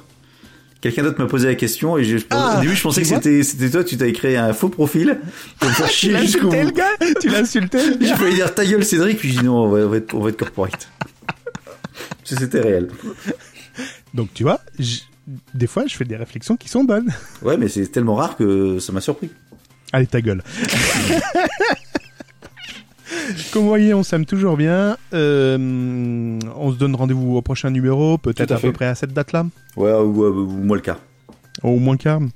Quelqu'un 0.82 1.04
d'autre 1.04 1.18
m'a 1.20 1.28
posé 1.28 1.46
la 1.46 1.54
question 1.54 1.96
et 1.96 2.04
je, 2.04 2.18
je- 2.18 2.24
Ah, 2.30 2.56
au 2.58 2.60
début 2.60 2.74
je 2.76 2.82
pensais 2.82 3.00
que 3.02 3.06
c'était 3.08 3.42
c'était 3.44 3.70
toi, 3.70 3.84
tu 3.84 3.96
t'avais 3.96 4.12
créé 4.12 4.36
un 4.36 4.52
faux 4.52 4.68
profil 4.68 5.18
pour 5.58 5.68
me 5.68 5.74
faire 5.74 5.86
Tu 5.90 5.92
chier 5.94 6.18
jusqu'au 6.18 6.48
bout. 6.48 6.56
le 6.56 6.70
gars 6.72 6.90
Tu 7.20 7.28
l'as 7.28 7.38
insulté 7.38 7.78
le 7.86 7.92
J'ai 8.00 8.08
gars 8.08 8.16
failli 8.16 8.34
dire 8.34 8.54
ta 8.54 8.66
gueule 8.66 8.84
Cédric, 8.84 9.16
puis 9.18 9.30
j'ai 9.32 9.38
dit 9.40 9.44
non, 9.46 9.58
on 9.64 9.68
va, 9.70 9.78
on 9.86 9.88
va 9.88 9.96
être, 9.96 10.12
on 10.14 10.20
va 10.20 10.28
être 10.30 10.36
corporate. 10.38 10.88
Parce 12.18 12.30
que 12.30 12.36
c'était 12.40 12.60
réel. 12.60 12.88
Donc 14.12 14.28
tu 14.34 14.42
vois, 14.42 14.60
des 15.54 15.66
fois 15.68 15.84
je 15.86 15.94
fais 15.96 16.04
des 16.04 16.16
réflexions 16.16 16.56
qui 16.56 16.68
sont 16.68 16.82
bonnes. 16.84 17.10
Ouais, 17.42 17.56
mais 17.56 17.68
c'est 17.68 17.86
tellement 17.86 18.16
rare 18.16 18.36
que 18.36 18.78
ça 18.80 18.92
m'a 18.92 19.00
surpris. 19.00 19.30
Allez, 19.92 20.06
ta 20.08 20.20
gueule. 20.20 20.42
Comme 23.52 23.62
vous 23.62 23.68
voyez, 23.68 23.94
on 23.94 24.02
s'aime 24.02 24.24
toujours 24.26 24.56
bien. 24.56 24.96
Euh, 25.12 26.38
on 26.56 26.72
se 26.72 26.76
donne 26.76 26.94
rendez-vous 26.94 27.36
au 27.36 27.42
prochain 27.42 27.70
numéro, 27.70 28.18
peut-être 28.18 28.52
à 28.52 28.56
à, 28.56 28.58
peu 28.58 28.72
près 28.72 28.86
à 28.86 28.94
cette 28.94 29.12
date-là. 29.12 29.46
Ouais, 29.76 29.92
ou, 29.92 30.24
ou- 30.24 30.40
ou 30.42 30.46
moi 30.64 30.76
le 30.76 30.82
cas. 30.82 30.98
Au 31.62 31.78
moins 31.78 31.96
quart. 31.96 32.20
Mm. 32.20 32.30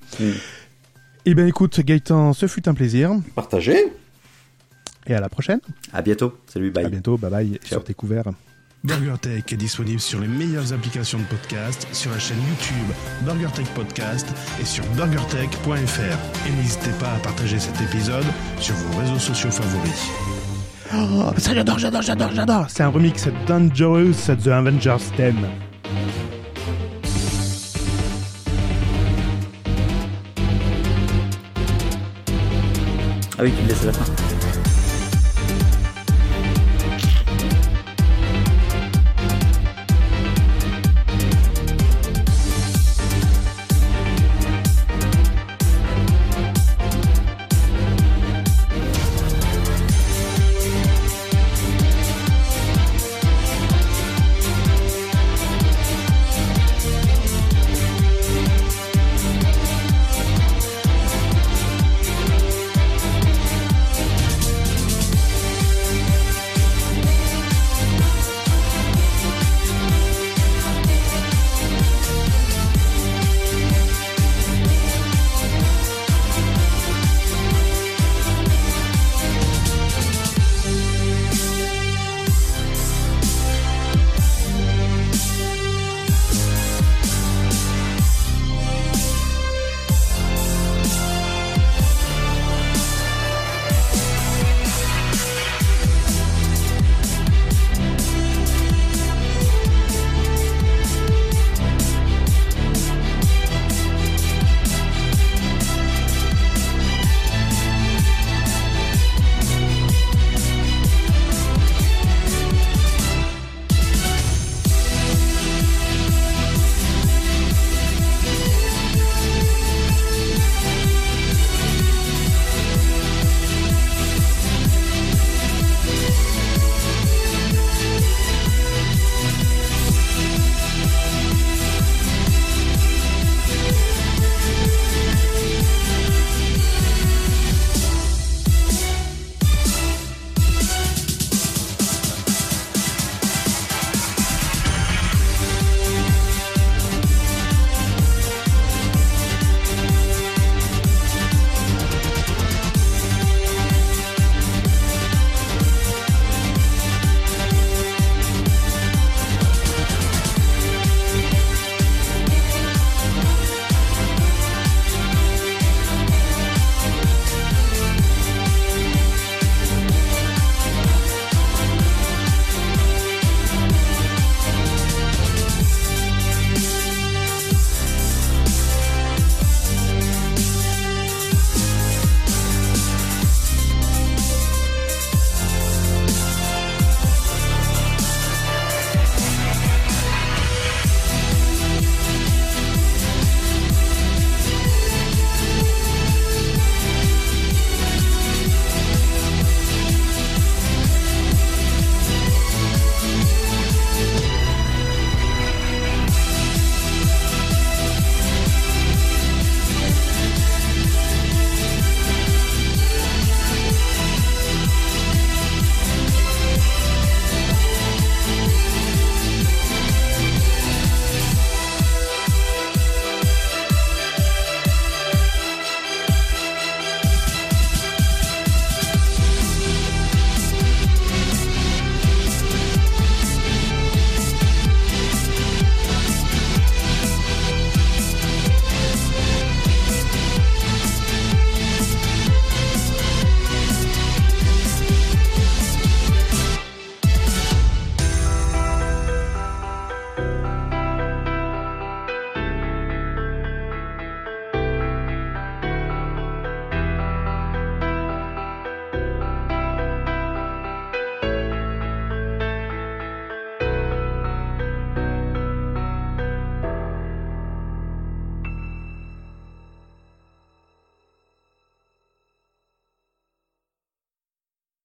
Eh 1.25 1.35
bien 1.35 1.47
écoute, 1.47 1.81
Gaëtan, 1.81 2.33
ce 2.33 2.47
fut 2.47 2.69
un 2.69 2.75
plaisir. 2.75 3.11
Partagez. 3.35 3.93
Et 5.09 5.15
à 5.15 5.21
la 5.21 5.29
prochaine. 5.29 5.61
À 5.93 6.03
bientôt. 6.03 6.33
Salut, 6.47 6.71
bye. 6.71 6.85
À 6.85 6.89
bientôt, 6.89 7.17
bye 7.17 7.31
bye, 7.31 7.59
sur 7.65 7.83
tes 7.85 7.95
couverts. 7.95 8.25
BurgerTech 8.85 9.53
est 9.53 9.57
disponible 9.57 9.99
sur 10.01 10.21
les 10.21 10.29
meilleures 10.29 10.73
applications 10.73 11.19
de 11.19 11.25
podcast, 11.25 11.89
sur 11.93 12.11
la 12.13 12.19
chaîne 12.21 12.39
YouTube 12.39 12.95
BurgerTech 13.25 13.67
Podcast 13.75 14.27
et 14.61 14.65
sur 14.65 14.85
burgertech.fr. 14.95 16.47
Et 16.49 16.53
n'hésitez 16.63 16.91
pas 17.01 17.13
à 17.15 17.19
partager 17.19 17.59
cet 17.59 17.81
épisode 17.81 18.25
sur 18.61 18.75
vos 18.77 18.99
réseaux 19.01 19.19
sociaux 19.19 19.51
favoris. 19.51 20.36
Oh, 20.95 21.33
ça 21.37 21.55
j'adore, 21.55 21.79
j'adore, 21.79 22.03
j'adore, 22.03 22.31
j'adore. 22.35 22.67
C'est 22.69 22.83
un 22.83 22.89
remix 22.89 23.29
Dangerous 23.47 24.13
The 24.27 24.49
Avengers 24.49 25.03
Theme. 25.17 25.47
Ah 33.39 33.43
oui, 33.43 33.53
tu 33.57 33.63
me 33.63 33.69
laisses 33.69 33.83
à 33.83 33.87
la 33.87 33.93
fin. 33.93 34.26